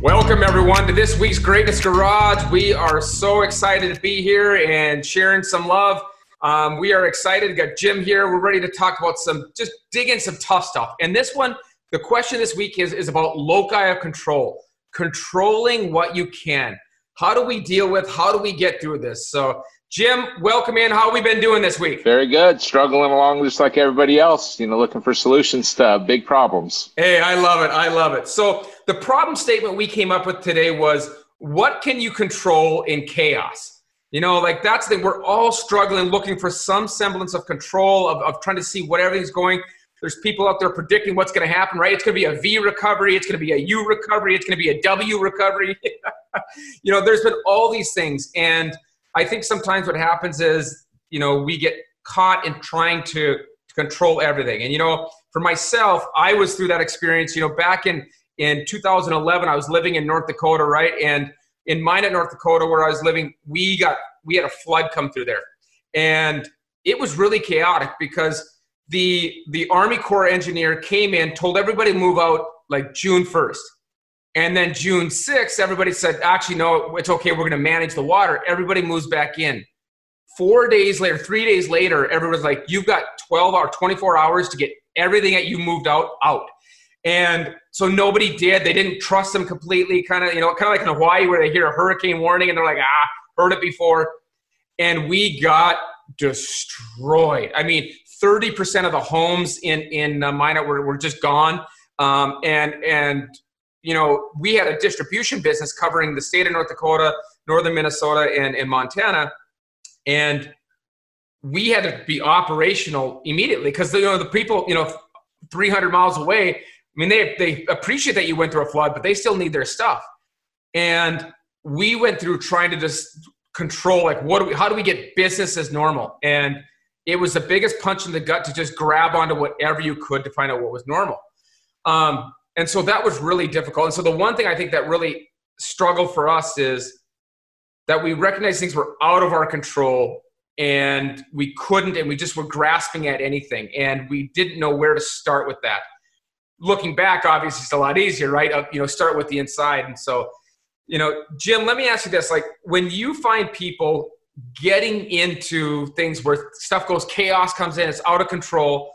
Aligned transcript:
Welcome, 0.00 0.44
everyone, 0.44 0.86
to 0.86 0.92
this 0.92 1.18
week's 1.18 1.40
Greatness 1.40 1.80
Garage. 1.80 2.48
We 2.52 2.72
are 2.72 3.00
so 3.00 3.42
excited 3.42 3.92
to 3.92 4.00
be 4.00 4.22
here 4.22 4.54
and 4.54 5.04
sharing 5.04 5.42
some 5.42 5.66
love. 5.66 6.00
Um, 6.40 6.78
we 6.78 6.92
are 6.92 7.08
excited. 7.08 7.50
We 7.50 7.56
got 7.56 7.76
Jim 7.76 8.04
here. 8.04 8.28
We're 8.28 8.38
ready 8.38 8.60
to 8.60 8.68
talk 8.68 9.00
about 9.00 9.18
some, 9.18 9.50
just 9.56 9.72
dig 9.90 10.08
in 10.08 10.20
some 10.20 10.36
tough 10.36 10.66
stuff. 10.66 10.94
And 11.00 11.16
this 11.16 11.34
one, 11.34 11.56
the 11.90 11.98
question 11.98 12.38
this 12.38 12.54
week 12.54 12.78
is, 12.78 12.92
is 12.92 13.08
about 13.08 13.38
loci 13.38 13.88
of 13.88 13.98
control, 13.98 14.62
controlling 14.94 15.92
what 15.92 16.14
you 16.14 16.28
can. 16.28 16.78
How 17.14 17.34
do 17.34 17.44
we 17.44 17.58
deal 17.58 17.90
with, 17.90 18.08
how 18.08 18.30
do 18.30 18.38
we 18.38 18.52
get 18.52 18.80
through 18.80 19.00
this? 19.00 19.28
So, 19.30 19.64
Jim, 19.90 20.26
welcome 20.42 20.76
in. 20.76 20.90
How 20.90 21.04
have 21.04 21.14
we 21.14 21.22
been 21.22 21.40
doing 21.40 21.62
this 21.62 21.80
week? 21.80 22.04
Very 22.04 22.26
good. 22.26 22.60
Struggling 22.60 23.10
along 23.10 23.42
just 23.42 23.58
like 23.58 23.78
everybody 23.78 24.20
else, 24.20 24.60
you 24.60 24.66
know, 24.66 24.78
looking 24.78 25.00
for 25.00 25.14
solutions 25.14 25.72
to 25.76 25.84
uh, 25.84 25.98
big 25.98 26.26
problems. 26.26 26.90
Hey, 26.98 27.20
I 27.20 27.34
love 27.34 27.64
it. 27.64 27.70
I 27.70 27.88
love 27.88 28.12
it. 28.12 28.28
So, 28.28 28.68
the 28.86 28.92
problem 28.92 29.34
statement 29.34 29.76
we 29.76 29.86
came 29.86 30.12
up 30.12 30.26
with 30.26 30.42
today 30.42 30.78
was 30.78 31.08
what 31.38 31.80
can 31.80 32.02
you 32.02 32.10
control 32.10 32.82
in 32.82 33.06
chaos? 33.06 33.80
You 34.10 34.20
know, 34.20 34.38
like 34.38 34.62
that's 34.62 34.88
the 34.88 34.98
we're 34.98 35.24
all 35.24 35.50
struggling, 35.50 36.10
looking 36.10 36.38
for 36.38 36.50
some 36.50 36.86
semblance 36.86 37.32
of 37.32 37.46
control, 37.46 38.10
of, 38.10 38.20
of 38.22 38.42
trying 38.42 38.56
to 38.56 38.62
see 38.62 38.82
what 38.82 39.00
everything's 39.00 39.30
going. 39.30 39.62
There's 40.02 40.16
people 40.16 40.46
out 40.46 40.60
there 40.60 40.68
predicting 40.68 41.14
what's 41.14 41.32
going 41.32 41.48
to 41.48 41.52
happen, 41.52 41.78
right? 41.78 41.94
It's 41.94 42.04
going 42.04 42.14
to 42.14 42.20
be 42.20 42.26
a 42.26 42.38
V 42.38 42.58
recovery, 42.58 43.16
it's 43.16 43.26
going 43.26 43.40
to 43.40 43.44
be 43.44 43.52
a 43.52 43.56
U 43.56 43.88
recovery, 43.88 44.34
it's 44.34 44.44
going 44.44 44.56
to 44.58 44.62
be 44.62 44.68
a 44.68 44.82
W 44.82 45.18
recovery. 45.18 45.78
you 46.82 46.92
know, 46.92 47.00
there's 47.00 47.22
been 47.22 47.34
all 47.46 47.72
these 47.72 47.94
things. 47.94 48.30
And 48.36 48.76
I 49.18 49.24
think 49.24 49.44
sometimes 49.44 49.86
what 49.86 49.96
happens 49.96 50.40
is, 50.40 50.86
you 51.10 51.18
know, 51.18 51.42
we 51.42 51.58
get 51.58 51.74
caught 52.04 52.46
in 52.46 52.54
trying 52.60 53.02
to, 53.04 53.38
control 53.78 54.20
everything. 54.20 54.62
And, 54.62 54.72
you 54.72 54.78
know, 54.78 55.08
for 55.30 55.40
myself, 55.40 56.02
I 56.16 56.34
was 56.34 56.56
through 56.56 56.66
that 56.68 56.80
experience, 56.80 57.36
you 57.36 57.42
know, 57.42 57.54
back 57.54 57.86
in, 57.86 58.04
in 58.38 58.64
2011, 58.66 59.48
I 59.48 59.54
was 59.54 59.68
living 59.68 59.94
in 59.94 60.04
North 60.04 60.26
Dakota, 60.26 60.64
right? 60.64 60.94
And 61.02 61.32
in 61.66 61.82
Minot 61.82 62.12
North 62.12 62.30
Dakota, 62.30 62.66
where 62.66 62.84
I 62.84 62.88
was 62.88 63.02
living, 63.04 63.32
we 63.46 63.78
got, 63.78 63.96
we 64.24 64.34
had 64.34 64.44
a 64.44 64.50
flood 64.50 64.90
come 64.92 65.12
through 65.12 65.26
there. 65.26 65.42
And 65.94 66.48
it 66.84 66.98
was 66.98 67.16
really 67.16 67.38
chaotic 67.38 67.90
because 68.00 68.58
the 68.88 69.34
the 69.50 69.68
Army 69.68 69.98
Corps 69.98 70.26
engineer 70.26 70.80
came 70.80 71.12
in, 71.14 71.34
told 71.34 71.58
everybody 71.58 71.92
to 71.92 71.98
move 71.98 72.18
out 72.18 72.46
like 72.70 72.94
June 72.94 73.24
1st. 73.24 73.58
And 74.34 74.56
then 74.56 74.74
June 74.74 75.06
6th, 75.08 75.58
everybody 75.58 75.92
said, 75.92 76.20
actually, 76.22 76.56
no, 76.56 76.96
it's 76.96 77.08
okay. 77.08 77.32
We're 77.32 77.38
going 77.38 77.50
to 77.52 77.58
manage 77.58 77.94
the 77.94 78.02
water. 78.02 78.40
Everybody 78.46 78.82
moves 78.82 79.06
back 79.06 79.38
in. 79.38 79.64
Four 80.36 80.68
days 80.68 81.00
later, 81.00 81.18
three 81.18 81.44
days 81.44 81.68
later, 81.68 82.08
everyone's 82.10 82.44
like, 82.44 82.64
you've 82.68 82.86
got 82.86 83.04
12 83.26 83.54
or 83.54 83.68
24 83.70 84.16
hours 84.16 84.48
to 84.50 84.56
get 84.56 84.70
everything 84.96 85.34
that 85.34 85.46
you 85.46 85.58
moved 85.58 85.88
out 85.88 86.10
out. 86.22 86.46
And 87.04 87.54
so 87.70 87.88
nobody 87.88 88.36
did. 88.36 88.64
They 88.64 88.72
didn't 88.72 89.00
trust 89.00 89.32
them 89.32 89.46
completely. 89.46 90.02
Kind 90.02 90.24
of, 90.24 90.34
you 90.34 90.40
know, 90.40 90.54
kind 90.54 90.72
of 90.72 90.78
like 90.78 90.86
in 90.86 90.94
Hawaii 90.94 91.26
where 91.26 91.40
they 91.40 91.50
hear 91.50 91.66
a 91.66 91.72
hurricane 91.72 92.20
warning 92.20 92.48
and 92.48 92.58
they're 92.58 92.64
like, 92.64 92.78
ah, 92.78 93.08
heard 93.36 93.52
it 93.52 93.60
before. 93.60 94.12
And 94.78 95.08
we 95.08 95.40
got 95.40 95.76
destroyed. 96.18 97.50
I 97.54 97.62
mean, 97.62 97.90
30% 98.22 98.84
of 98.84 98.92
the 98.92 99.00
homes 99.00 99.58
in, 99.62 99.80
in 99.82 100.22
uh, 100.22 100.32
Minot 100.32 100.66
were, 100.66 100.84
were 100.84 100.98
just 100.98 101.22
gone. 101.22 101.64
Um, 101.98 102.38
and, 102.44 102.74
and, 102.84 103.28
you 103.82 103.94
know, 103.94 104.30
we 104.38 104.54
had 104.54 104.66
a 104.66 104.78
distribution 104.78 105.40
business 105.40 105.72
covering 105.72 106.14
the 106.14 106.20
state 106.20 106.46
of 106.46 106.52
North 106.52 106.68
Dakota, 106.68 107.12
northern 107.46 107.74
Minnesota, 107.74 108.30
and, 108.36 108.54
and 108.54 108.68
Montana. 108.68 109.32
And 110.06 110.52
we 111.42 111.68
had 111.68 111.84
to 111.84 112.04
be 112.06 112.20
operational 112.20 113.22
immediately 113.24 113.70
because, 113.70 113.92
you 113.94 114.02
know, 114.02 114.18
the 114.18 114.26
people, 114.26 114.64
you 114.66 114.74
know, 114.74 114.92
300 115.52 115.90
miles 115.90 116.16
away, 116.16 116.56
I 116.56 116.60
mean, 116.96 117.08
they, 117.08 117.36
they 117.38 117.64
appreciate 117.66 118.14
that 118.14 118.26
you 118.26 118.34
went 118.34 118.50
through 118.50 118.62
a 118.62 118.70
flood, 118.70 118.92
but 118.94 119.02
they 119.02 119.14
still 119.14 119.36
need 119.36 119.52
their 119.52 119.64
stuff. 119.64 120.04
And 120.74 121.32
we 121.62 121.94
went 121.94 122.20
through 122.20 122.38
trying 122.38 122.70
to 122.72 122.76
just 122.76 123.06
control, 123.54 124.04
like, 124.04 124.22
what 124.22 124.40
do 124.40 124.46
we, 124.46 124.54
how 124.54 124.68
do 124.68 124.74
we 124.74 124.82
get 124.82 125.14
business 125.14 125.56
as 125.56 125.72
normal? 125.72 126.16
And 126.22 126.56
it 127.06 127.16
was 127.16 127.34
the 127.34 127.40
biggest 127.40 127.78
punch 127.80 128.06
in 128.06 128.12
the 128.12 128.20
gut 128.20 128.44
to 128.44 128.52
just 128.52 128.76
grab 128.76 129.14
onto 129.14 129.34
whatever 129.34 129.80
you 129.80 129.96
could 129.96 130.24
to 130.24 130.30
find 130.30 130.50
out 130.50 130.60
what 130.60 130.72
was 130.72 130.84
normal. 130.86 131.18
Um, 131.84 132.32
and 132.58 132.68
so 132.68 132.82
that 132.82 133.04
was 133.04 133.20
really 133.20 133.46
difficult. 133.46 133.86
And 133.86 133.94
so 133.94 134.02
the 134.02 134.10
one 134.10 134.34
thing 134.34 134.48
I 134.48 134.54
think 134.56 134.72
that 134.72 134.88
really 134.88 135.28
struggled 135.60 136.12
for 136.12 136.28
us 136.28 136.58
is 136.58 137.02
that 137.86 138.02
we 138.02 138.14
recognized 138.14 138.58
things 138.58 138.74
were 138.74 138.96
out 139.00 139.22
of 139.22 139.32
our 139.32 139.46
control 139.46 140.20
and 140.58 141.22
we 141.32 141.54
couldn't 141.56 141.96
and 141.96 142.08
we 142.08 142.16
just 142.16 142.36
were 142.36 142.42
grasping 142.42 143.06
at 143.06 143.20
anything 143.20 143.70
and 143.78 144.10
we 144.10 144.32
didn't 144.34 144.58
know 144.58 144.74
where 144.74 144.92
to 144.92 145.00
start 145.00 145.46
with 145.46 145.56
that. 145.62 145.82
Looking 146.58 146.96
back 146.96 147.24
obviously 147.24 147.62
it's 147.62 147.72
a 147.72 147.76
lot 147.76 147.96
easier 147.96 148.28
right? 148.28 148.50
Uh, 148.50 148.64
you 148.72 148.80
know 148.80 148.86
start 148.86 149.16
with 149.16 149.28
the 149.28 149.38
inside. 149.38 149.84
And 149.84 149.96
so 149.96 150.28
you 150.88 150.98
know 150.98 151.22
jim 151.38 151.64
let 151.64 151.76
me 151.76 151.88
ask 151.88 152.06
you 152.06 152.10
this. 152.10 152.28
Like 152.28 152.44
when 152.64 152.90
you 152.90 153.14
find 153.14 153.52
people 153.52 154.10
getting 154.60 155.08
into 155.12 155.86
things 155.94 156.24
where 156.24 156.50
stuff 156.54 156.88
goes 156.88 157.04
chaos 157.04 157.54
comes 157.54 157.78
in 157.78 157.88
it's 157.88 158.00
out 158.06 158.20
of 158.20 158.28
control 158.28 158.92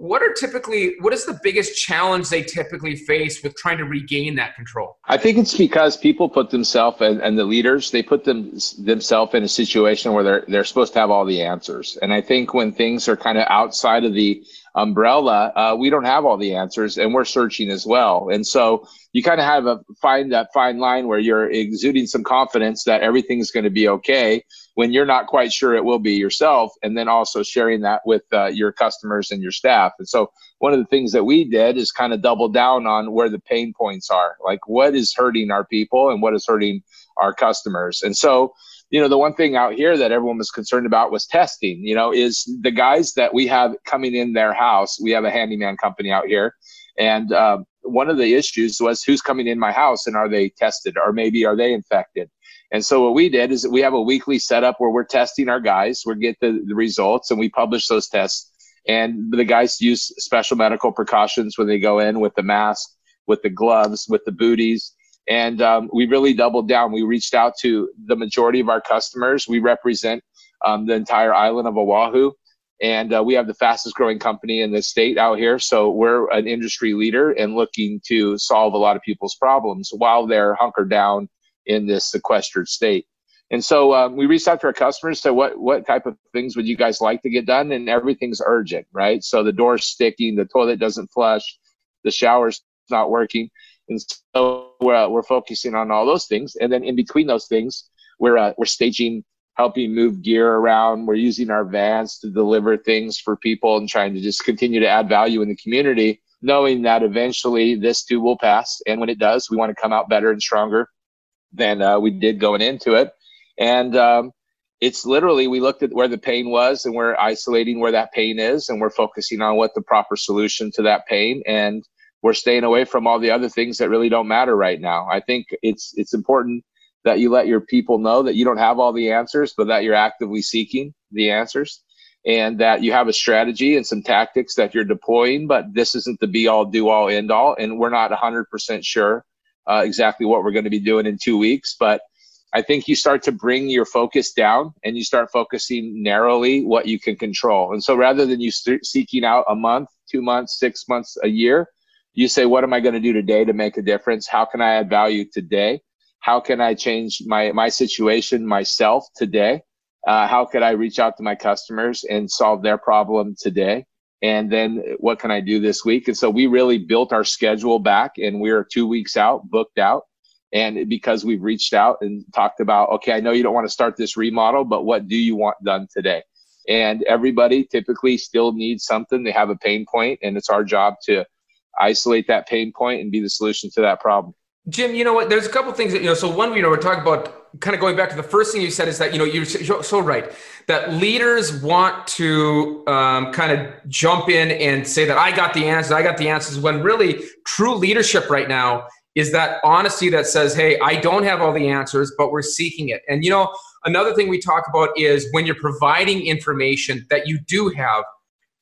what 0.00 0.22
are 0.22 0.32
typically 0.32 0.94
what 1.00 1.12
is 1.12 1.26
the 1.26 1.38
biggest 1.42 1.76
challenge 1.76 2.30
they 2.30 2.42
typically 2.42 2.96
face 2.96 3.42
with 3.42 3.54
trying 3.56 3.76
to 3.76 3.84
regain 3.84 4.34
that 4.34 4.54
control? 4.56 4.96
I 5.04 5.18
think 5.18 5.36
it's 5.36 5.54
because 5.54 5.94
people 5.98 6.26
put 6.26 6.48
themselves 6.48 7.02
and, 7.02 7.20
and 7.20 7.38
the 7.38 7.44
leaders 7.44 7.90
they 7.90 8.02
put 8.02 8.24
them 8.24 8.50
themselves 8.78 9.34
in 9.34 9.42
a 9.42 9.48
situation 9.48 10.14
where 10.14 10.24
they're 10.24 10.44
they're 10.48 10.64
supposed 10.64 10.94
to 10.94 11.00
have 11.00 11.10
all 11.10 11.26
the 11.26 11.42
answers. 11.42 11.98
And 12.00 12.14
i 12.14 12.22
think 12.22 12.54
when 12.54 12.72
things 12.72 13.08
are 13.08 13.16
kind 13.16 13.36
of 13.36 13.46
outside 13.50 14.04
of 14.04 14.14
the 14.14 14.42
umbrella 14.74 15.52
uh, 15.54 15.76
we 15.78 15.90
don't 15.90 16.04
have 16.04 16.24
all 16.24 16.38
the 16.38 16.54
answers 16.54 16.96
and 16.96 17.12
we're 17.12 17.26
searching 17.26 17.68
as 17.68 17.84
well. 17.84 18.30
And 18.30 18.46
so 18.46 18.88
you 19.12 19.22
kind 19.22 19.38
of 19.38 19.44
have 19.44 19.66
a 19.66 19.80
find 20.00 20.32
that 20.32 20.48
fine 20.54 20.78
line 20.78 21.08
where 21.08 21.18
you're 21.18 21.50
exuding 21.50 22.06
some 22.06 22.24
confidence 22.24 22.84
that 22.84 23.02
everything's 23.02 23.50
going 23.50 23.64
to 23.64 23.70
be 23.70 23.86
okay 23.88 24.44
when 24.74 24.92
you're 24.92 25.06
not 25.06 25.26
quite 25.26 25.52
sure 25.52 25.74
it 25.74 25.84
will 25.84 25.98
be 25.98 26.14
yourself 26.14 26.72
and 26.82 26.96
then 26.96 27.08
also 27.08 27.42
sharing 27.42 27.80
that 27.80 28.00
with 28.04 28.22
uh, 28.32 28.46
your 28.46 28.72
customers 28.72 29.30
and 29.30 29.42
your 29.42 29.52
staff. 29.52 29.92
And 29.98 30.08
so 30.08 30.30
one 30.58 30.72
of 30.72 30.78
the 30.78 30.86
things 30.86 31.12
that 31.12 31.24
we 31.24 31.44
did 31.44 31.76
is 31.76 31.90
kind 31.90 32.12
of 32.12 32.22
double 32.22 32.48
down 32.48 32.86
on 32.86 33.12
where 33.12 33.28
the 33.28 33.40
pain 33.40 33.72
points 33.76 34.10
are 34.10 34.36
like 34.44 34.60
what 34.66 34.94
is 34.94 35.12
hurting 35.14 35.50
our 35.50 35.64
people 35.64 36.10
and 36.10 36.22
what 36.22 36.34
is 36.34 36.46
hurting 36.46 36.82
our 37.16 37.34
customers. 37.34 38.02
And 38.02 38.16
so 38.16 38.52
you 38.90 39.00
know 39.00 39.08
the 39.08 39.18
one 39.18 39.34
thing 39.34 39.56
out 39.56 39.74
here 39.74 39.96
that 39.96 40.12
everyone 40.12 40.38
was 40.38 40.50
concerned 40.50 40.86
about 40.86 41.12
was 41.12 41.26
testing 41.26 41.78
you 41.82 41.94
know 41.94 42.12
is 42.12 42.42
the 42.62 42.70
guys 42.70 43.14
that 43.14 43.32
we 43.32 43.46
have 43.46 43.74
coming 43.86 44.14
in 44.14 44.32
their 44.32 44.52
house 44.52 44.98
we 45.00 45.12
have 45.12 45.24
a 45.24 45.30
handyman 45.30 45.76
company 45.76 46.10
out 46.10 46.26
here 46.26 46.54
and 46.98 47.32
um, 47.32 47.64
one 47.82 48.10
of 48.10 48.18
the 48.18 48.34
issues 48.34 48.78
was 48.80 49.02
who's 49.02 49.22
coming 49.22 49.46
in 49.46 49.58
my 49.58 49.72
house 49.72 50.06
and 50.06 50.16
are 50.16 50.28
they 50.28 50.50
tested 50.50 50.96
or 50.98 51.12
maybe 51.12 51.46
are 51.46 51.56
they 51.56 51.72
infected 51.72 52.28
and 52.72 52.84
so 52.84 53.02
what 53.02 53.14
we 53.14 53.28
did 53.28 53.50
is 53.50 53.66
we 53.66 53.80
have 53.80 53.94
a 53.94 54.00
weekly 54.00 54.38
setup 54.38 54.76
where 54.78 54.90
we're 54.90 55.04
testing 55.04 55.48
our 55.48 55.60
guys 55.60 56.02
we 56.06 56.14
get 56.16 56.38
the, 56.40 56.62
the 56.66 56.74
results 56.74 57.30
and 57.30 57.40
we 57.40 57.48
publish 57.48 57.88
those 57.88 58.08
tests. 58.08 58.50
And 58.88 59.32
the 59.32 59.44
guys 59.44 59.80
use 59.80 60.12
special 60.16 60.56
medical 60.56 60.90
precautions 60.90 61.58
when 61.58 61.66
they 61.66 61.78
go 61.78 61.98
in 61.98 62.20
with 62.20 62.34
the 62.34 62.42
mask 62.42 62.88
with 63.26 63.42
the 63.42 63.50
gloves 63.50 64.06
with 64.08 64.24
the 64.24 64.32
booties. 64.32 64.94
And 65.28 65.62
um, 65.62 65.90
we 65.92 66.06
really 66.06 66.34
doubled 66.34 66.68
down. 66.68 66.92
We 66.92 67.02
reached 67.02 67.34
out 67.34 67.52
to 67.60 67.90
the 68.06 68.16
majority 68.16 68.60
of 68.60 68.68
our 68.68 68.80
customers. 68.80 69.46
We 69.46 69.60
represent 69.60 70.22
um, 70.64 70.86
the 70.86 70.94
entire 70.94 71.32
island 71.34 71.68
of 71.68 71.76
oahu. 71.76 72.32
And 72.82 73.12
uh, 73.12 73.22
we 73.22 73.34
have 73.34 73.46
the 73.46 73.54
fastest 73.54 73.94
growing 73.94 74.18
company 74.18 74.62
in 74.62 74.72
the 74.72 74.82
state 74.82 75.18
out 75.18 75.38
here. 75.38 75.58
So 75.58 75.90
we're 75.90 76.30
an 76.30 76.48
industry 76.48 76.94
leader 76.94 77.30
and 77.30 77.54
looking 77.54 78.00
to 78.06 78.38
solve 78.38 78.72
a 78.72 78.78
lot 78.78 78.96
of 78.96 79.02
people's 79.02 79.36
problems 79.36 79.90
while 79.92 80.26
they're 80.26 80.54
hunkered 80.54 80.88
down 80.88 81.28
in 81.70 81.86
this 81.86 82.10
sequestered 82.10 82.68
state. 82.68 83.06
And 83.52 83.64
so 83.64 83.94
um, 83.94 84.16
we 84.16 84.26
reached 84.26 84.46
out 84.46 84.60
to 84.60 84.68
our 84.68 84.72
customers 84.72 85.20
to 85.22 85.32
what 85.32 85.58
what 85.58 85.86
type 85.86 86.06
of 86.06 86.16
things 86.32 86.56
would 86.56 86.68
you 86.68 86.76
guys 86.76 87.00
like 87.00 87.22
to 87.22 87.30
get 87.30 87.46
done? 87.46 87.72
And 87.72 87.88
everything's 87.88 88.42
urgent 88.44 88.86
right? 88.92 89.22
So 89.24 89.42
the 89.42 89.52
door's 89.52 89.84
sticking 89.84 90.36
the 90.36 90.44
toilet 90.44 90.78
doesn't 90.78 91.10
flush 91.12 91.58
the 92.04 92.10
shower's 92.10 92.62
not 92.90 93.10
working. 93.10 93.50
And 93.88 94.00
so 94.34 94.72
we're, 94.80 94.94
uh, 94.94 95.08
we're 95.08 95.22
focusing 95.22 95.74
on 95.74 95.90
all 95.90 96.06
those 96.06 96.26
things. 96.26 96.56
And 96.56 96.72
then 96.72 96.84
in 96.84 96.96
between 96.96 97.26
those 97.26 97.46
things 97.46 97.90
we're 98.18 98.38
uh, 98.38 98.52
we're 98.56 98.66
staging 98.66 99.24
helping 99.54 99.94
move 99.94 100.22
gear 100.22 100.54
around. 100.54 101.06
We're 101.06 101.14
using 101.14 101.50
our 101.50 101.64
vans 101.64 102.18
to 102.20 102.30
deliver 102.30 102.76
things 102.76 103.18
for 103.18 103.36
people 103.36 103.76
and 103.76 103.88
trying 103.88 104.14
to 104.14 104.20
just 104.20 104.44
continue 104.44 104.80
to 104.80 104.88
add 104.88 105.08
value 105.08 105.42
in 105.42 105.48
the 105.48 105.56
community, 105.56 106.22
knowing 106.40 106.82
that 106.82 107.02
eventually 107.02 107.74
this 107.74 108.04
too 108.04 108.20
will 108.20 108.38
pass. 108.38 108.80
And 108.86 109.00
when 109.00 109.10
it 109.10 109.18
does, 109.18 109.50
we 109.50 109.56
want 109.56 109.70
to 109.70 109.80
come 109.80 109.92
out 109.92 110.08
better 110.08 110.30
and 110.30 110.40
stronger 110.40 110.88
than 111.52 111.82
uh, 111.82 111.98
we 111.98 112.10
did 112.10 112.40
going 112.40 112.60
into 112.60 112.94
it. 112.94 113.12
And 113.58 113.96
um, 113.96 114.32
it's 114.80 115.04
literally, 115.04 115.46
we 115.46 115.60
looked 115.60 115.82
at 115.82 115.92
where 115.92 116.08
the 116.08 116.18
pain 116.18 116.50
was 116.50 116.84
and 116.84 116.94
we're 116.94 117.16
isolating 117.16 117.80
where 117.80 117.92
that 117.92 118.12
pain 118.12 118.38
is 118.38 118.68
and 118.68 118.80
we're 118.80 118.90
focusing 118.90 119.42
on 119.42 119.56
what 119.56 119.74
the 119.74 119.82
proper 119.82 120.16
solution 120.16 120.70
to 120.74 120.82
that 120.82 121.06
pain. 121.06 121.42
And 121.46 121.84
we're 122.22 122.34
staying 122.34 122.64
away 122.64 122.84
from 122.84 123.06
all 123.06 123.18
the 123.18 123.30
other 123.30 123.48
things 123.48 123.78
that 123.78 123.90
really 123.90 124.08
don't 124.08 124.28
matter 124.28 124.56
right 124.56 124.80
now. 124.80 125.06
I 125.10 125.20
think 125.20 125.46
it's 125.62 125.92
it's 125.96 126.12
important 126.12 126.64
that 127.04 127.18
you 127.18 127.30
let 127.30 127.46
your 127.46 127.62
people 127.62 127.98
know 127.98 128.22
that 128.22 128.34
you 128.34 128.44
don't 128.44 128.58
have 128.58 128.78
all 128.78 128.92
the 128.92 129.10
answers, 129.10 129.54
but 129.56 129.68
that 129.68 129.84
you're 129.84 129.94
actively 129.94 130.42
seeking 130.42 130.92
the 131.12 131.30
answers 131.30 131.82
and 132.26 132.58
that 132.58 132.82
you 132.82 132.92
have 132.92 133.08
a 133.08 133.12
strategy 133.12 133.76
and 133.76 133.86
some 133.86 134.02
tactics 134.02 134.54
that 134.54 134.74
you're 134.74 134.84
deploying, 134.84 135.46
but 135.46 135.64
this 135.72 135.94
isn't 135.94 136.20
the 136.20 136.26
be 136.26 136.46
all, 136.46 136.66
do 136.66 136.88
all, 136.88 137.08
end 137.08 137.30
all. 137.30 137.56
And 137.58 137.78
we're 137.78 137.88
not 137.88 138.10
100% 138.10 138.84
sure 138.84 139.24
uh, 139.68 139.82
exactly 139.84 140.26
what 140.26 140.42
we're 140.42 140.52
going 140.52 140.64
to 140.64 140.70
be 140.70 140.80
doing 140.80 141.06
in 141.06 141.18
two 141.20 141.38
weeks, 141.38 141.76
but 141.78 142.00
I 142.52 142.62
think 142.62 142.88
you 142.88 142.96
start 142.96 143.22
to 143.24 143.32
bring 143.32 143.68
your 143.68 143.84
focus 143.84 144.32
down 144.32 144.74
and 144.82 144.96
you 144.96 145.04
start 145.04 145.30
focusing 145.32 146.02
narrowly 146.02 146.64
what 146.64 146.86
you 146.86 146.98
can 146.98 147.16
control. 147.16 147.72
And 147.72 147.82
so 147.82 147.94
rather 147.94 148.26
than 148.26 148.40
you 148.40 148.50
seeking 148.50 149.24
out 149.24 149.44
a 149.48 149.54
month, 149.54 149.88
two 150.10 150.20
months, 150.20 150.58
six 150.58 150.88
months, 150.88 151.16
a 151.22 151.28
year, 151.28 151.68
you 152.12 152.26
say, 152.26 152.46
what 152.46 152.64
am 152.64 152.72
I 152.72 152.80
going 152.80 152.94
to 152.94 153.00
do 153.00 153.12
today 153.12 153.44
to 153.44 153.52
make 153.52 153.76
a 153.76 153.82
difference? 153.82 154.26
How 154.26 154.44
can 154.44 154.60
I 154.60 154.74
add 154.74 154.90
value 154.90 155.24
today? 155.32 155.80
How 156.18 156.40
can 156.40 156.60
I 156.60 156.74
change 156.74 157.22
my, 157.24 157.52
my 157.52 157.68
situation 157.68 158.44
myself 158.44 159.06
today? 159.14 159.62
Uh, 160.06 160.26
how 160.26 160.44
could 160.44 160.62
I 160.62 160.70
reach 160.70 160.98
out 160.98 161.16
to 161.18 161.22
my 161.22 161.36
customers 161.36 162.04
and 162.04 162.28
solve 162.28 162.62
their 162.62 162.78
problem 162.78 163.36
today? 163.38 163.84
And 164.22 164.52
then 164.52 164.82
what 164.98 165.18
can 165.18 165.30
I 165.30 165.40
do 165.40 165.60
this 165.60 165.84
week? 165.84 166.08
And 166.08 166.16
so 166.16 166.28
we 166.28 166.46
really 166.46 166.78
built 166.78 167.12
our 167.12 167.24
schedule 167.24 167.78
back 167.78 168.12
and 168.18 168.40
we're 168.40 168.64
two 168.64 168.86
weeks 168.86 169.16
out, 169.16 169.48
booked 169.48 169.78
out. 169.78 170.04
And 170.52 170.88
because 170.88 171.24
we've 171.24 171.42
reached 171.42 171.72
out 171.72 171.98
and 172.00 172.24
talked 172.34 172.58
about 172.58 172.88
okay 172.90 173.12
i 173.12 173.20
know 173.20 173.30
you 173.30 173.44
don't 173.44 173.54
want 173.54 173.68
to 173.68 173.72
start 173.72 173.96
this 173.96 174.16
remodel 174.16 174.64
but 174.64 174.82
what 174.82 175.06
do 175.06 175.16
you 175.16 175.36
want 175.36 175.56
done 175.64 175.86
today? 175.94 176.22
And 176.68 177.04
everybody 177.04 177.64
typically 177.64 178.18
still 178.18 178.52
needs 178.52 178.84
something. 178.84 179.22
They 179.22 179.30
have 179.30 179.50
a 179.50 179.56
pain 179.56 179.86
point 179.90 180.18
and 180.22 180.36
it's 180.36 180.50
our 180.50 180.64
job 180.64 180.94
to 181.04 181.24
isolate 181.80 182.26
that 182.26 182.48
pain 182.48 182.72
point 182.76 183.00
and 183.00 183.12
be 183.12 183.20
the 183.20 183.30
solution 183.30 183.70
to 183.74 183.80
that 183.80 184.00
problem. 184.00 184.34
Jim 184.68 184.92
you 184.94 185.04
know 185.04 185.14
what? 185.14 185.30
There's 185.30 185.46
a 185.46 185.50
couple 185.50 185.72
things 185.72 185.92
that 185.92 186.02
you 186.02 186.08
know 186.08 186.14
so 186.14 186.28
one 186.28 186.52
you 186.54 186.62
know 186.62 186.68
we're 186.68 186.78
talking 186.78 187.02
about 187.02 187.39
kind 187.58 187.74
of 187.74 187.80
going 187.80 187.96
back 187.96 188.08
to 188.10 188.16
the 188.16 188.22
first 188.22 188.52
thing 188.52 188.62
you 188.62 188.70
said 188.70 188.86
is 188.86 188.98
that 188.98 189.12
you 189.12 189.18
know 189.18 189.24
you're 189.24 189.44
so 189.44 189.98
right 189.98 190.32
that 190.68 190.92
leaders 190.92 191.60
want 191.62 192.06
to 192.06 192.84
um, 192.86 193.32
kind 193.32 193.50
of 193.50 193.72
jump 193.88 194.28
in 194.28 194.52
and 194.52 194.86
say 194.86 195.04
that 195.04 195.18
i 195.18 195.34
got 195.34 195.52
the 195.52 195.64
answers 195.64 195.90
i 195.90 196.02
got 196.02 196.16
the 196.16 196.28
answers 196.28 196.58
when 196.58 196.82
really 196.82 197.24
true 197.44 197.74
leadership 197.74 198.30
right 198.30 198.48
now 198.48 198.86
is 199.14 199.32
that 199.32 199.60
honesty 199.64 200.08
that 200.10 200.26
says, 200.26 200.54
hey, 200.54 200.78
I 200.80 200.96
don't 200.96 201.24
have 201.24 201.40
all 201.40 201.52
the 201.52 201.68
answers, 201.68 202.12
but 202.16 202.30
we're 202.30 202.42
seeking 202.42 202.90
it. 202.90 203.02
And 203.08 203.24
you 203.24 203.30
know, 203.30 203.52
another 203.84 204.14
thing 204.14 204.28
we 204.28 204.40
talk 204.40 204.64
about 204.68 204.90
is 204.96 205.28
when 205.32 205.46
you're 205.46 205.56
providing 205.56 206.26
information 206.26 207.06
that 207.10 207.26
you 207.26 207.38
do 207.40 207.68
have, 207.70 208.04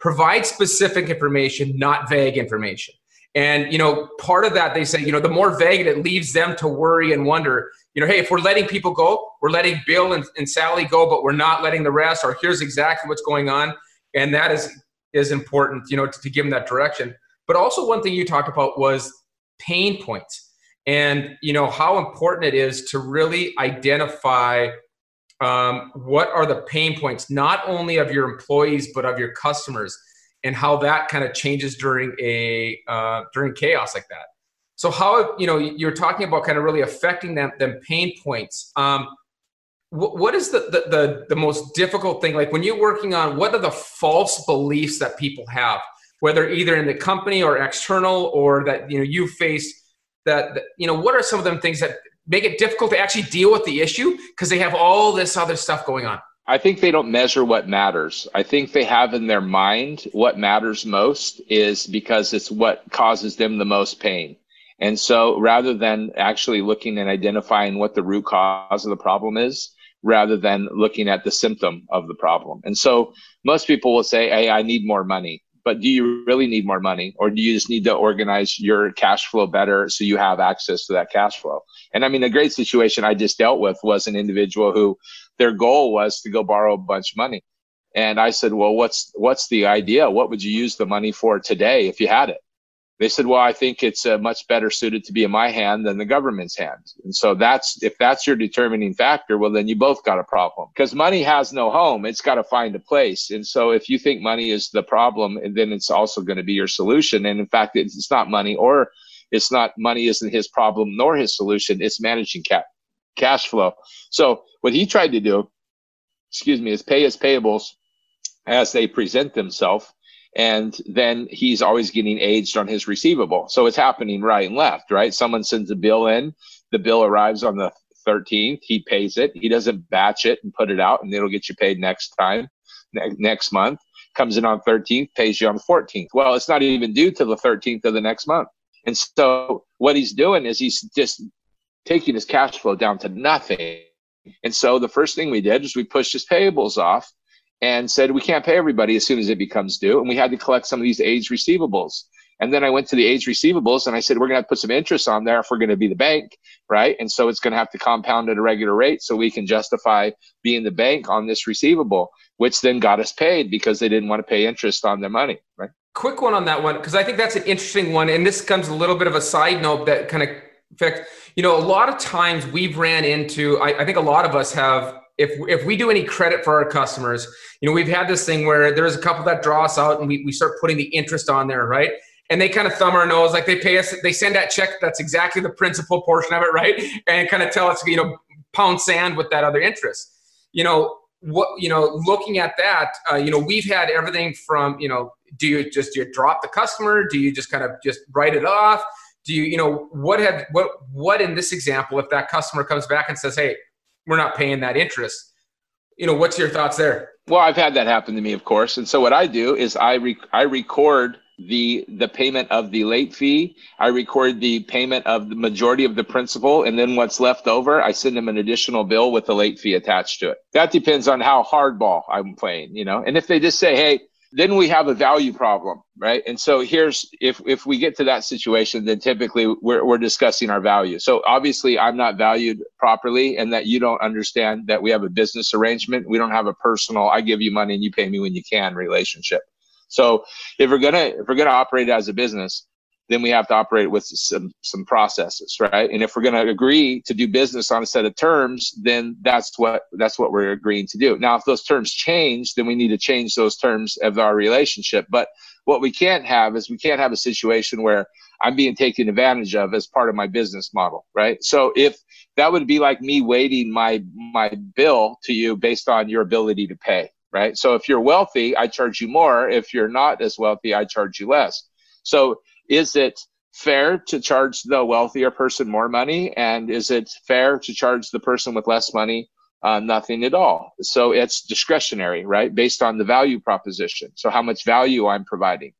provide 0.00 0.46
specific 0.46 1.10
information, 1.10 1.76
not 1.76 2.08
vague 2.08 2.38
information. 2.38 2.94
And 3.34 3.72
you 3.72 3.78
know, 3.78 4.08
part 4.18 4.44
of 4.44 4.54
that 4.54 4.74
they 4.74 4.84
say, 4.84 5.00
you 5.00 5.12
know, 5.12 5.20
the 5.20 5.28
more 5.28 5.58
vague 5.58 5.86
it 5.86 6.02
leaves 6.02 6.32
them 6.32 6.56
to 6.56 6.68
worry 6.68 7.12
and 7.12 7.24
wonder, 7.26 7.70
you 7.94 8.00
know, 8.00 8.06
hey, 8.06 8.18
if 8.18 8.30
we're 8.30 8.38
letting 8.38 8.66
people 8.66 8.92
go, 8.92 9.28
we're 9.42 9.50
letting 9.50 9.80
Bill 9.86 10.12
and, 10.12 10.24
and 10.36 10.48
Sally 10.48 10.84
go, 10.84 11.08
but 11.08 11.22
we're 11.22 11.32
not 11.32 11.62
letting 11.62 11.82
the 11.82 11.92
rest, 11.92 12.24
or 12.24 12.36
here's 12.40 12.60
exactly 12.60 13.08
what's 13.08 13.22
going 13.22 13.48
on. 13.48 13.74
And 14.14 14.34
that 14.34 14.50
is 14.50 14.70
is 15.12 15.30
important, 15.30 15.84
you 15.90 15.96
know, 15.96 16.06
to, 16.06 16.20
to 16.20 16.30
give 16.30 16.44
them 16.44 16.50
that 16.50 16.66
direction. 16.66 17.14
But 17.46 17.56
also 17.56 17.86
one 17.86 18.02
thing 18.02 18.12
you 18.12 18.24
talked 18.24 18.48
about 18.48 18.78
was 18.78 19.12
pain 19.58 20.02
points 20.02 20.48
and 20.88 21.36
you 21.42 21.52
know 21.52 21.68
how 21.68 21.98
important 21.98 22.44
it 22.44 22.54
is 22.54 22.90
to 22.90 22.98
really 22.98 23.54
identify 23.58 24.68
um, 25.40 25.92
what 25.94 26.28
are 26.30 26.46
the 26.46 26.62
pain 26.62 26.98
points 26.98 27.30
not 27.30 27.60
only 27.68 27.98
of 27.98 28.10
your 28.10 28.28
employees 28.28 28.88
but 28.94 29.04
of 29.04 29.18
your 29.18 29.32
customers 29.32 29.96
and 30.44 30.54
how 30.54 30.76
that 30.76 31.08
kind 31.08 31.24
of 31.24 31.34
changes 31.34 31.76
during 31.76 32.12
a 32.20 32.78
uh, 32.86 33.24
during 33.32 33.54
chaos 33.54 33.94
like 33.94 34.08
that. 34.08 34.26
So 34.76 34.90
how 34.90 35.36
you 35.38 35.46
know 35.46 35.58
you're 35.58 35.94
talking 35.94 36.26
about 36.26 36.44
kind 36.44 36.58
of 36.58 36.64
really 36.64 36.82
affecting 36.82 37.34
them 37.34 37.52
them 37.58 37.80
pain 37.86 38.14
points. 38.22 38.72
Um, 38.76 39.08
what 39.90 40.34
is 40.34 40.50
the, 40.50 40.60
the, 40.60 40.84
the 40.90 41.24
the 41.30 41.36
most 41.36 41.74
difficult 41.74 42.20
thing 42.20 42.34
like 42.34 42.52
when 42.52 42.62
you're 42.62 42.78
working 42.78 43.14
on 43.14 43.36
what 43.36 43.54
are 43.54 43.60
the 43.60 43.70
false 43.70 44.44
beliefs 44.44 44.98
that 44.98 45.18
people 45.18 45.46
have? 45.48 45.80
Whether 46.20 46.48
either 46.50 46.76
in 46.76 46.86
the 46.86 46.94
company 46.94 47.42
or 47.42 47.58
external 47.58 48.26
or 48.34 48.64
that 48.64 48.90
you 48.90 48.98
know 48.98 49.04
you 49.04 49.26
face 49.26 49.94
that, 50.26 50.54
that 50.54 50.64
you 50.76 50.86
know 50.86 50.94
what 50.94 51.14
are 51.14 51.22
some 51.22 51.38
of 51.38 51.44
them 51.44 51.58
things 51.58 51.80
that 51.80 51.98
make 52.26 52.44
it 52.44 52.58
difficult 52.58 52.90
to 52.90 52.98
actually 52.98 53.22
deal 53.22 53.50
with 53.50 53.64
the 53.64 53.80
issue? 53.80 54.16
Because 54.30 54.48
they 54.48 54.58
have 54.58 54.74
all 54.74 55.12
this 55.12 55.36
other 55.36 55.56
stuff 55.56 55.86
going 55.86 56.06
on 56.06 56.20
I 56.48 56.56
think 56.56 56.80
they 56.80 56.90
don't 56.90 57.10
measure 57.10 57.44
what 57.44 57.68
matters. 57.68 58.26
I 58.34 58.42
think 58.42 58.72
they 58.72 58.84
have 58.84 59.12
in 59.12 59.26
their 59.26 59.42
mind 59.42 60.06
what 60.12 60.38
matters 60.38 60.86
most 60.86 61.42
is 61.50 61.86
because 61.86 62.32
it's 62.32 62.50
what 62.50 62.90
causes 62.90 63.36
them 63.36 63.58
the 63.58 63.66
most 63.66 64.00
pain. 64.00 64.34
And 64.80 64.98
so 64.98 65.38
rather 65.38 65.74
than 65.74 66.10
actually 66.16 66.62
looking 66.62 66.96
and 66.96 67.10
identifying 67.10 67.78
what 67.78 67.94
the 67.94 68.02
root 68.02 68.24
cause 68.24 68.86
of 68.86 68.90
the 68.90 68.96
problem 68.96 69.36
is, 69.36 69.74
rather 70.02 70.38
than 70.38 70.68
looking 70.72 71.08
at 71.08 71.22
the 71.22 71.30
symptom 71.30 71.86
of 71.90 72.08
the 72.08 72.14
problem. 72.14 72.62
And 72.64 72.78
so 72.78 73.12
most 73.44 73.66
people 73.66 73.94
will 73.94 74.04
say, 74.04 74.30
Hey, 74.30 74.48
I 74.48 74.62
need 74.62 74.86
more 74.86 75.04
money 75.04 75.42
but 75.68 75.80
do 75.80 75.88
you 75.90 76.24
really 76.26 76.46
need 76.46 76.66
more 76.66 76.80
money 76.80 77.14
or 77.18 77.28
do 77.28 77.42
you 77.42 77.52
just 77.52 77.68
need 77.68 77.84
to 77.84 77.92
organize 77.92 78.58
your 78.58 78.90
cash 78.92 79.26
flow 79.26 79.46
better 79.46 79.86
so 79.90 80.02
you 80.02 80.16
have 80.16 80.40
access 80.40 80.86
to 80.86 80.94
that 80.94 81.10
cash 81.10 81.36
flow 81.36 81.60
and 81.92 82.06
i 82.06 82.08
mean 82.08 82.22
a 82.22 82.30
great 82.30 82.54
situation 82.54 83.04
i 83.04 83.12
just 83.12 83.36
dealt 83.36 83.60
with 83.60 83.78
was 83.82 84.06
an 84.06 84.16
individual 84.16 84.72
who 84.72 84.96
their 85.38 85.52
goal 85.52 85.92
was 85.92 86.20
to 86.20 86.30
go 86.30 86.42
borrow 86.42 86.74
a 86.74 86.78
bunch 86.78 87.12
of 87.12 87.16
money 87.16 87.42
and 87.94 88.20
i 88.20 88.30
said 88.30 88.52
well 88.52 88.74
what's 88.74 89.10
what's 89.14 89.48
the 89.48 89.66
idea 89.66 90.10
what 90.10 90.30
would 90.30 90.42
you 90.42 90.50
use 90.50 90.76
the 90.76 90.86
money 90.86 91.12
for 91.12 91.38
today 91.38 91.88
if 91.88 92.00
you 92.00 92.08
had 92.08 92.28
it 92.30 92.38
they 92.98 93.08
said, 93.08 93.26
well, 93.26 93.40
I 93.40 93.52
think 93.52 93.82
it's 93.82 94.04
uh, 94.06 94.18
much 94.18 94.46
better 94.48 94.70
suited 94.70 95.04
to 95.04 95.12
be 95.12 95.22
in 95.22 95.30
my 95.30 95.50
hand 95.50 95.86
than 95.86 95.98
the 95.98 96.04
government's 96.04 96.58
hand. 96.58 96.84
And 97.04 97.14
so 97.14 97.34
that's, 97.34 97.80
if 97.82 97.96
that's 97.98 98.26
your 98.26 98.34
determining 98.34 98.92
factor, 98.92 99.38
well, 99.38 99.52
then 99.52 99.68
you 99.68 99.76
both 99.76 100.02
got 100.04 100.18
a 100.18 100.24
problem 100.24 100.68
because 100.74 100.94
money 100.96 101.22
has 101.22 101.52
no 101.52 101.70
home. 101.70 102.04
It's 102.04 102.20
got 102.20 102.34
to 102.36 102.44
find 102.44 102.74
a 102.74 102.80
place. 102.80 103.30
And 103.30 103.46
so 103.46 103.70
if 103.70 103.88
you 103.88 104.00
think 104.00 104.20
money 104.20 104.50
is 104.50 104.70
the 104.70 104.82
problem, 104.82 105.38
then 105.54 105.72
it's 105.72 105.90
also 105.90 106.22
going 106.22 106.38
to 106.38 106.42
be 106.42 106.54
your 106.54 106.66
solution. 106.66 107.24
And 107.24 107.38
in 107.38 107.46
fact, 107.46 107.76
it's 107.76 108.10
not 108.10 108.30
money 108.30 108.56
or 108.56 108.90
it's 109.30 109.52
not 109.52 109.74
money 109.78 110.08
isn't 110.08 110.32
his 110.32 110.48
problem 110.48 110.96
nor 110.96 111.16
his 111.16 111.36
solution. 111.36 111.80
It's 111.80 112.00
managing 112.00 112.42
cap, 112.42 112.66
cash 113.18 113.48
flow. 113.48 113.72
So 114.10 114.44
what 114.62 114.72
he 114.72 114.86
tried 114.86 115.12
to 115.12 115.20
do, 115.20 115.50
excuse 116.30 116.60
me, 116.60 116.70
is 116.70 116.82
pay 116.82 117.02
his 117.02 117.16
payables 117.16 117.64
as 118.46 118.72
they 118.72 118.86
present 118.86 119.34
themselves 119.34 119.92
and 120.36 120.76
then 120.86 121.26
he's 121.30 121.62
always 121.62 121.90
getting 121.90 122.18
aged 122.18 122.56
on 122.56 122.68
his 122.68 122.86
receivable. 122.86 123.48
So 123.48 123.66
it's 123.66 123.76
happening 123.76 124.22
right 124.22 124.46
and 124.46 124.56
left, 124.56 124.90
right? 124.90 125.12
Someone 125.12 125.42
sends 125.42 125.70
a 125.70 125.76
bill 125.76 126.06
in, 126.06 126.34
the 126.70 126.78
bill 126.78 127.02
arrives 127.02 127.42
on 127.42 127.56
the 127.56 127.72
13th, 128.06 128.60
he 128.62 128.84
pays 128.86 129.16
it. 129.16 129.32
He 129.34 129.48
doesn't 129.48 129.88
batch 129.90 130.26
it 130.26 130.38
and 130.42 130.52
put 130.54 130.70
it 130.70 130.80
out, 130.80 131.02
and 131.02 131.12
it'll 131.12 131.28
get 131.28 131.48
you 131.48 131.54
paid 131.56 131.78
next 131.78 132.10
time, 132.10 132.48
ne- 132.94 133.16
next 133.18 133.52
month. 133.52 133.80
Comes 134.14 134.36
in 134.36 134.44
on 134.44 134.60
13th, 134.60 135.08
pays 135.14 135.40
you 135.40 135.48
on 135.48 135.56
the 135.56 135.62
14th. 135.68 136.08
Well, 136.14 136.34
it's 136.34 136.48
not 136.48 136.62
even 136.62 136.92
due 136.92 137.10
till 137.10 137.28
the 137.28 137.36
13th 137.36 137.84
of 137.84 137.94
the 137.94 138.00
next 138.00 138.26
month. 138.26 138.48
And 138.86 138.96
so 138.96 139.64
what 139.78 139.96
he's 139.96 140.12
doing 140.12 140.46
is 140.46 140.58
he's 140.58 140.80
just 140.96 141.22
taking 141.88 142.14
his 142.14 142.26
cash 142.26 142.58
flow 142.58 142.76
down 142.76 142.98
to 142.98 143.08
nothing. 143.08 143.80
And 144.44 144.54
so 144.54 144.78
the 144.78 144.88
first 144.88 145.16
thing 145.16 145.30
we 145.30 145.40
did 145.40 145.64
is 145.64 145.74
we 145.74 145.84
pushed 145.84 146.12
his 146.12 146.26
payables 146.26 146.76
off 146.76 147.10
and 147.62 147.90
said 147.90 148.10
we 148.10 148.20
can't 148.20 148.44
pay 148.44 148.56
everybody 148.56 148.94
as 148.96 149.06
soon 149.06 149.18
as 149.18 149.30
it 149.30 149.38
becomes 149.38 149.78
due. 149.78 149.98
And 149.98 150.08
we 150.08 150.14
had 150.14 150.30
to 150.30 150.36
collect 150.36 150.66
some 150.66 150.80
of 150.80 150.84
these 150.84 151.00
age 151.00 151.30
receivables. 151.30 152.02
And 152.40 152.54
then 152.54 152.62
i 152.62 152.70
went 152.70 152.86
to 152.88 152.94
the 152.94 153.04
age 153.04 153.26
receivables 153.26 153.88
and 153.88 153.96
i 153.96 154.00
said 154.00 154.16
we're 154.16 154.28
going 154.28 154.38
to, 154.38 154.44
to 154.44 154.48
put 154.48 154.58
some 154.58 154.70
interest 154.70 155.08
on 155.08 155.24
there 155.24 155.40
if 155.40 155.48
we're 155.50 155.58
going 155.58 155.70
to 155.70 155.76
be 155.76 155.88
the 155.88 155.96
bank 155.96 156.38
right? 156.70 156.94
And 157.00 157.10
so 157.10 157.28
it's 157.28 157.40
going 157.40 157.52
to 157.52 157.58
have 157.58 157.70
to 157.70 157.78
compound 157.78 158.28
at 158.28 158.36
a 158.36 158.42
regular 158.42 158.74
rate 158.74 159.02
so 159.02 159.16
we 159.16 159.30
can 159.30 159.46
justify 159.46 160.10
being 160.42 160.62
the 160.62 160.70
bank 160.70 161.08
on 161.08 161.26
this 161.26 161.46
receivable 161.46 162.10
which 162.36 162.60
then 162.60 162.78
got 162.78 163.00
us 163.00 163.12
paid 163.12 163.50
because 163.50 163.80
they 163.80 163.88
didn't 163.88 164.08
want 164.08 164.20
to 164.20 164.30
pay 164.34 164.46
interest 164.46 164.84
on 164.84 165.00
their 165.00 165.10
money 165.10 165.38
right? 165.56 165.70
Quick 165.94 166.22
one 166.22 166.34
on 166.34 166.44
that 166.44 166.62
one 166.62 166.76
because 166.76 166.94
i 166.94 167.02
think 167.02 167.16
that's 167.16 167.34
an 167.34 167.42
interesting 167.42 167.92
one. 167.92 168.08
And 168.08 168.24
this 168.24 168.40
comes 168.40 168.68
a 168.68 168.74
little 168.74 168.94
bit 168.94 169.08
of 169.08 169.16
a 169.16 169.20
side 169.20 169.60
note 169.60 169.86
that 169.86 170.08
kind 170.08 170.22
of 170.22 170.28
affects 170.72 171.10
you 171.36 171.42
know 171.42 171.56
a 171.56 171.60
lot 171.60 171.88
of 171.88 171.98
times 171.98 172.46
we've 172.46 172.76
ran 172.76 173.04
into 173.04 173.58
I, 173.58 173.80
I 173.80 173.84
think 173.84 173.96
a 173.96 174.02
lot 174.02 174.24
of 174.24 174.34
us 174.34 174.52
have 174.52 175.00
if 175.18 175.32
if 175.48 175.66
we 175.66 175.76
do 175.76 175.90
any 175.90 176.04
credit 176.04 176.44
for 176.44 176.62
our 176.62 176.70
customers, 176.70 177.26
you 177.60 177.68
know, 177.68 177.72
we've 177.72 177.88
had 177.88 178.08
this 178.08 178.24
thing 178.24 178.46
where 178.46 178.72
there's 178.74 178.94
a 178.94 179.00
couple 179.00 179.24
that 179.24 179.42
draw 179.42 179.64
us 179.64 179.76
out 179.76 179.98
and 179.98 180.08
we, 180.08 180.24
we 180.24 180.32
start 180.32 180.60
putting 180.60 180.76
the 180.76 180.84
interest 180.84 181.28
on 181.28 181.48
there, 181.48 181.66
right? 181.66 181.90
And 182.30 182.40
they 182.40 182.48
kind 182.48 182.66
of 182.66 182.74
thumb 182.74 182.94
our 182.94 183.06
nose, 183.06 183.32
like 183.32 183.46
they 183.46 183.56
pay 183.56 183.78
us, 183.78 183.94
they 184.02 184.12
send 184.12 184.34
that 184.36 184.50
check 184.50 184.80
that's 184.80 185.00
exactly 185.00 185.42
the 185.42 185.50
principal 185.50 186.02
portion 186.02 186.34
of 186.34 186.42
it, 186.42 186.52
right? 186.52 186.80
And 187.06 187.28
kind 187.28 187.42
of 187.42 187.50
tell 187.50 187.68
us, 187.68 187.84
you 187.86 187.96
know, 187.96 188.16
pound 188.52 188.80
sand 188.80 189.16
with 189.16 189.28
that 189.30 189.44
other 189.44 189.60
interest. 189.60 190.14
You 190.52 190.64
know, 190.64 190.98
what 191.20 191.48
you 191.60 191.68
know, 191.68 192.00
looking 192.06 192.38
at 192.38 192.54
that, 192.58 192.92
uh, 193.10 193.16
you 193.16 193.32
know, 193.32 193.40
we've 193.40 193.64
had 193.64 193.90
everything 193.90 194.34
from, 194.46 194.78
you 194.78 194.88
know, 194.88 195.12
do 195.36 195.48
you 195.48 195.68
just 195.68 195.94
do 195.94 196.00
you 196.00 196.12
drop 196.12 196.42
the 196.42 196.48
customer? 196.48 197.08
Do 197.08 197.18
you 197.18 197.32
just 197.32 197.50
kind 197.50 197.64
of 197.64 197.72
just 197.82 198.00
write 198.12 198.36
it 198.36 198.44
off? 198.44 198.84
Do 199.28 199.34
you, 199.34 199.42
you 199.42 199.58
know, 199.58 199.88
what 199.92 200.20
have 200.20 200.46
what 200.52 200.68
what 200.90 201.20
in 201.20 201.34
this 201.34 201.52
example, 201.52 201.98
if 201.98 202.08
that 202.08 202.28
customer 202.28 202.64
comes 202.64 202.86
back 202.86 203.10
and 203.10 203.18
says, 203.18 203.36
hey, 203.36 203.56
we're 204.06 204.16
not 204.16 204.34
paying 204.34 204.60
that 204.60 204.74
interest. 204.76 205.34
You 205.98 206.06
know, 206.06 206.14
what's 206.14 206.38
your 206.38 206.48
thoughts 206.48 206.78
there? 206.78 207.10
Well, 207.28 207.40
I've 207.40 207.56
had 207.56 207.74
that 207.74 207.86
happen 207.86 208.14
to 208.14 208.22
me, 208.22 208.32
of 208.32 208.44
course. 208.44 208.78
And 208.78 208.88
so 208.88 209.02
what 209.02 209.12
I 209.12 209.26
do 209.26 209.54
is 209.54 209.76
I 209.76 209.96
rec- 209.96 210.28
I 210.32 210.42
record 210.42 211.18
the 211.38 211.84
the 211.88 212.08
payment 212.08 212.50
of 212.50 212.70
the 212.70 212.84
late 212.84 213.14
fee. 213.14 213.54
I 213.78 213.88
record 213.88 214.40
the 214.40 214.60
payment 214.60 215.06
of 215.06 215.28
the 215.28 215.34
majority 215.34 215.84
of 215.84 215.94
the 215.94 216.04
principal, 216.04 216.64
and 216.64 216.78
then 216.78 216.96
what's 216.96 217.20
left 217.20 217.46
over, 217.46 217.82
I 217.82 217.92
send 217.92 218.16
them 218.16 218.28
an 218.28 218.38
additional 218.38 218.84
bill 218.84 219.12
with 219.12 219.26
the 219.26 219.34
late 219.34 219.58
fee 219.58 219.74
attached 219.74 220.20
to 220.20 220.30
it. 220.30 220.38
That 220.54 220.70
depends 220.70 221.06
on 221.06 221.20
how 221.20 221.42
hardball 221.42 222.04
I'm 222.10 222.34
playing, 222.34 222.74
you 222.74 222.86
know. 222.86 223.04
And 223.06 223.18
if 223.18 223.26
they 223.26 223.38
just 223.38 223.58
say, 223.58 223.76
"Hey, 223.76 224.00
then 224.32 224.56
we 224.56 224.68
have 224.68 224.88
a 224.88 224.94
value 224.94 225.32
problem, 225.32 225.80
right? 225.96 226.22
And 226.26 226.38
so 226.38 226.60
here's 226.60 227.08
if 227.20 227.40
if 227.46 227.64
we 227.64 227.78
get 227.78 227.96
to 227.96 228.04
that 228.04 228.24
situation, 228.24 228.84
then 228.84 228.98
typically 228.98 229.46
we're 229.62 229.84
we're 229.84 229.98
discussing 229.98 230.50
our 230.50 230.60
value. 230.60 230.98
So 230.98 231.22
obviously 231.26 231.78
I'm 231.78 231.96
not 231.96 232.18
valued 232.18 232.62
properly 232.78 233.38
and 233.38 233.52
that 233.52 233.66
you 233.66 233.80
don't 233.80 234.00
understand 234.02 234.66
that 234.66 234.82
we 234.82 234.90
have 234.90 235.02
a 235.02 235.08
business 235.08 235.54
arrangement. 235.54 236.08
We 236.08 236.18
don't 236.18 236.30
have 236.30 236.46
a 236.46 236.54
personal 236.54 237.08
I 237.08 237.22
give 237.22 237.40
you 237.40 237.50
money 237.50 237.74
and 237.74 237.82
you 237.82 237.90
pay 237.90 238.08
me 238.08 238.20
when 238.20 238.34
you 238.34 238.42
can 238.50 238.74
relationship. 238.74 239.42
So 239.88 240.24
if 240.58 240.70
we're 240.70 240.78
gonna 240.78 240.98
if 240.98 241.26
we're 241.26 241.34
gonna 241.34 241.50
operate 241.50 241.88
as 241.88 242.08
a 242.08 242.12
business, 242.12 242.66
then 243.08 243.22
we 243.22 243.30
have 243.30 243.48
to 243.48 243.54
operate 243.54 243.90
with 243.90 244.04
some 244.04 244.50
some 244.62 244.84
processes 244.84 245.56
right? 245.60 245.90
And 245.90 246.02
if 246.02 246.14
we're 246.14 246.22
going 246.22 246.34
to 246.34 246.50
agree 246.50 247.02
to 247.06 247.14
do 247.14 247.26
business 247.28 247.70
on 247.70 247.82
a 247.82 247.86
set 247.86 248.04
of 248.04 248.14
terms 248.16 248.72
then 248.82 249.16
that's 249.22 249.58
what 249.58 249.82
that's 249.92 250.18
what 250.18 250.32
we're 250.32 250.52
agreeing 250.52 250.86
to 250.88 250.98
do. 250.98 251.18
Now 251.18 251.36
if 251.36 251.44
those 251.44 251.64
terms 251.64 251.92
change 251.92 252.54
then 252.54 252.66
we 252.66 252.74
need 252.74 252.88
to 252.88 252.98
change 252.98 253.34
those 253.34 253.56
terms 253.56 253.96
of 253.98 254.18
our 254.18 254.34
relationship. 254.34 255.06
But 255.10 255.28
what 255.64 255.80
we 255.80 255.90
can't 255.90 256.24
have 256.24 256.56
is 256.56 256.70
we 256.70 256.78
can't 256.78 257.00
have 257.00 257.12
a 257.12 257.16
situation 257.16 257.82
where 257.82 258.06
i'm 258.42 258.56
being 258.56 258.74
taken 258.74 259.08
advantage 259.08 259.54
of 259.54 259.74
as 259.74 259.86
part 259.86 260.08
of 260.08 260.14
my 260.14 260.26
business 260.26 260.72
model 260.72 261.04
right? 261.14 261.42
So 261.42 261.72
if 261.76 261.96
that 262.36 262.52
would 262.52 262.66
be 262.66 262.78
like 262.78 263.00
me 263.00 263.20
weighting 263.20 263.72
my 263.72 264.02
my 264.14 264.50
bill 264.76 265.18
to 265.24 265.32
you 265.32 265.56
based 265.56 265.88
on 265.88 266.08
your 266.08 266.22
ability 266.22 266.66
to 266.68 266.76
pay 266.76 267.10
right? 267.32 267.56
So 267.58 267.74
if 267.74 267.88
you're 267.88 268.00
wealthy 268.00 268.56
i 268.56 268.66
charge 268.66 269.00
you 269.00 269.08
more. 269.08 269.48
If 269.48 269.74
you're 269.74 269.88
not 269.88 270.22
as 270.22 270.38
wealthy 270.38 270.74
i 270.74 270.84
charge 270.84 271.20
you 271.20 271.28
less. 271.28 271.64
So 272.02 272.40
is 272.68 272.96
it 272.96 273.18
fair 273.52 273.98
to 273.98 274.20
charge 274.20 274.62
the 274.62 274.84
wealthier 274.84 275.30
person 275.30 275.68
more 275.68 275.88
money? 275.88 276.36
And 276.36 276.70
is 276.70 276.90
it 276.90 277.10
fair 277.26 277.58
to 277.58 277.74
charge 277.74 278.10
the 278.10 278.20
person 278.20 278.54
with 278.54 278.66
less 278.66 278.94
money? 278.94 279.28
Uh, 279.62 279.80
nothing 279.80 280.22
at 280.22 280.34
all. 280.34 280.72
So 280.80 281.10
it's 281.10 281.42
discretionary 281.42 282.24
right? 282.24 282.54
Based 282.54 282.80
on 282.82 282.96
the 282.96 283.04
value 283.04 283.40
proposition. 283.40 284.12
So 284.14 284.30
how 284.30 284.42
much 284.42 284.64
value 284.64 285.08
i'm 285.08 285.24
providing. 285.24 285.72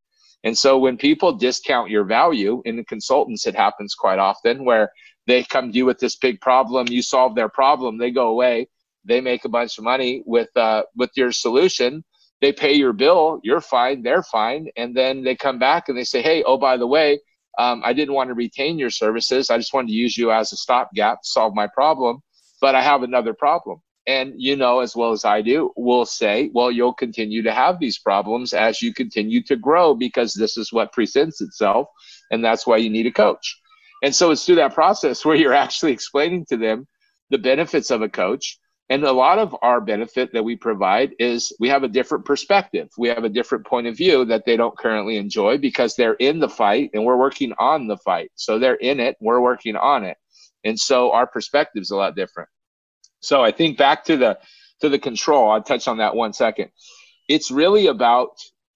And 0.42 0.57
so 0.59 0.78
when 0.78 0.97
people 0.97 1.33
discount 1.33 1.90
your 1.90 2.04
value 2.04 2.62
in 2.64 2.76
the 2.76 2.85
consultants 2.85 3.47
it 3.47 3.54
happens 3.54 3.95
quite 3.95 4.18
often 4.18 4.64
where 4.64 4.90
they 5.28 5.45
come 5.45 5.71
to 5.71 5.78
you 5.78 5.87
with 5.87 5.99
this 6.00 6.16
big 6.16 6.40
problem 6.40 6.88
you 6.88 7.02
solve 7.02 7.37
their 7.37 7.49
problem 7.49 7.99
they 7.99 8.11
go 8.11 8.28
away 8.28 8.68
they 9.04 9.21
make 9.21 9.45
a 9.45 9.49
bunch 9.49 9.78
of 9.78 9.85
money 9.85 10.23
with 10.26 10.49
uh, 10.57 10.83
with 10.97 11.11
your 11.16 11.33
solution 11.33 12.04
they 12.40 12.52
pay 12.52 12.73
your 12.73 12.92
bill, 12.92 13.40
you're 13.42 13.61
fine, 13.61 14.02
they're 14.02 14.23
fine, 14.23 14.68
and 14.76 14.97
then 14.97 15.25
they 15.25 15.35
come 15.35 15.59
back 15.59 15.88
and 15.88 15.99
they 15.99 16.04
say, 16.04 16.23
hey, 16.23 16.42
oh 16.45 16.57
by 16.57 16.76
the 16.76 16.87
way, 16.87 17.18
um, 17.59 17.83
I 17.85 17.92
didn't 17.92 18.14
want 18.14 18.28
to 18.28 18.35
retain 18.35 18.78
your 18.78 18.90
services. 18.90 19.50
I 19.50 19.59
just 19.59 19.75
wanted 19.75 19.88
to 19.88 19.95
use 19.95 20.16
you 20.16 20.30
as 20.30 20.52
a 20.52 20.57
stopgap 20.57 21.23
to 21.23 21.28
solve 21.28 21.54
my 21.54 21.66
problem, 21.66 22.21
but 22.61 22.75
I 22.75 22.83
have 22.83 23.02
another 23.02 23.35
problem. 23.35 23.83
And 24.07 24.35
you 24.37 24.57
know 24.57 24.80
as 24.80 24.97
well 24.97 25.12
as 25.12 25.25
I 25.25 25.42
do, 25.42 25.73
we'll 25.76 26.07
say, 26.07 26.50
well, 26.54 26.71
you'll 26.71 26.95
continue 26.95 27.42
to 27.42 27.52
have 27.52 27.78
these 27.78 27.99
problems 27.99 28.54
as 28.54 28.80
you 28.80 28.95
continue 28.95 29.42
to 29.42 29.57
grow 29.57 29.95
because 29.95 30.33
this 30.33 30.57
is 30.57 30.73
what 30.73 30.92
presents 30.92 31.40
itself, 31.40 31.88
and 32.30 32.42
that's 32.42 32.66
why 32.66 32.78
you 32.78 32.88
need 32.88 33.07
a 33.07 33.12
coach. 33.12 33.61
And 34.02 34.14
so 34.14 34.30
it's 34.30 34.47
through 34.47 34.57
that 34.57 34.75
process 34.75 35.25
where 35.25 35.37
you're 35.37 35.52
actually 35.52 35.92
explaining 35.92 36.47
to 36.47 36.57
them 36.57 36.87
the 37.30 37.38
benefits 37.38 37.90
of 37.90 38.00
a 38.00 38.09
coach 38.09 38.59
and 38.90 39.04
a 39.04 39.12
lot 39.12 39.38
of 39.38 39.54
our 39.61 39.80
benefit 39.80 40.33
that 40.33 40.45
we 40.45 40.57
provide 40.57 41.14
is 41.18 41.52
we 41.61 41.68
have 41.68 41.83
a 41.83 41.88
different 41.88 42.25
perspective. 42.25 42.88
We 42.97 43.09
have 43.09 43.25
a 43.25 43.28
different 43.28 43.66
point 43.66 43.87
of 43.87 43.97
view 43.97 44.25
that 44.26 44.47
they 44.47 44.57
don't 44.57 44.76
currently 44.78 45.16
enjoy 45.16 45.59
because 45.59 45.95
they're 45.95 46.14
in 46.14 46.38
the 46.38 46.49
fight 46.49 46.90
and 46.95 47.04
we're 47.04 47.18
working 47.18 47.52
on 47.59 47.87
the 47.87 47.99
fight. 47.99 48.30
So 48.35 48.59
they're 48.59 48.75
in 48.75 48.99
it, 48.99 49.16
we're 49.21 49.40
working 49.40 49.76
on 49.76 50.04
it. 50.04 50.16
And 50.64 50.78
so 50.78 51.12
our 51.12 51.26
perspective 51.26 51.83
is 51.83 51.90
a 51.90 51.97
lot 51.97 52.16
different. 52.16 52.49
So 53.21 53.42
I 53.42 53.52
think 53.52 53.76
back 53.76 54.04
to 54.04 54.16
the 54.16 54.38
to 54.80 54.88
the 54.88 54.99
control, 54.99 55.50
I'll 55.50 55.62
touch 55.62 55.88
on 55.88 55.99
that 55.99 56.14
one 56.14 56.33
second. 56.33 56.71
It's 57.28 57.50
really 57.50 57.88
about 57.88 58.30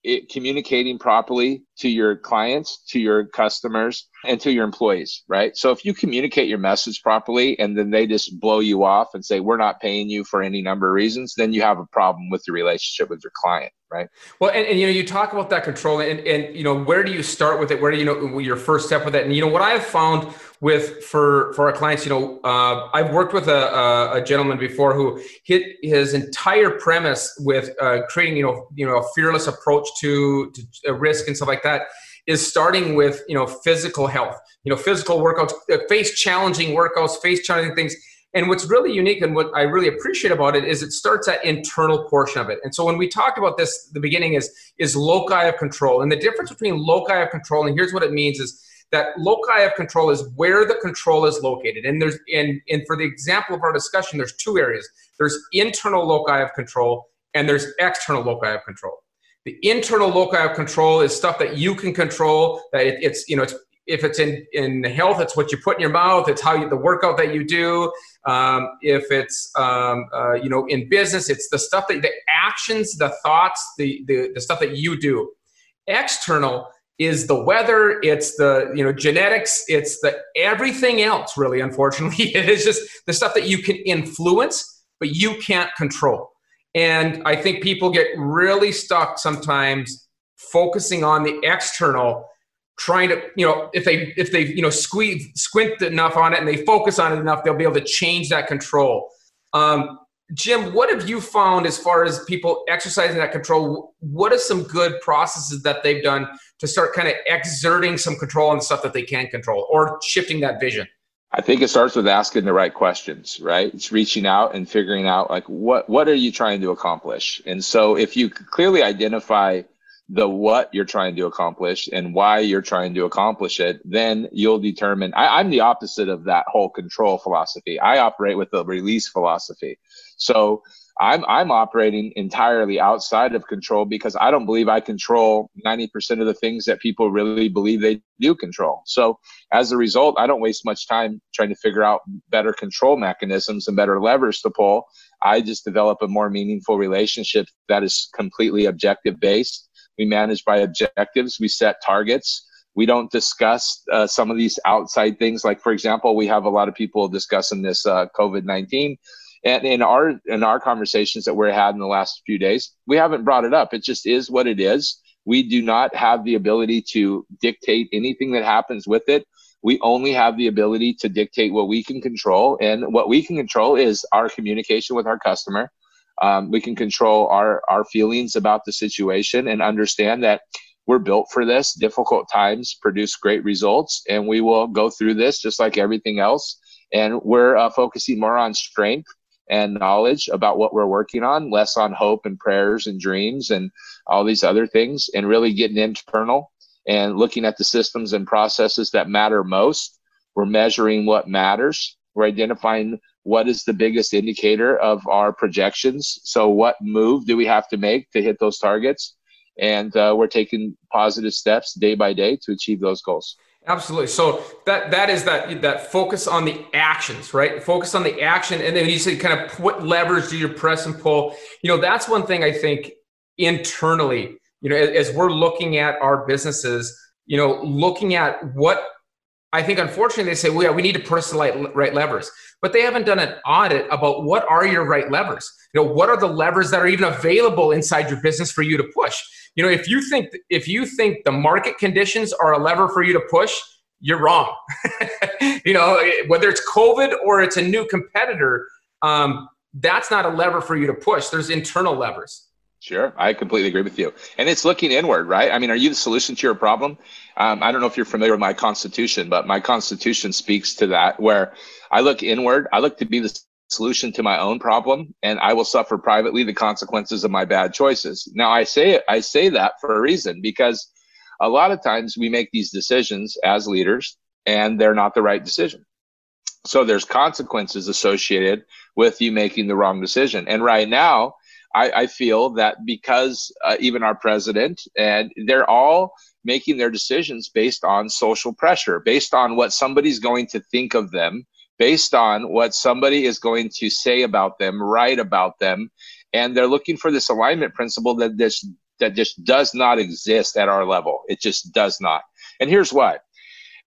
it, 0.05 0.29
communicating 0.29 0.99
properly 0.99 1.63
to 1.79 1.89
your 1.89 2.17
clients, 2.17 2.83
to 2.89 3.01
your 3.01 3.27
customers, 3.27 4.09
and 4.27 4.41
to 4.41 4.53
your 4.53 4.65
employees, 4.65 5.23
right? 5.29 5.57
So 5.57 5.71
if 5.71 5.85
you 5.85 5.95
communicate 5.95 6.49
your 6.49 6.59
message 6.59 7.03
properly 7.03 7.59
and 7.59 7.77
then 7.77 7.91
they 7.91 8.07
just 8.07 8.39
blow 8.41 8.61
you 8.61 8.85
off 8.85 9.09
and 9.15 9.25
say, 9.25 9.41
we're 9.41 9.57
not 9.57 9.81
paying 9.81 10.09
you 10.09 10.25
for 10.25 10.43
any 10.43 10.63
number 10.63 10.89
of 10.89 10.95
reasons, 10.95 11.35
then 11.37 11.53
you 11.53 11.63
have 11.63 11.79
a 11.79 11.87
problem 11.87 12.31
with 12.31 12.43
your 12.47 12.55
relationship 12.55 13.11
with 13.11 13.21
your 13.25 13.33
client, 13.35 13.73
right? 13.91 14.09
Well, 14.41 14.51
and, 14.51 14.67
and 14.67 14.79
you 14.79 14.87
know, 14.87 14.93
you 14.93 15.07
talk 15.07 15.33
about 15.33 15.51
that 15.51 15.65
control 15.65 16.01
and, 16.01 16.21
and, 16.21 16.55
you 16.55 16.65
know, 16.65 16.83
where 16.83 17.03
do 17.03 17.13
you 17.13 17.23
start 17.23 17.61
with 17.61 17.71
it? 17.71 17.81
Where 17.81 17.91
do 17.91 17.99
you 17.99 18.05
know 18.05 18.39
your 18.39 18.57
first 18.57 18.87
step 18.87 19.05
with 19.05 19.15
it? 19.15 19.25
And, 19.25 19.35
you 19.35 19.41
know, 19.41 19.49
what 19.49 19.63
I've 19.63 19.85
found 19.85 20.33
with 20.63 21.03
for 21.03 21.53
for 21.55 21.67
our 21.69 21.77
clients 21.77 22.07
you 22.07 22.11
know 22.11 22.41
uh, 22.45 22.89
i've 22.95 23.13
worked 23.13 23.35
with 23.35 23.49
a, 23.49 24.13
a, 24.15 24.23
gentleman 24.23 24.57
before 24.57 24.95
who 24.95 25.21
hit 25.45 25.77
his 25.83 26.15
entire 26.15 26.71
premise 26.71 27.35
with 27.41 27.71
uh, 27.83 27.99
creating 28.09 28.37
you 28.37 28.45
know 28.45 28.67
you 28.75 28.87
know 28.87 28.99
a 28.99 29.05
fearless 29.15 29.49
approach 29.49 29.87
to, 30.01 30.51
to 30.85 30.95
risk 30.95 31.27
and 31.27 31.37
stuff 31.37 31.49
like 31.49 31.65
that 31.65 31.83
is 32.27 32.47
starting 32.47 32.95
with 32.95 33.23
you 33.29 33.35
know 33.35 33.47
physical 33.47 34.07
health 34.07 34.37
you 34.65 34.71
know 34.71 34.77
physical 34.77 35.19
workouts 35.19 35.53
uh, 35.73 35.79
face 35.89 36.19
challenging 36.19 36.75
workouts 36.75 37.21
face 37.21 37.43
challenging 37.47 37.75
things. 37.75 37.95
And 38.35 38.49
what's 38.49 38.65
really 38.65 38.95
unique 38.95 39.21
and 39.21 39.35
what 39.35 39.51
i 39.55 39.61
really 39.61 39.89
appreciate 39.89 40.31
about 40.31 40.57
it 40.57 40.65
is 40.65 40.83
it 40.83 40.93
starts 40.93 41.27
that 41.27 41.45
internal 41.45 42.05
portion 42.09 42.41
of 42.41 42.49
it. 42.49 42.61
And 42.65 42.75
so 42.75 42.83
when 42.87 42.97
we 42.97 43.07
talked 43.07 43.37
about 43.37 43.59
this 43.59 43.91
the 43.93 44.01
beginning 44.01 44.35
is 44.35 44.51
is 44.79 44.97
loci 44.97 45.43
of 45.49 45.57
control. 45.57 46.01
And 46.01 46.11
the 46.11 46.17
difference 46.17 46.51
between 46.51 46.79
loci 46.79 47.21
of 47.21 47.29
control 47.31 47.67
and 47.67 47.77
here's 47.77 47.93
what 47.93 48.03
it 48.03 48.13
means 48.13 48.39
is 48.41 48.59
that 48.93 49.19
loci 49.19 49.63
of 49.63 49.75
control 49.75 50.11
is 50.11 50.29
where 50.37 50.67
the 50.67 50.75
control 50.75 51.25
is 51.25 51.41
located. 51.43 51.85
And 51.85 52.01
there's 52.01 52.19
and, 52.33 52.61
and 52.69 52.83
for 52.87 52.97
the 52.97 53.05
example 53.05 53.57
of 53.57 53.63
our 53.63 53.73
discussion, 53.73 54.19
there's 54.19 54.37
two 54.37 54.59
areas. 54.59 54.89
There's 55.19 55.37
internal 55.53 56.07
loci 56.07 56.41
of 56.41 56.53
control 56.53 57.09
and 57.35 57.49
there's 57.49 57.67
external 57.79 58.23
loci 58.23 58.55
of 58.55 58.63
control. 58.65 59.03
The 59.45 59.59
internal 59.63 60.09
loci 60.09 60.39
of 60.39 60.55
control 60.55 61.01
is 61.01 61.17
stuff 61.17 61.39
that 61.39 61.57
you 61.57 61.75
can 61.75 61.93
control. 61.93 62.61
That 62.73 62.87
it, 62.87 63.03
it's 63.03 63.29
you 63.29 63.37
know 63.37 63.43
it's 63.43 63.55
if 63.87 64.05
it's 64.05 64.19
in 64.19 64.47
in 64.53 64.85
health, 64.85 65.21
it's 65.21 65.37
what 65.37 65.51
you 65.51 65.59
put 65.59 65.77
in 65.77 65.81
your 65.81 65.91
mouth. 65.91 66.29
It's 66.29 66.41
how 66.41 66.55
you 66.55 66.69
the 66.69 66.77
workout 66.77 67.17
that 67.17 67.35
you 67.35 67.45
do. 67.45 67.93
Um, 68.25 68.69
if 68.83 69.11
it's 69.11 69.51
um, 69.57 70.05
uh, 70.15 70.35
you 70.35 70.49
know 70.49 70.67
in 70.67 70.89
business, 70.89 71.29
it's 71.29 71.49
the 71.49 71.59
stuff 71.59 71.89
that 71.89 72.03
the 72.03 72.13
actions, 72.29 72.97
the 72.97 73.09
thoughts, 73.25 73.61
the 73.79 74.05
the, 74.07 74.31
the 74.35 74.41
stuff 74.41 74.61
that 74.61 74.77
you 74.77 75.01
do. 75.01 75.33
External 75.89 76.69
is 76.99 77.27
the 77.27 77.43
weather 77.43 77.99
it's 78.03 78.37
the 78.37 78.71
you 78.75 78.85
know 78.85 78.93
genetics 78.93 79.65
it's 79.69 80.01
the 80.01 80.17
everything 80.37 81.03
else 81.03 81.37
really 81.37 81.61
unfortunately. 81.61 82.27
It 82.35 82.49
is 82.49 82.65
just 82.65 82.83
the 83.07 83.13
stuff 83.13 83.35
that 83.35 83.49
you 83.49 83.59
can 83.59 83.77
influence 83.77 84.85
but 85.01 85.11
you 85.11 85.37
can't 85.37 85.75
control. 85.77 86.31
And 86.75 87.23
i 87.27 87.35
think 87.37 87.63
people 87.63 87.91
get 87.91 88.09
really 88.17 88.73
stuck 88.73 89.19
sometimes 89.19 90.09
focusing 90.37 91.05
on 91.05 91.23
the 91.23 91.41
external 91.43 92.27
trying 92.79 93.09
to 93.09 93.23
you 93.37 93.47
know 93.47 93.71
if 93.73 93.85
they 93.85 94.13
if 94.17 94.33
they 94.33 94.47
you 94.47 94.63
know 94.63 94.71
squeeze 94.71 95.29
squint 95.35 95.81
enough 95.83 96.17
on 96.17 96.33
it 96.33 96.39
and 96.39 96.49
they 96.49 96.65
focus 96.65 96.99
on 96.99 97.13
it 97.13 97.21
enough 97.21 97.45
they'll 97.45 97.55
be 97.55 97.65
able 97.65 97.75
to 97.75 97.85
change 97.85 98.29
that 98.29 98.47
control. 98.47 99.09
Um, 99.53 99.99
Jim, 100.35 100.73
what 100.73 100.89
have 100.89 101.09
you 101.09 101.21
found 101.21 101.67
as 101.67 101.77
far 101.77 102.05
as 102.05 102.25
people 102.25 102.65
exercising 102.69 103.19
that 103.19 103.33
control? 103.33 103.95
What 104.01 104.33
are 104.33 104.39
some 104.39 104.63
good 104.63 104.99
processes 105.03 105.63
that 105.63 105.83
they've 105.83 106.03
done 106.03 106.27
to 106.63 106.69
start 106.69 106.95
kind 106.95 107.09
of 107.09 107.15
exerting 107.27 107.99
some 107.99 108.15
control 108.15 108.51
on 108.51 108.61
stuff 108.61 108.83
that 108.85 108.93
they 108.93 109.03
can 109.03 109.27
control 109.27 109.67
or 109.69 109.99
shifting 110.01 110.39
that 110.41 110.61
vision? 110.61 110.87
I 111.33 111.41
think 111.41 111.61
it 111.61 111.69
starts 111.69 111.97
with 111.97 112.07
asking 112.07 112.45
the 112.45 112.53
right 112.53 112.73
questions, 112.73 113.41
right? 113.41 113.75
It's 113.75 113.91
reaching 113.91 114.27
out 114.27 114.55
and 114.55 114.69
figuring 114.69 115.09
out 115.09 115.29
like 115.29 115.49
what 115.49 115.91
what 115.91 116.09
are 116.09 116.15
you 116.15 116.31
trying 116.31 116.61
to 116.61 116.71
accomplish? 116.71 117.43
And 117.47 117.65
so 117.65 117.97
if 117.97 118.17
you 118.17 118.31
clearly 118.31 118.81
identify 118.81 119.63
the 120.09 120.29
what 120.29 120.73
you're 120.73 120.85
trying 120.85 121.17
to 121.17 121.27
accomplish 121.27 121.89
and 121.93 122.15
why 122.15 122.39
you're 122.39 122.63
trying 122.63 122.95
to 122.95 123.07
accomplish 123.07 123.59
it, 123.59 123.81
then 123.85 124.29
you'll 124.31 124.61
determine. 124.61 125.13
I, 125.15 125.41
am 125.41 125.51
the 125.51 125.61
opposite 125.61 126.09
of 126.09 126.25
that 126.25 126.45
whole 126.47 126.69
control 126.69 127.19
philosophy. 127.19 127.81
I 127.81 127.99
operate 127.99 128.39
with 128.39 128.53
the 128.53 128.65
release 128.65 129.09
philosophy. 129.09 129.81
So 130.17 130.63
I'm 131.01 131.25
I'm 131.27 131.51
operating 131.51 132.13
entirely 132.17 132.79
outside 132.79 133.35
of 133.35 133.47
control 133.47 133.85
because 133.85 134.17
I 134.21 134.31
don't 134.31 134.47
believe 134.47 134.69
I 134.69 134.81
control 134.81 135.51
90% 135.67 136.21
of 136.21 136.27
the 136.27 136.35
things 136.35 136.65
that 136.67 136.81
people 136.81 137.11
really 137.11 137.49
believe 137.49 137.81
they 137.81 138.03
do 138.21 138.35
control. 138.35 138.83
So 138.85 139.19
as 139.53 139.73
a 139.73 139.77
result, 139.77 140.17
I 140.19 140.27
don't 140.27 140.41
waste 140.41 140.65
much 140.65 140.87
time 140.87 141.21
trying 141.35 141.49
to 141.49 141.57
figure 141.57 141.83
out 141.83 142.03
better 142.29 142.53
control 142.53 142.97
mechanisms 142.97 143.69
and 143.69 143.77
better 143.77 144.01
levers 144.01 144.41
to 144.43 144.51
pull. 144.51 144.85
I 145.23 145.41
just 145.41 145.65
develop 145.65 145.99
a 146.03 146.09
more 146.09 146.29
meaningful 146.31 146.77
relationship 146.77 147.47
that 147.69 147.83
is 147.83 148.09
completely 148.15 148.67
objective 148.67 149.19
based 149.19 149.71
we 149.99 150.05
manage 150.05 150.45
by 150.45 150.59
objectives. 150.59 151.39
We 151.41 151.49
set 151.49 151.77
targets. 151.85 152.49
We 152.75 152.87
don't 152.87 153.11
discuss 153.11 153.83
uh, 153.93 154.07
some 154.07 154.31
of 154.31 154.37
these 154.37 154.59
outside 154.65 155.19
things. 155.19 155.45
Like, 155.45 155.61
for 155.61 155.73
example, 155.73 156.17
we 156.17 156.27
have 156.29 156.45
a 156.45 156.51
lot 156.51 156.69
of 156.69 156.75
people 156.75 157.09
discussing 157.09 157.63
this 157.63 157.85
uh, 157.85 158.07
COVID 158.19 158.45
19. 158.45 158.97
And 159.45 159.65
in 159.65 159.83
our 159.83 160.21
in 160.27 160.43
our 160.43 160.61
conversations 160.61 161.25
that 161.25 161.35
we're 161.35 161.53
had 161.53 161.75
in 161.75 161.81
the 161.81 161.87
last 161.87 162.23
few 162.27 162.39
days, 162.39 162.75
we 162.87 162.97
haven't 162.97 163.25
brought 163.25 163.45
it 163.45 163.55
up. 163.55 163.75
It 163.75 163.83
just 163.83 164.07
is 164.07 164.31
what 164.31 164.47
it 164.47 164.61
is. 164.61 165.01
We 165.25 165.43
do 165.49 165.63
not 165.63 165.95
have 165.95 166.25
the 166.25 166.35
ability 166.35 166.83
to 166.93 167.27
dictate 167.41 167.89
anything 167.93 168.33
that 168.33 168.45
happens 168.45 168.87
with 168.87 169.09
it. 169.09 169.27
We 169.63 169.79
only 169.81 170.13
have 170.13 170.37
the 170.37 170.49
ability 170.49 170.95
to 171.01 171.09
dictate 171.09 171.53
what 171.53 171.69
we 171.69 171.85
can 171.85 172.01
control. 172.01 172.59
And 172.61 172.93
what 172.93 173.09
we 173.09 173.23
can 173.23 173.37
control 173.37 173.77
is 173.77 174.05
our 174.13 174.29
communication 174.29 174.97
with 174.97 175.07
our 175.07 175.19
customer, 175.19 175.71
Um, 176.21 176.51
we 176.51 176.61
can 176.61 176.77
control 176.77 177.29
our 177.29 177.63
our 177.69 177.85
feelings 177.85 178.37
about 178.37 178.65
the 178.65 178.73
situation 178.73 179.49
and 179.49 179.63
understand 179.63 180.23
that 180.25 180.43
we're 180.87 180.99
built 180.99 181.29
for 181.33 181.45
this. 181.45 181.75
Difficult 181.75 182.29
times 182.31 182.77
produce 182.81 183.17
great 183.17 183.45
results, 183.45 184.03
and 184.09 184.29
we 184.29 184.41
will 184.41 184.67
go 184.67 184.91
through 184.91 185.15
this 185.15 185.41
just 185.41 185.59
like 185.61 185.79
everything 185.79 186.19
else. 186.19 186.59
And 186.93 187.21
we're 187.23 187.57
uh, 187.57 187.71
focusing 187.71 188.21
more 188.21 188.37
on 188.37 188.53
strength 188.55 189.11
and 189.53 189.75
knowledge 189.75 190.31
about 190.33 190.57
what 190.57 190.73
we're 190.73 190.87
working 190.87 191.23
on, 191.23 191.51
less 191.51 191.77
on 191.77 191.93
hope 191.93 192.25
and 192.25 192.39
prayers 192.39 192.87
and 192.87 192.99
dreams 192.99 193.51
and 193.51 193.71
all 194.07 194.25
these 194.25 194.43
other 194.43 194.67
things, 194.67 195.11
and 195.15 195.29
really 195.29 195.53
getting 195.53 195.77
internal 195.77 196.51
and 196.89 197.19
looking 197.19 197.45
at 197.45 197.59
the 197.59 197.65
systems 197.65 198.15
and 198.15 198.27
processes 198.27 198.91
that 198.91 199.11
matter 199.11 199.45
most. 199.45 200.01
We're 200.35 200.47
measuring 200.47 201.05
what 201.05 201.29
matters. 201.29 201.99
We're 202.15 202.25
identifying 202.25 202.99
what 203.25 203.47
is 203.47 203.63
the 203.65 203.75
biggest 203.75 204.15
indicator 204.15 204.79
of 204.79 205.07
our 205.07 205.35
projections. 205.35 206.19
So, 206.25 206.49
what 206.49 206.77
move 206.81 207.27
do 207.27 207.37
we 207.37 207.45
have 207.45 207.69
to 207.69 207.77
make 207.77 208.11
to 208.13 208.23
hit 208.23 208.39
those 208.41 208.59
targets? 208.59 209.17
And 209.61 209.95
uh, 209.95 210.15
we're 210.17 210.29
taking 210.29 210.79
positive 210.91 211.35
steps 211.35 211.75
day 211.75 211.95
by 211.95 212.15
day 212.15 212.39
to 212.43 212.53
achieve 212.53 212.81
those 212.81 213.03
goals. 213.03 213.37
Absolutely. 213.67 214.09
So 214.09 214.43
that 214.67 214.91
that 214.91 215.09
is 215.09 215.23
that 215.25 215.63
that 215.63 215.93
focus 215.93 216.27
on 216.27 216.45
the 216.45 216.65
actions, 216.75 217.33
right? 217.33 217.63
Focus 217.63 217.95
on 217.95 218.03
the 218.03 218.21
action, 218.21 218.61
and 218.61 218.75
then 218.77 218.89
you 218.89 218.99
say 218.99 219.17
kind 219.17 219.39
of 219.39 219.53
what 219.61 219.87
levers 219.87 220.31
do 220.31 220.37
you 220.37 220.49
press 220.49 220.85
and 220.87 220.99
pull? 220.99 221.37
You 221.63 221.69
know, 221.69 221.81
that's 221.81 222.09
one 222.09 222.27
thing 222.27 222.43
I 222.43 222.51
think 222.51 222.91
internally. 223.39 224.37
You 224.63 224.71
know, 224.71 224.77
as, 224.77 225.09
as 225.09 225.15
we're 225.15 225.31
looking 225.31 225.77
at 225.77 226.01
our 226.03 226.27
businesses, 226.27 226.93
you 227.27 227.37
know, 227.37 227.63
looking 227.63 228.17
at 228.17 228.43
what 228.55 228.83
I 229.53 229.63
think 229.63 229.79
unfortunately 229.79 230.25
they 230.25 230.35
say, 230.35 230.49
well, 230.49 230.65
yeah, 230.65 230.71
we 230.71 230.83
need 230.83 230.95
to 230.95 231.15
right, 231.35 231.75
right 231.75 231.93
levers, 231.93 232.31
but 232.63 232.73
they 232.73 232.81
haven't 232.81 233.05
done 233.05 233.19
an 233.19 233.35
audit 233.45 233.87
about 233.91 234.25
what 234.25 234.49
are 234.49 234.67
your 234.67 234.87
right 234.87 235.11
levers. 235.11 235.53
You 235.75 235.83
know, 235.83 235.93
what 235.93 236.09
are 236.09 236.17
the 236.17 236.27
levers 236.27 236.71
that 236.71 236.81
are 236.81 236.87
even 236.87 237.05
available 237.05 237.73
inside 237.73 238.09
your 238.09 238.21
business 238.23 238.51
for 238.51 238.63
you 238.63 238.79
to 238.79 238.85
push? 238.95 239.21
You 239.55 239.63
know, 239.63 239.69
if 239.69 239.89
you 239.89 240.01
think 240.01 240.31
if 240.49 240.67
you 240.67 240.87
think 240.87 241.25
the 241.25 241.33
market 241.33 241.77
conditions 241.77 242.33
are 242.33 242.53
a 242.53 242.59
lever 242.59 242.89
for 242.89 243.03
you 243.03 243.13
to 243.13 243.23
push, 243.31 243.53
you're 244.01 244.21
wrong. 244.21 244.55
you 245.65 245.75
know, 245.75 246.03
whether 246.29 246.49
it's 246.49 246.63
COVID 246.71 247.15
or 247.25 247.43
it's 247.43 247.59
a 247.59 247.63
new 247.63 247.87
competitor, 247.87 248.67
um, 249.03 249.49
that's 249.75 250.11
not 250.11 250.25
a 250.25 250.31
lever 250.31 250.63
for 250.63 250.77
you 250.77 250.87
to 250.87 250.95
push. 250.95 251.29
There's 251.29 251.51
internal 251.51 251.95
levers. 251.95 252.47
Sure, 252.83 253.15
I 253.17 253.33
completely 253.33 253.69
agree 253.69 253.83
with 253.83 253.97
you. 253.97 254.13
And 254.39 254.49
it's 254.49 254.65
looking 254.65 254.91
inward, 254.91 255.29
right? 255.29 255.53
I 255.53 255.61
mean, 255.61 255.71
are 255.71 255.77
you 255.77 255.89
the 255.89 255.95
solution 255.95 256.35
to 256.35 256.47
your 256.49 256.57
problem? 256.57 256.99
Um, 257.37 257.63
I 257.63 257.71
don't 257.71 257.81
know 257.81 257.87
if 257.87 257.97
you're 257.97 258.05
familiar 258.05 258.33
with 258.33 258.41
my 258.41 258.55
constitution, 258.55 259.29
but 259.29 259.47
my 259.47 259.61
constitution 259.61 260.33
speaks 260.33 260.75
to 260.75 260.89
that, 260.89 261.21
where 261.21 261.55
I 261.93 262.01
look 262.01 262.25
inward. 262.25 262.67
I 262.73 262.81
look 262.81 262.99
to 262.99 263.05
be 263.05 263.21
the 263.21 263.39
solution 263.71 264.11
to 264.15 264.25
my 264.25 264.37
own 264.37 264.59
problem, 264.59 265.15
and 265.23 265.39
I 265.39 265.53
will 265.53 265.65
suffer 265.65 265.97
privately 265.97 266.43
the 266.43 266.55
consequences 266.55 267.23
of 267.23 267.31
my 267.31 267.45
bad 267.45 267.73
choices. 267.73 268.29
Now, 268.35 268.51
I 268.51 268.65
say 268.65 268.91
it, 268.95 269.05
I 269.09 269.21
say 269.21 269.49
that 269.51 269.75
for 269.81 269.97
a 269.97 270.01
reason 270.01 270.41
because 270.43 270.91
a 271.41 271.49
lot 271.49 271.71
of 271.71 271.85
times 271.85 272.19
we 272.19 272.29
make 272.31 272.51
these 272.51 272.73
decisions 272.73 273.37
as 273.45 273.69
leaders, 273.69 274.19
and 274.45 274.81
they're 274.81 274.93
not 274.93 275.15
the 275.15 275.23
right 275.23 275.45
decision. 275.45 275.87
So 276.67 276.85
there's 276.85 277.05
consequences 277.05 277.87
associated 277.87 278.65
with 278.97 279.21
you 279.21 279.31
making 279.31 279.69
the 279.69 279.77
wrong 279.77 280.01
decision. 280.01 280.49
And 280.49 280.65
right 280.65 280.89
now, 280.89 281.35
I, 281.75 281.91
I 282.03 282.07
feel 282.07 282.51
that 282.51 282.79
because 282.85 283.53
uh, 283.65 283.77
even 283.81 284.03
our 284.03 284.15
president 284.15 284.83
and 284.97 285.33
they're 285.47 285.69
all 285.69 286.13
making 286.45 286.77
their 286.77 286.91
decisions 286.91 287.49
based 287.49 287.85
on 287.85 288.09
social 288.09 288.53
pressure, 288.53 289.01
based 289.01 289.33
on 289.35 289.57
what 289.57 289.73
somebody's 289.73 290.19
going 290.19 290.47
to 290.49 290.61
think 290.61 290.95
of 290.95 291.11
them, 291.11 291.47
based 291.79 292.15
on 292.15 292.53
what 292.53 292.75
somebody 292.75 293.25
is 293.25 293.39
going 293.39 293.71
to 293.77 293.91
say 293.91 294.23
about 294.23 294.59
them, 294.59 294.83
write 294.83 295.19
about 295.19 295.59
them, 295.59 295.91
and 296.33 296.57
they're 296.57 296.67
looking 296.67 296.97
for 296.97 297.11
this 297.11 297.29
alignment 297.29 297.75
principle 297.75 298.15
that 298.17 298.37
this 298.37 298.67
that 299.01 299.15
just 299.15 299.43
does 299.45 299.75
not 299.75 299.99
exist 299.99 300.57
at 300.57 300.69
our 300.69 300.87
level. 300.87 301.23
It 301.29 301.41
just 301.41 301.73
does 301.73 302.01
not. 302.01 302.23
And 302.61 302.71
here's 302.71 302.93
why. 302.93 303.19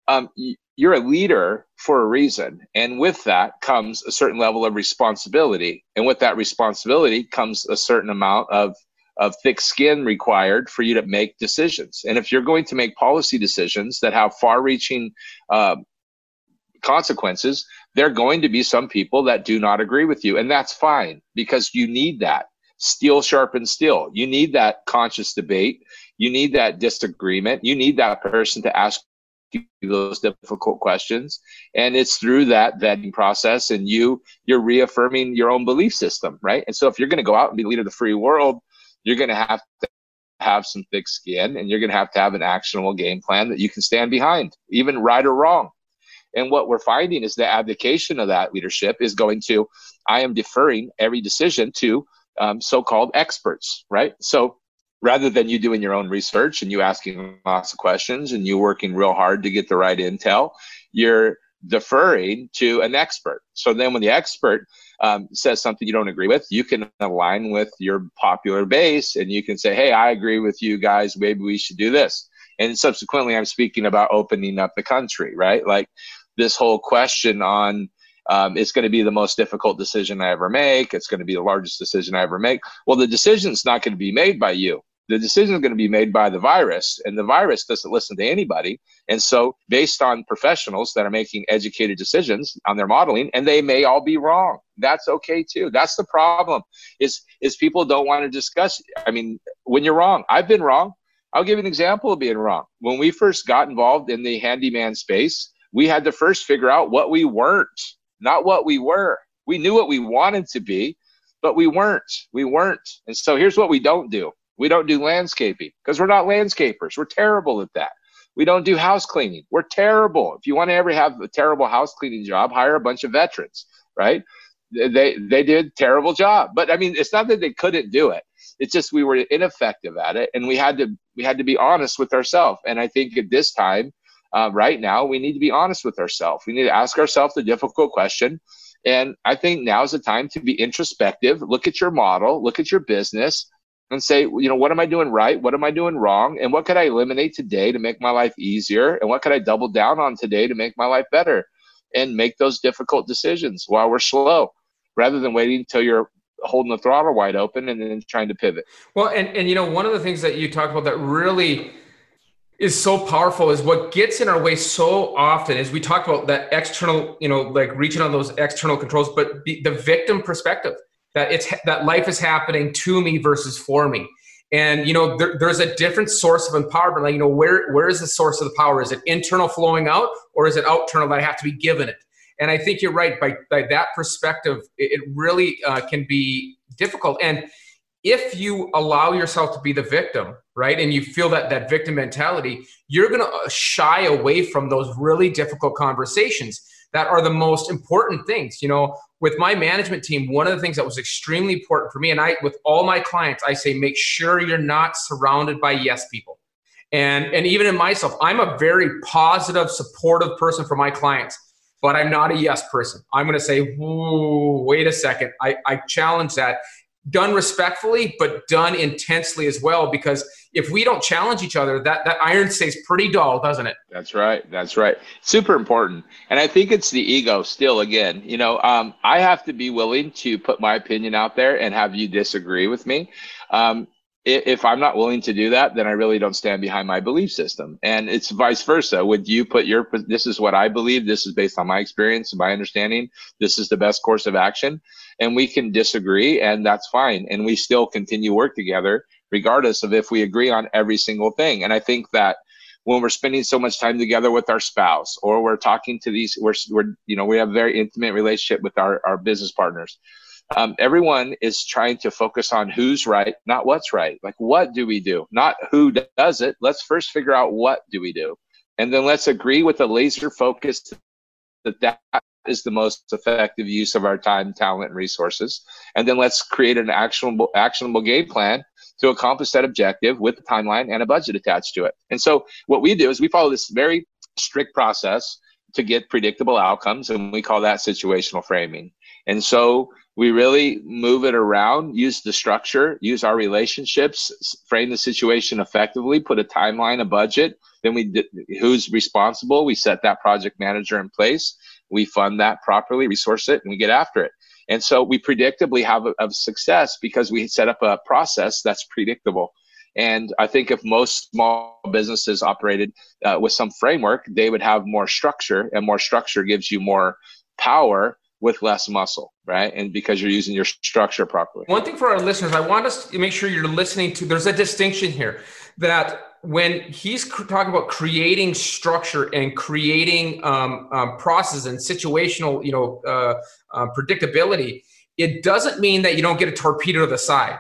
Um, 0.08 0.30
you're 0.77 0.94
a 0.94 1.00
leader 1.00 1.65
for 1.77 2.01
a 2.01 2.08
reason. 2.08 2.60
And 2.75 3.00
with 3.00 3.24
that 3.24 3.62
comes 3.62 4.03
a 4.03 4.12
certain 4.12 4.39
level 4.39 4.66
of 4.66 4.75
responsibility. 4.75 5.85
And 5.96 6.05
with 6.05 6.20
that 6.20 6.38
responsibility 6.38 7.24
comes 7.24 7.66
a 7.68 7.77
certain 7.77 8.09
amount 8.09 8.50
of, 8.51 8.75
of 9.18 9.35
thick 9.42 9.61
skin 9.61 10.03
required 10.03 10.70
for 10.70 10.81
you 10.81 10.94
to 10.96 11.05
make 11.05 11.38
decisions. 11.38 12.03
And 12.07 12.18
if 12.18 12.31
you're 12.31 12.42
going 12.42 12.66
to 12.66 12.75
make 12.75 12.96
policy 12.96 13.38
decisions 13.38 14.00
that 14.01 14.14
have 14.14 14.35
far 14.35 14.61
reaching 14.61 15.11
uh, 15.50 15.77
consequences, 16.81 17.66
there 17.96 18.07
are 18.07 18.11
going 18.11 18.42
to 18.42 18.50
be 18.50 18.61
some 18.61 18.90
people 18.90 19.24
that 19.24 19.46
do 19.46 19.59
not 19.59 19.79
agree 19.79 20.05
with 20.05 20.25
you. 20.25 20.38
And 20.38 20.51
that's 20.51 20.74
fine 20.74 21.22
because 21.33 21.74
you 21.74 21.88
need 21.88 22.20
that. 22.20 22.48
Steel 22.77 23.22
sharpens 23.22 23.72
steel. 23.72 24.09
You 24.14 24.27
need 24.27 24.51
that 24.51 24.79
conscious 24.85 25.33
debate. 25.33 25.81
You 26.18 26.29
need 26.29 26.53
that 26.53 26.79
disagreement. 26.79 27.64
You 27.64 27.74
need 27.74 27.96
that 27.98 28.22
person 28.22 28.61
to 28.64 28.77
ask 28.77 29.00
those 29.81 30.20
difficult 30.20 30.79
questions. 30.79 31.39
And 31.75 31.96
it's 31.96 32.18
through 32.18 32.46
that 32.46 32.79
vetting 32.79 33.13
process 33.13 33.72
and 33.72 33.87
you 33.87 34.22
you're 34.46 34.61
reaffirming 34.61 35.35
your 35.35 35.51
own 35.51 35.65
belief 35.65 35.94
system 35.94 36.39
right? 36.41 36.63
And 36.68 36.75
so 36.75 36.87
if 36.87 36.98
you're 36.98 37.07
going 37.07 37.18
to 37.18 37.24
go 37.24 37.35
out 37.35 37.50
and 37.50 37.57
be 37.57 37.63
leader 37.63 37.81
of 37.81 37.85
the 37.85 37.91
free 37.91 38.13
world 38.13 38.59
you're 39.03 39.15
going 39.15 39.29
to 39.29 39.35
have 39.35 39.61
to 39.81 39.87
have 40.41 40.65
some 40.65 40.83
thick 40.91 41.07
skin 41.07 41.55
and 41.57 41.70
you're 41.70 41.79
going 41.79 41.89
to 41.89 41.96
have 41.96 42.11
to 42.11 42.20
have 42.20 42.33
an 42.33 42.41
actionable 42.41 42.94
game 42.94 43.22
plan 43.22 43.50
that 43.50 43.59
you 43.59 43.70
can 43.70 43.81
stand 43.81 44.11
behind 44.11 44.55
even 44.70 45.00
right 45.00 45.25
or 45.25 45.33
wrong. 45.33 45.70
And 46.35 46.51
what 46.51 46.68
we're 46.68 46.79
finding 46.79 47.24
is 47.24 47.35
the 47.35 47.50
abdication 47.50 48.20
of 48.20 48.27
that 48.27 48.53
leadership 48.53 48.98
is 49.00 49.15
going 49.15 49.41
to 49.48 49.68
i 50.09 50.20
am 50.20 50.33
deferring 50.33 50.89
every 51.00 51.22
decision 51.22 51.72
to 51.77 52.05
um, 52.39 52.59
so-called 52.59 53.11
experts 53.13 53.85
right? 53.89 54.13
So 54.20 54.57
rather 55.05 55.29
than 55.29 55.48
you 55.48 55.59
doing 55.59 55.83
your 55.83 55.94
own 55.94 56.09
research 56.09 56.63
and 56.63 56.72
you 56.72 56.81
asking 56.81 57.37
lots 57.46 57.72
of 57.72 57.77
questions 57.77 58.31
and 58.31 58.48
you 58.48 58.57
working 58.57 58.96
real 58.96 59.13
hard 59.13 59.44
to 59.44 59.51
get 59.51 59.70
the 59.70 59.77
right 59.77 60.00
intel, 60.00 60.50
you're 60.91 61.37
deferring 61.68 62.50
to 62.53 62.81
an 62.81 62.96
expert. 62.96 63.44
So 63.53 63.72
then 63.72 63.94
when 63.94 64.01
the 64.01 64.09
expert 64.09 64.65
um, 65.01 65.27
says 65.31 65.61
something 65.61 65.87
you 65.87 65.94
don't 65.94 66.07
agree 66.07 66.27
with, 66.27 66.48
you 66.50 66.63
can 66.63 66.89
align 67.00 67.51
with 67.51 67.72
your 67.77 68.07
popular 68.20 68.65
base 68.65 69.15
and 69.15 69.31
you 69.31 69.44
can 69.44 69.59
say, 69.59 69.75
hey, 69.75 69.91
I 69.91 70.09
agree 70.09 70.39
with 70.39 70.59
you 70.59 70.79
guys. 70.79 71.15
Maybe 71.15 71.41
we 71.41 71.59
should 71.59 71.77
do 71.77 71.91
this. 71.91 72.27
And 72.57 72.75
subsequently, 72.75 73.35
I'm 73.35 73.46
speaking 73.46 73.85
about 73.85 74.09
opening 74.11 74.57
up 74.57 74.74
the 74.75 74.81
country, 74.81 75.35
right? 75.35 75.68
Like 75.68 75.87
this 76.35 76.55
whole 76.55 76.79
question 76.79 77.44
on 77.44 77.89
um, 78.27 78.57
it's 78.57 78.72
going 78.72 78.83
to 78.83 78.89
be 78.89 79.03
the 79.03 79.11
most 79.11 79.37
difficult 79.37 79.77
decision 79.77 80.20
I 80.20 80.31
ever 80.31 80.50
make. 80.50 80.96
It's 80.96 81.05
going 81.05 81.20
to 81.20 81.25
be 81.25 81.35
the 81.35 81.44
largest 81.44 81.77
decision 81.77 82.15
I 82.15 82.24
ever 82.24 82.39
make. 82.39 82.59
Well, 82.87 82.98
the 82.98 83.05
decision's 83.05 83.65
not 83.65 83.83
going 83.83 83.94
to 83.94 84.00
be 84.00 84.11
made 84.11 84.39
by 84.39 84.51
you 84.51 84.81
the 85.07 85.20
decision 85.20 85.55
is 85.55 85.61
going 85.61 85.72
to 85.72 85.77
be 85.77 85.87
made 85.87 86.11
by 86.11 86.29
the 86.29 86.39
virus, 86.39 87.00
and 87.05 87.18
the 87.18 87.24
virus 87.24 87.65
doesn't 87.65 87.91
listen 87.91 88.18
to 88.18 88.25
anybody. 88.25 88.79
And 89.07 89.22
so, 89.22 89.55
based 89.70 90.01
on 90.01 90.24
professionals 90.24 90.94
that 90.96 91.05
are 91.05 91.11
making 91.11 91.46
educated 91.48 91.98
decisions 91.98 92.57
on 92.65 92.75
their 92.75 92.87
modeling, 92.87 93.29
and 93.33 93.48
they 93.48 93.61
may 93.61 93.83
all 93.83 94.01
be 94.01 94.18
wrong. 94.18 94.59
That's 94.77 95.07
okay 95.07 95.46
too. 95.50 95.70
That's 95.72 95.96
the 95.96 96.05
problem. 96.05 96.63
Is 97.00 97.22
is 97.41 97.55
people 97.55 97.85
don't 97.85 98.07
want 98.07 98.24
to 98.24 98.29
discuss. 98.29 98.81
I 99.05 99.11
mean, 99.11 99.39
when 99.63 99.83
you're 99.83 99.94
wrong, 99.94 100.24
I've 100.29 100.48
been 100.48 100.63
wrong. 100.63 100.94
I'll 101.33 101.44
give 101.44 101.57
you 101.57 101.63
an 101.63 101.68
example 101.68 102.11
of 102.11 102.20
being 102.20 102.37
wrong. 102.37 102.63
When 102.79 102.98
we 102.98 103.11
first 103.11 103.46
got 103.46 103.70
involved 103.70 104.09
in 104.09 104.24
the 104.24 104.39
handyman 104.39 104.96
space, 104.96 105.51
we 105.74 105.87
had 105.87 106.05
to 106.05 106.11
first 106.11 106.46
figure 106.46 106.70
out 106.70 106.91
what 106.91 107.11
we 107.11 107.25
weren't, 107.25 107.68
not 108.22 108.46
what 108.46 108.65
we 108.65 108.79
were. 108.79 109.20
We 109.46 109.57
knew 109.57 109.74
what 109.74 109.89
we 109.89 110.00
wanted 110.00 110.48
to 110.48 110.61
be, 110.61 110.98
but 111.41 111.55
we 111.55 111.68
weren't. 111.68 112.11
We 112.31 112.46
weren't. 112.46 112.89
And 113.07 113.15
so 113.15 113.35
here's 113.35 113.57
what 113.57 113.70
we 113.70 113.79
don't 113.79 114.09
do 114.09 114.31
we 114.57 114.68
don't 114.70 114.87
do 114.87 115.03
landscaping 115.03 115.72
because 115.83 116.00
we're 116.00 116.05
not 116.05 116.25
landscapers. 116.25 116.98
We're 116.98 117.05
terrible 117.05 117.61
at 117.61 117.70
that. 117.75 117.91
We 118.35 118.46
don't 118.46 118.65
do 118.65 118.75
house 118.75 119.05
cleaning. 119.05 119.44
We're 119.50 119.63
terrible. 119.63 120.35
If 120.37 120.46
you 120.46 120.55
want 120.55 120.70
to 120.70 120.74
ever 120.74 120.91
have 120.91 121.20
a 121.22 121.27
terrible 121.27 121.68
house 121.68 121.94
cleaning 121.94 122.25
job, 122.25 122.51
hire 122.51 122.75
a 122.75 122.81
bunch 122.81 123.03
of 123.03 123.11
veterans, 123.11 123.65
right? 123.98 124.24
They 124.72 125.18
they 125.18 125.44
did 125.44 125.75
terrible 125.75 126.13
job. 126.13 126.51
But 126.53 126.70
I 126.70 126.77
mean, 126.77 126.96
it's 126.98 127.13
not 127.13 127.27
that 127.29 127.39
they 127.39 127.53
couldn't 127.53 127.91
do 127.91 128.09
it. 128.09 128.24
It's 128.59 128.74
just 128.74 128.91
we 128.91 129.03
were 129.03 129.15
ineffective 129.15 129.98
at 129.98 130.15
it, 130.15 130.29
and 130.33 130.48
we 130.48 130.57
had 130.57 130.77
to 130.79 130.87
we 131.15 131.24
had 131.24 131.37
to 131.37 131.44
be 131.44 131.57
honest 131.57 131.98
with 131.98 132.13
ourselves. 132.13 132.59
And 132.65 132.79
I 132.79 132.87
think 132.87 133.18
at 133.18 133.29
this 133.29 133.53
time, 133.53 133.94
uh, 134.33 134.50
right 134.53 134.81
now, 134.81 135.05
we 135.05 135.20
need 135.20 135.33
to 135.33 135.39
be 135.39 135.51
honest 135.51 135.85
with 135.85 135.98
ourselves. 136.00 136.44
We 136.46 136.53
need 136.53 136.63
to 136.63 136.75
ask 136.75 136.98
ourselves 136.98 137.35
the 137.35 137.44
difficult 137.44 137.91
question. 137.91 138.41
And 138.85 139.15
I 139.24 139.35
think 139.35 139.63
now 139.63 139.83
is 139.83 139.91
the 139.91 140.00
time 140.00 140.29
to 140.29 140.39
be 140.39 140.59
introspective. 140.59 141.41
Look 141.41 141.68
at 141.68 141.81
your 141.81 141.89
model. 141.89 142.44
Look 142.44 142.59
at 142.59 142.70
your 142.70 142.81
business 142.81 143.50
and 143.92 144.04
say, 144.04 144.22
you 144.22 144.48
know, 144.50 144.56
what 144.56 144.72
am 144.72 144.80
I 144.80 144.86
doing 144.86 145.10
right? 145.10 145.42
What 145.42 145.54
am 145.54 145.64
I 145.64 145.72
doing 145.72 145.96
wrong? 145.96 146.40
And 146.42 146.52
what 146.52 146.66
could 146.66 146.78
I 146.78 146.84
eliminate 146.84 147.34
today 147.34 147.72
to 147.72 147.80
make 147.80 148.02
my 148.02 148.10
life 148.10 148.34
easier? 148.40 148.96
And 148.96 149.10
what 149.10 149.22
could 149.22 149.32
I 149.32 149.40
double 149.40 149.68
down 149.68 150.00
on 150.00 150.16
today 150.16 150.48
to 150.48 150.56
make 150.56 150.74
my 150.78 150.86
life 150.86 151.06
better? 151.12 151.46
And 151.94 152.16
make 152.16 152.38
those 152.38 152.60
difficult 152.60 153.08
decisions 153.08 153.66
while 153.68 153.90
we're 153.90 154.00
slow 154.00 154.52
rather 154.98 155.20
than 155.20 155.34
waiting 155.34 155.60
until 155.60 155.82
you're 155.82 156.10
holding 156.42 156.72
the 156.72 156.78
throttle 156.78 157.14
wide 157.14 157.36
open 157.36 157.70
and 157.70 157.82
then 157.82 158.02
trying 158.10 158.28
to 158.28 158.36
pivot. 158.36 158.66
Well, 158.96 159.10
and, 159.10 159.28
and 159.30 159.48
you 159.48 159.56
know, 159.56 159.70
one 159.70 159.86
of 159.86 159.94
the 159.94 160.00
things 160.00 160.22
that 160.22 160.38
you 160.38 160.52
talked 160.52 160.72
about 160.72 160.84
that 160.86 160.98
really 160.98 161.72
is 162.60 162.80
so 162.80 163.06
powerful 163.06 163.50
is 163.50 163.62
what 163.62 163.92
gets 163.92 164.22
in 164.22 164.30
our 164.30 164.42
way 164.42 164.56
so 164.56 165.16
often 165.16 165.58
is 165.58 165.72
we 165.72 165.80
talk 165.80 166.08
about 166.08 166.28
that 166.28 166.52
external, 166.52 167.18
you 167.20 167.28
know, 167.28 167.42
like 167.42 167.76
reaching 167.76 168.02
on 168.02 168.12
those 168.12 168.32
external 168.38 168.78
controls, 168.78 169.10
but 169.16 169.44
the 169.46 169.82
victim 169.86 170.22
perspective 170.22 170.74
that 171.16 171.32
it's 171.32 171.51
that 171.66 171.86
life 171.86 172.08
is 172.08 172.20
happening 172.20 172.72
to 172.74 173.01
me 173.01 173.18
versus 173.18 173.58
for 173.58 173.90
me. 173.90 174.08
And 174.51 174.88
you 174.88 174.94
know 174.94 175.18
there, 175.18 175.38
there's 175.40 175.60
a 175.60 175.74
different 175.75 176.12
source 176.12 176.51
of 176.51 176.62
empowerment 176.62 177.01
like 177.01 177.14
you 177.14 177.20
know 177.20 177.28
where 177.28 177.74
where 177.74 177.90
is 177.90 178.01
the 178.01 178.08
source 178.08 178.40
of 178.42 178.50
the 178.50 178.54
power? 178.56 178.82
Is 178.82 178.92
it 178.92 179.00
internal 179.06 179.48
flowing 179.48 179.88
out 179.88 180.10
or 180.34 180.46
is 180.46 180.56
it 180.56 180.66
external 180.68 181.08
that 181.10 181.20
i 181.20 181.22
have 181.22 181.38
to 181.38 181.44
be 181.44 181.54
given 181.54 181.90
it? 181.90 181.98
And 182.40 182.51
i 182.51 182.58
think 182.58 182.82
you're 182.82 182.94
right 182.94 183.20
by, 183.20 183.36
by 183.50 183.64
that 183.70 183.88
perspective 183.96 184.60
it, 184.78 185.01
really 185.16 185.58
uh, 185.66 185.82
can 185.82 186.06
be 186.08 186.58
difficult. 186.78 187.18
And 187.24 187.46
if 188.04 188.38
you 188.40 188.70
allow 188.75 189.14
yourself 189.14 189.56
to 189.56 189.62
be 189.62 189.74
the 189.74 189.82
victim 189.82 190.36
right 190.56 190.80
and 190.80 190.94
you 190.94 191.01
feel 191.01 191.28
that 191.30 191.50
that 191.50 191.70
victim 191.70 191.96
mentality 191.96 192.64
you're 192.88 193.10
going 193.10 193.22
to 193.22 193.28
uh, 193.28 193.50
shy 193.50 194.01
away 194.01 194.44
from 194.44 194.70
those 194.70 194.94
really 194.98 195.30
difficult 195.30 195.74
conversations 195.75 196.62
that 196.94 197.08
are 197.08 197.22
the 197.22 197.30
most 197.30 197.70
important 197.70 198.25
things. 198.25 198.62
You 198.62 198.70
know 198.70 198.96
with 199.25 199.40
my 199.40 199.55
management 199.55 200.03
team, 200.03 200.31
one 200.31 200.46
of 200.46 200.53
the 200.55 200.61
things 200.61 200.75
that 200.75 200.85
was 200.85 201.00
extremely 201.00 201.53
important 201.53 201.92
for 201.92 201.98
me, 201.98 202.11
and 202.11 202.22
I, 202.22 202.35
with 202.44 202.55
all 202.64 202.85
my 202.85 203.00
clients, 203.00 203.44
I 203.44 203.53
say, 203.53 203.74
make 203.74 203.98
sure 203.98 204.40
you're 204.40 204.59
not 204.59 204.96
surrounded 204.96 205.59
by 205.59 205.72
yes 205.72 206.07
people. 206.09 206.38
And, 206.92 207.25
and 207.33 207.48
even 207.48 207.66
in 207.66 207.75
myself, 207.75 208.14
I'm 208.22 208.40
a 208.40 208.55
very 208.59 209.01
positive, 209.01 209.72
supportive 209.72 210.38
person 210.38 210.64
for 210.64 210.75
my 210.75 210.92
clients, 210.92 211.35
but 211.81 211.96
I'm 211.96 212.11
not 212.11 212.29
a 212.33 212.38
yes 212.38 212.70
person. 212.70 213.01
I'm 213.16 213.25
going 213.25 213.35
to 213.35 213.44
say, 213.44 213.75
wait 213.79 214.85
a 214.85 214.92
second. 214.92 215.31
I, 215.42 215.55
I 215.66 215.77
challenge 215.88 216.35
that 216.35 216.57
done 217.09 217.33
respectfully, 217.33 218.15
but 218.20 218.48
done 218.48 218.75
intensely 218.75 219.48
as 219.48 219.61
well. 219.61 219.91
Because 219.91 220.27
if 220.53 220.70
we 220.70 220.83
don't 220.83 221.03
challenge 221.03 221.44
each 221.44 221.55
other, 221.55 221.81
that, 221.83 222.05
that 222.05 222.18
iron 222.24 222.50
stays 222.50 222.77
pretty 222.85 223.11
dull, 223.11 223.41
doesn't 223.41 223.68
it? 223.68 223.75
That's 223.91 224.13
right. 224.13 224.50
That's 224.50 224.77
right. 224.77 224.98
Super 225.22 225.55
important. 225.55 226.05
And 226.29 226.39
I 226.39 226.48
think 226.48 226.72
it's 226.72 226.89
the 226.89 227.01
ego 227.01 227.44
still, 227.44 227.81
again, 227.81 228.22
you 228.25 228.37
know, 228.37 228.59
um, 228.61 228.94
I 229.03 229.20
have 229.20 229.44
to 229.46 229.53
be 229.53 229.70
willing 229.70 230.11
to 230.11 230.39
put 230.39 230.59
my 230.59 230.75
opinion 230.75 231.13
out 231.13 231.35
there 231.35 231.59
and 231.59 231.74
have 231.74 231.94
you 231.94 232.07
disagree 232.07 232.68
with 232.68 232.85
me. 232.85 233.11
Um, 233.51 233.87
if 234.25 234.66
I'm 234.66 234.79
not 234.79 234.98
willing 234.98 235.22
to 235.22 235.33
do 235.33 235.51
that, 235.51 235.75
then 235.75 235.85
I 235.85 235.92
really 235.92 236.18
don't 236.18 236.35
stand 236.35 236.59
behind 236.59 236.88
my 236.88 237.00
belief 237.00 237.31
system. 237.31 237.77
And 237.83 238.09
it's 238.09 238.31
vice 238.31 238.64
versa. 238.64 239.05
Would 239.05 239.27
you 239.27 239.46
put 239.46 239.68
your, 239.68 239.88
this 240.07 240.25
is 240.25 240.40
what 240.40 240.55
I 240.55 240.68
believe, 240.68 241.05
this 241.05 241.27
is 241.27 241.33
based 241.33 241.59
on 241.59 241.68
my 241.68 241.77
experience 241.77 242.33
and 242.33 242.40
my 242.40 242.51
understanding, 242.51 243.09
this 243.40 243.59
is 243.59 243.70
the 243.70 243.77
best 243.77 244.01
course 244.01 244.25
of 244.25 244.35
action. 244.35 244.81
And 245.20 245.35
we 245.35 245.48
can 245.48 245.72
disagree, 245.72 246.42
and 246.42 246.66
that's 246.66 246.88
fine. 246.88 247.27
And 247.29 247.46
we 247.46 247.55
still 247.55 247.85
continue 247.85 248.33
work 248.33 248.55
together, 248.55 249.05
regardless 249.31 249.83
of 249.83 249.94
if 249.94 250.09
we 250.09 250.24
agree 250.24 250.50
on 250.50 250.70
every 250.74 250.98
single 250.98 251.29
thing. 251.31 251.64
And 251.64 251.72
I 251.72 251.79
think 251.79 252.09
that 252.11 252.38
when 252.83 253.01
we're 253.01 253.09
spending 253.09 253.44
so 253.44 253.59
much 253.59 253.79
time 253.79 254.00
together 254.00 254.31
with 254.31 254.50
our 254.50 254.59
spouse 254.59 255.18
or 255.22 255.44
we're 255.44 255.55
talking 255.55 256.00
to 256.00 256.11
these, 256.11 256.35
we're, 256.42 256.53
we're 256.72 256.96
you 257.05 257.16
know, 257.16 257.25
we 257.25 257.38
have 257.38 257.50
a 257.50 257.53
very 257.53 257.79
intimate 257.79 258.14
relationship 258.14 258.64
with 258.64 258.77
our, 258.79 259.01
our 259.05 259.18
business 259.18 259.51
partners 259.51 260.00
um, 260.55 260.75
everyone 260.79 261.36
is 261.42 261.66
trying 261.66 261.98
to 261.98 262.12
focus 262.12 262.53
on 262.53 262.70
who's 262.70 263.08
right, 263.08 263.36
not 263.46 263.66
what's 263.66 263.94
right. 263.94 264.20
Like, 264.24 264.36
what 264.38 264.74
do 264.74 264.86
we 264.86 265.00
do? 265.00 265.25
Not 265.31 265.55
who 265.72 265.92
does 266.18 266.42
it. 266.42 266.55
Let's 266.62 266.84
first 266.84 267.12
figure 267.12 267.34
out 267.34 267.53
what 267.53 267.79
do 267.92 268.00
we 268.00 268.14
do. 268.14 268.36
And 268.77 268.94
then 268.94 269.05
let's 269.05 269.27
agree 269.27 269.64
with 269.64 269.81
a 269.81 269.86
laser 269.86 270.29
focus 270.29 270.84
that 271.64 271.79
that 271.81 272.00
is 272.48 272.62
the 272.62 272.72
most 272.72 273.05
effective 273.12 273.68
use 273.68 273.96
of 273.96 274.05
our 274.05 274.18
time, 274.18 274.53
talent, 274.53 274.90
and 274.90 274.96
resources. 274.96 275.62
And 275.96 276.08
then 276.08 276.18
let's 276.18 276.44
create 276.44 276.77
an 276.77 276.92
actionable, 276.92 277.50
actionable 277.55 278.01
game 278.01 278.27
plan 278.27 278.64
to 279.00 279.10
accomplish 279.10 279.51
that 279.51 279.66
objective 279.66 280.20
with 280.20 280.38
a 280.38 280.44
timeline 280.44 280.94
and 280.94 281.01
a 281.01 281.05
budget 281.08 281.36
attached 281.36 281.74
to 281.74 281.86
it. 281.86 281.96
And 282.12 282.22
so 282.22 282.46
what 282.68 282.81
we 282.81 282.94
do 282.94 283.10
is 283.10 283.20
we 283.20 283.27
follow 283.29 283.50
this 283.50 283.70
very 283.70 284.08
strict 284.38 284.74
process 284.74 285.40
to 285.74 285.84
get 285.84 286.10
predictable 286.10 286.58
outcomes, 286.58 287.10
and 287.10 287.34
we 287.34 287.42
call 287.42 287.62
that 287.62 287.79
situational 287.79 288.46
framing. 288.46 288.92
And 289.27 289.44
so 289.44 289.90
we 290.18 290.32
really 290.32 290.82
move 290.86 291.25
it 291.25 291.36
around, 291.36 291.96
use 291.96 292.22
the 292.22 292.32
structure, 292.32 292.98
use 293.01 293.24
our 293.24 293.36
relationships, 293.36 294.56
frame 294.66 294.90
the 294.90 294.98
situation 294.98 295.60
effectively, 295.60 296.20
put 296.20 296.40
a 296.40 296.44
timeline, 296.44 297.01
a 297.01 297.06
budget. 297.06 297.60
Then 297.84 297.94
we 297.94 298.14
who's 298.60 298.92
responsible. 298.92 299.66
We 299.66 299.75
set 299.75 300.01
that 300.04 300.22
project 300.22 300.60
manager 300.60 301.00
in 301.00 301.10
place. 301.10 301.58
We 301.90 302.06
fund 302.06 302.40
that 302.40 302.62
properly, 302.64 303.08
resource 303.08 303.50
it, 303.50 303.62
and 303.64 303.70
we 303.70 303.78
get 303.78 303.90
after 303.90 304.24
it. 304.24 304.32
And 304.70 304.84
so 304.84 305.04
we 305.04 305.20
predictably 305.20 305.84
have 305.84 306.06
a, 306.06 306.14
a 306.20 306.32
success 306.32 306.98
because 307.01 307.32
we 307.32 307.48
set 307.48 307.68
up 307.68 307.82
a 307.82 308.00
process 308.06 308.62
that's 308.62 308.86
predictable. 308.90 309.51
And 309.98 310.34
I 310.40 310.48
think 310.48 310.72
if 310.72 310.84
most 310.84 311.30
small 311.32 311.80
businesses 311.92 312.42
operated 312.42 312.92
uh, 313.24 313.38
with 313.40 313.54
some 313.54 313.70
framework, 313.72 314.25
they 314.30 314.50
would 314.50 314.62
have 314.62 314.86
more 314.86 315.08
structure, 315.08 315.70
and 315.74 315.86
more 315.86 316.00
structure 316.00 316.44
gives 316.44 316.72
you 316.72 316.80
more 316.80 317.18
power 317.58 318.18
with 318.46 318.62
less 318.62 318.88
muscle, 318.88 319.34
right? 319.48 319.74
And 319.75 319.92
because 319.92 320.22
you're 320.22 320.29
using 320.29 320.53
your 320.53 320.66
structure 320.66 321.25
properly. 321.25 321.66
One 321.66 321.84
thing 321.84 321.98
for 321.98 322.10
our 322.10 322.20
listeners, 322.20 322.53
I 322.53 322.60
want 322.60 322.86
us 322.86 323.08
to 323.08 323.18
make 323.18 323.34
sure 323.34 323.50
you're 323.50 323.68
listening 323.68 324.14
to, 324.14 324.25
there's 324.25 324.46
a 324.46 324.53
distinction 324.53 325.12
here 325.12 325.42
that 325.79 326.20
when 326.42 326.81
he's 326.81 327.27
talking 327.27 327.74
about 327.74 327.88
creating 327.88 328.53
structure 328.53 329.34
and 329.34 329.58
creating 329.58 330.44
um, 330.44 330.88
um, 330.92 331.18
process 331.18 331.66
and 331.66 331.79
situational, 331.79 332.64
you 332.64 332.72
know, 332.72 333.01
uh, 333.08 333.34
uh, 333.74 333.88
predictability, 333.98 334.84
it 335.18 335.42
doesn't 335.42 335.79
mean 335.79 336.03
that 336.03 336.16
you 336.16 336.22
don't 336.22 336.38
get 336.38 336.48
a 336.48 336.51
torpedo 336.51 337.00
to 337.00 337.08
the 337.08 337.18
side. 337.18 337.58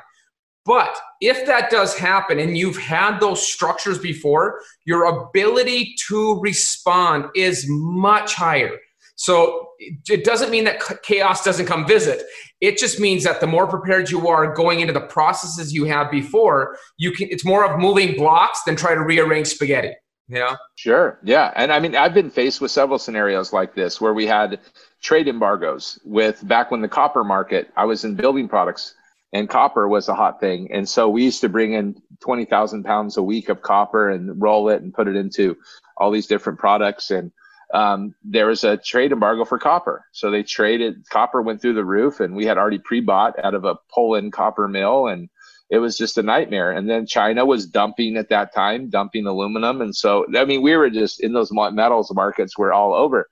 But 0.65 0.95
if 1.19 1.47
that 1.47 1.71
does 1.71 1.97
happen 1.97 2.37
and 2.37 2.55
you've 2.55 2.77
had 2.77 3.19
those 3.19 3.43
structures 3.43 3.97
before, 3.97 4.61
your 4.85 5.05
ability 5.05 5.95
to 6.09 6.39
respond 6.41 7.25
is 7.33 7.65
much 7.67 8.35
higher. 8.35 8.77
So 9.15 9.64
it 9.79 10.23
doesn't 10.23 10.49
mean 10.51 10.63
that 10.65 10.81
chaos 11.03 11.43
doesn't 11.43 11.65
come 11.65 11.87
visit. 11.87 12.23
It 12.61 12.77
just 12.77 12.99
means 12.99 13.23
that 13.23 13.41
the 13.41 13.47
more 13.47 13.67
prepared 13.67 14.09
you 14.09 14.27
are 14.27 14.53
going 14.53 14.79
into 14.79 14.93
the 14.93 15.01
processes 15.01 15.73
you 15.73 15.85
have 15.85 16.09
before, 16.11 16.77
you 16.97 17.11
can. 17.11 17.27
It's 17.29 17.45
more 17.45 17.65
of 17.65 17.79
moving 17.79 18.15
blocks 18.15 18.61
than 18.65 18.75
try 18.75 18.95
to 18.95 19.01
rearrange 19.01 19.47
spaghetti. 19.47 19.93
You 20.27 20.39
know? 20.39 20.57
Sure. 20.75 21.19
Yeah. 21.23 21.53
And 21.55 21.71
I 21.71 21.79
mean, 21.79 21.95
I've 21.95 22.13
been 22.13 22.31
faced 22.31 22.59
with 22.59 22.71
several 22.71 22.97
scenarios 22.97 23.53
like 23.53 23.75
this 23.75 24.01
where 24.01 24.13
we 24.13 24.25
had 24.25 24.59
trade 25.01 25.27
embargoes 25.27 25.99
with 26.03 26.45
back 26.47 26.71
when 26.71 26.81
the 26.81 26.87
copper 26.87 27.23
market. 27.23 27.71
I 27.77 27.85
was 27.85 28.03
in 28.05 28.15
building 28.15 28.47
products 28.47 28.95
and 29.33 29.49
copper 29.49 29.87
was 29.87 30.07
a 30.07 30.15
hot 30.15 30.39
thing. 30.39 30.71
And 30.71 30.87
so 30.87 31.09
we 31.09 31.23
used 31.23 31.41
to 31.41 31.49
bring 31.49 31.73
in 31.73 32.01
20,000 32.21 32.83
pounds 32.83 33.17
a 33.17 33.23
week 33.23 33.49
of 33.49 33.61
copper 33.61 34.09
and 34.09 34.41
roll 34.41 34.69
it 34.69 34.81
and 34.81 34.93
put 34.93 35.07
it 35.07 35.15
into 35.15 35.57
all 35.97 36.09
these 36.09 36.27
different 36.27 36.57
products. 36.57 37.11
And 37.11 37.31
um, 37.73 38.15
there 38.23 38.47
was 38.47 38.63
a 38.63 38.77
trade 38.77 39.11
embargo 39.11 39.45
for 39.45 39.57
copper. 39.57 40.05
So 40.11 40.31
they 40.31 40.43
traded, 40.43 41.07
copper 41.09 41.41
went 41.41 41.61
through 41.61 41.73
the 41.73 41.85
roof, 41.85 42.19
and 42.19 42.35
we 42.35 42.45
had 42.45 42.57
already 42.57 42.79
pre 42.79 43.01
bought 43.01 43.37
out 43.43 43.53
of 43.53 43.65
a 43.65 43.75
Poland 43.91 44.33
copper 44.33 44.67
mill. 44.67 45.07
And 45.07 45.29
it 45.69 45.79
was 45.79 45.97
just 45.97 46.17
a 46.17 46.23
nightmare. 46.23 46.71
And 46.71 46.89
then 46.89 47.07
China 47.07 47.45
was 47.45 47.65
dumping 47.65 48.17
at 48.17 48.29
that 48.29 48.53
time, 48.53 48.89
dumping 48.89 49.25
aluminum. 49.25 49.81
And 49.81 49.95
so, 49.95 50.25
I 50.35 50.45
mean, 50.45 50.61
we 50.61 50.75
were 50.75 50.89
just 50.89 51.21
in 51.23 51.33
those 51.33 51.51
metals 51.51 52.13
markets, 52.13 52.57
we're 52.57 52.73
all 52.73 52.93
over. 52.93 53.29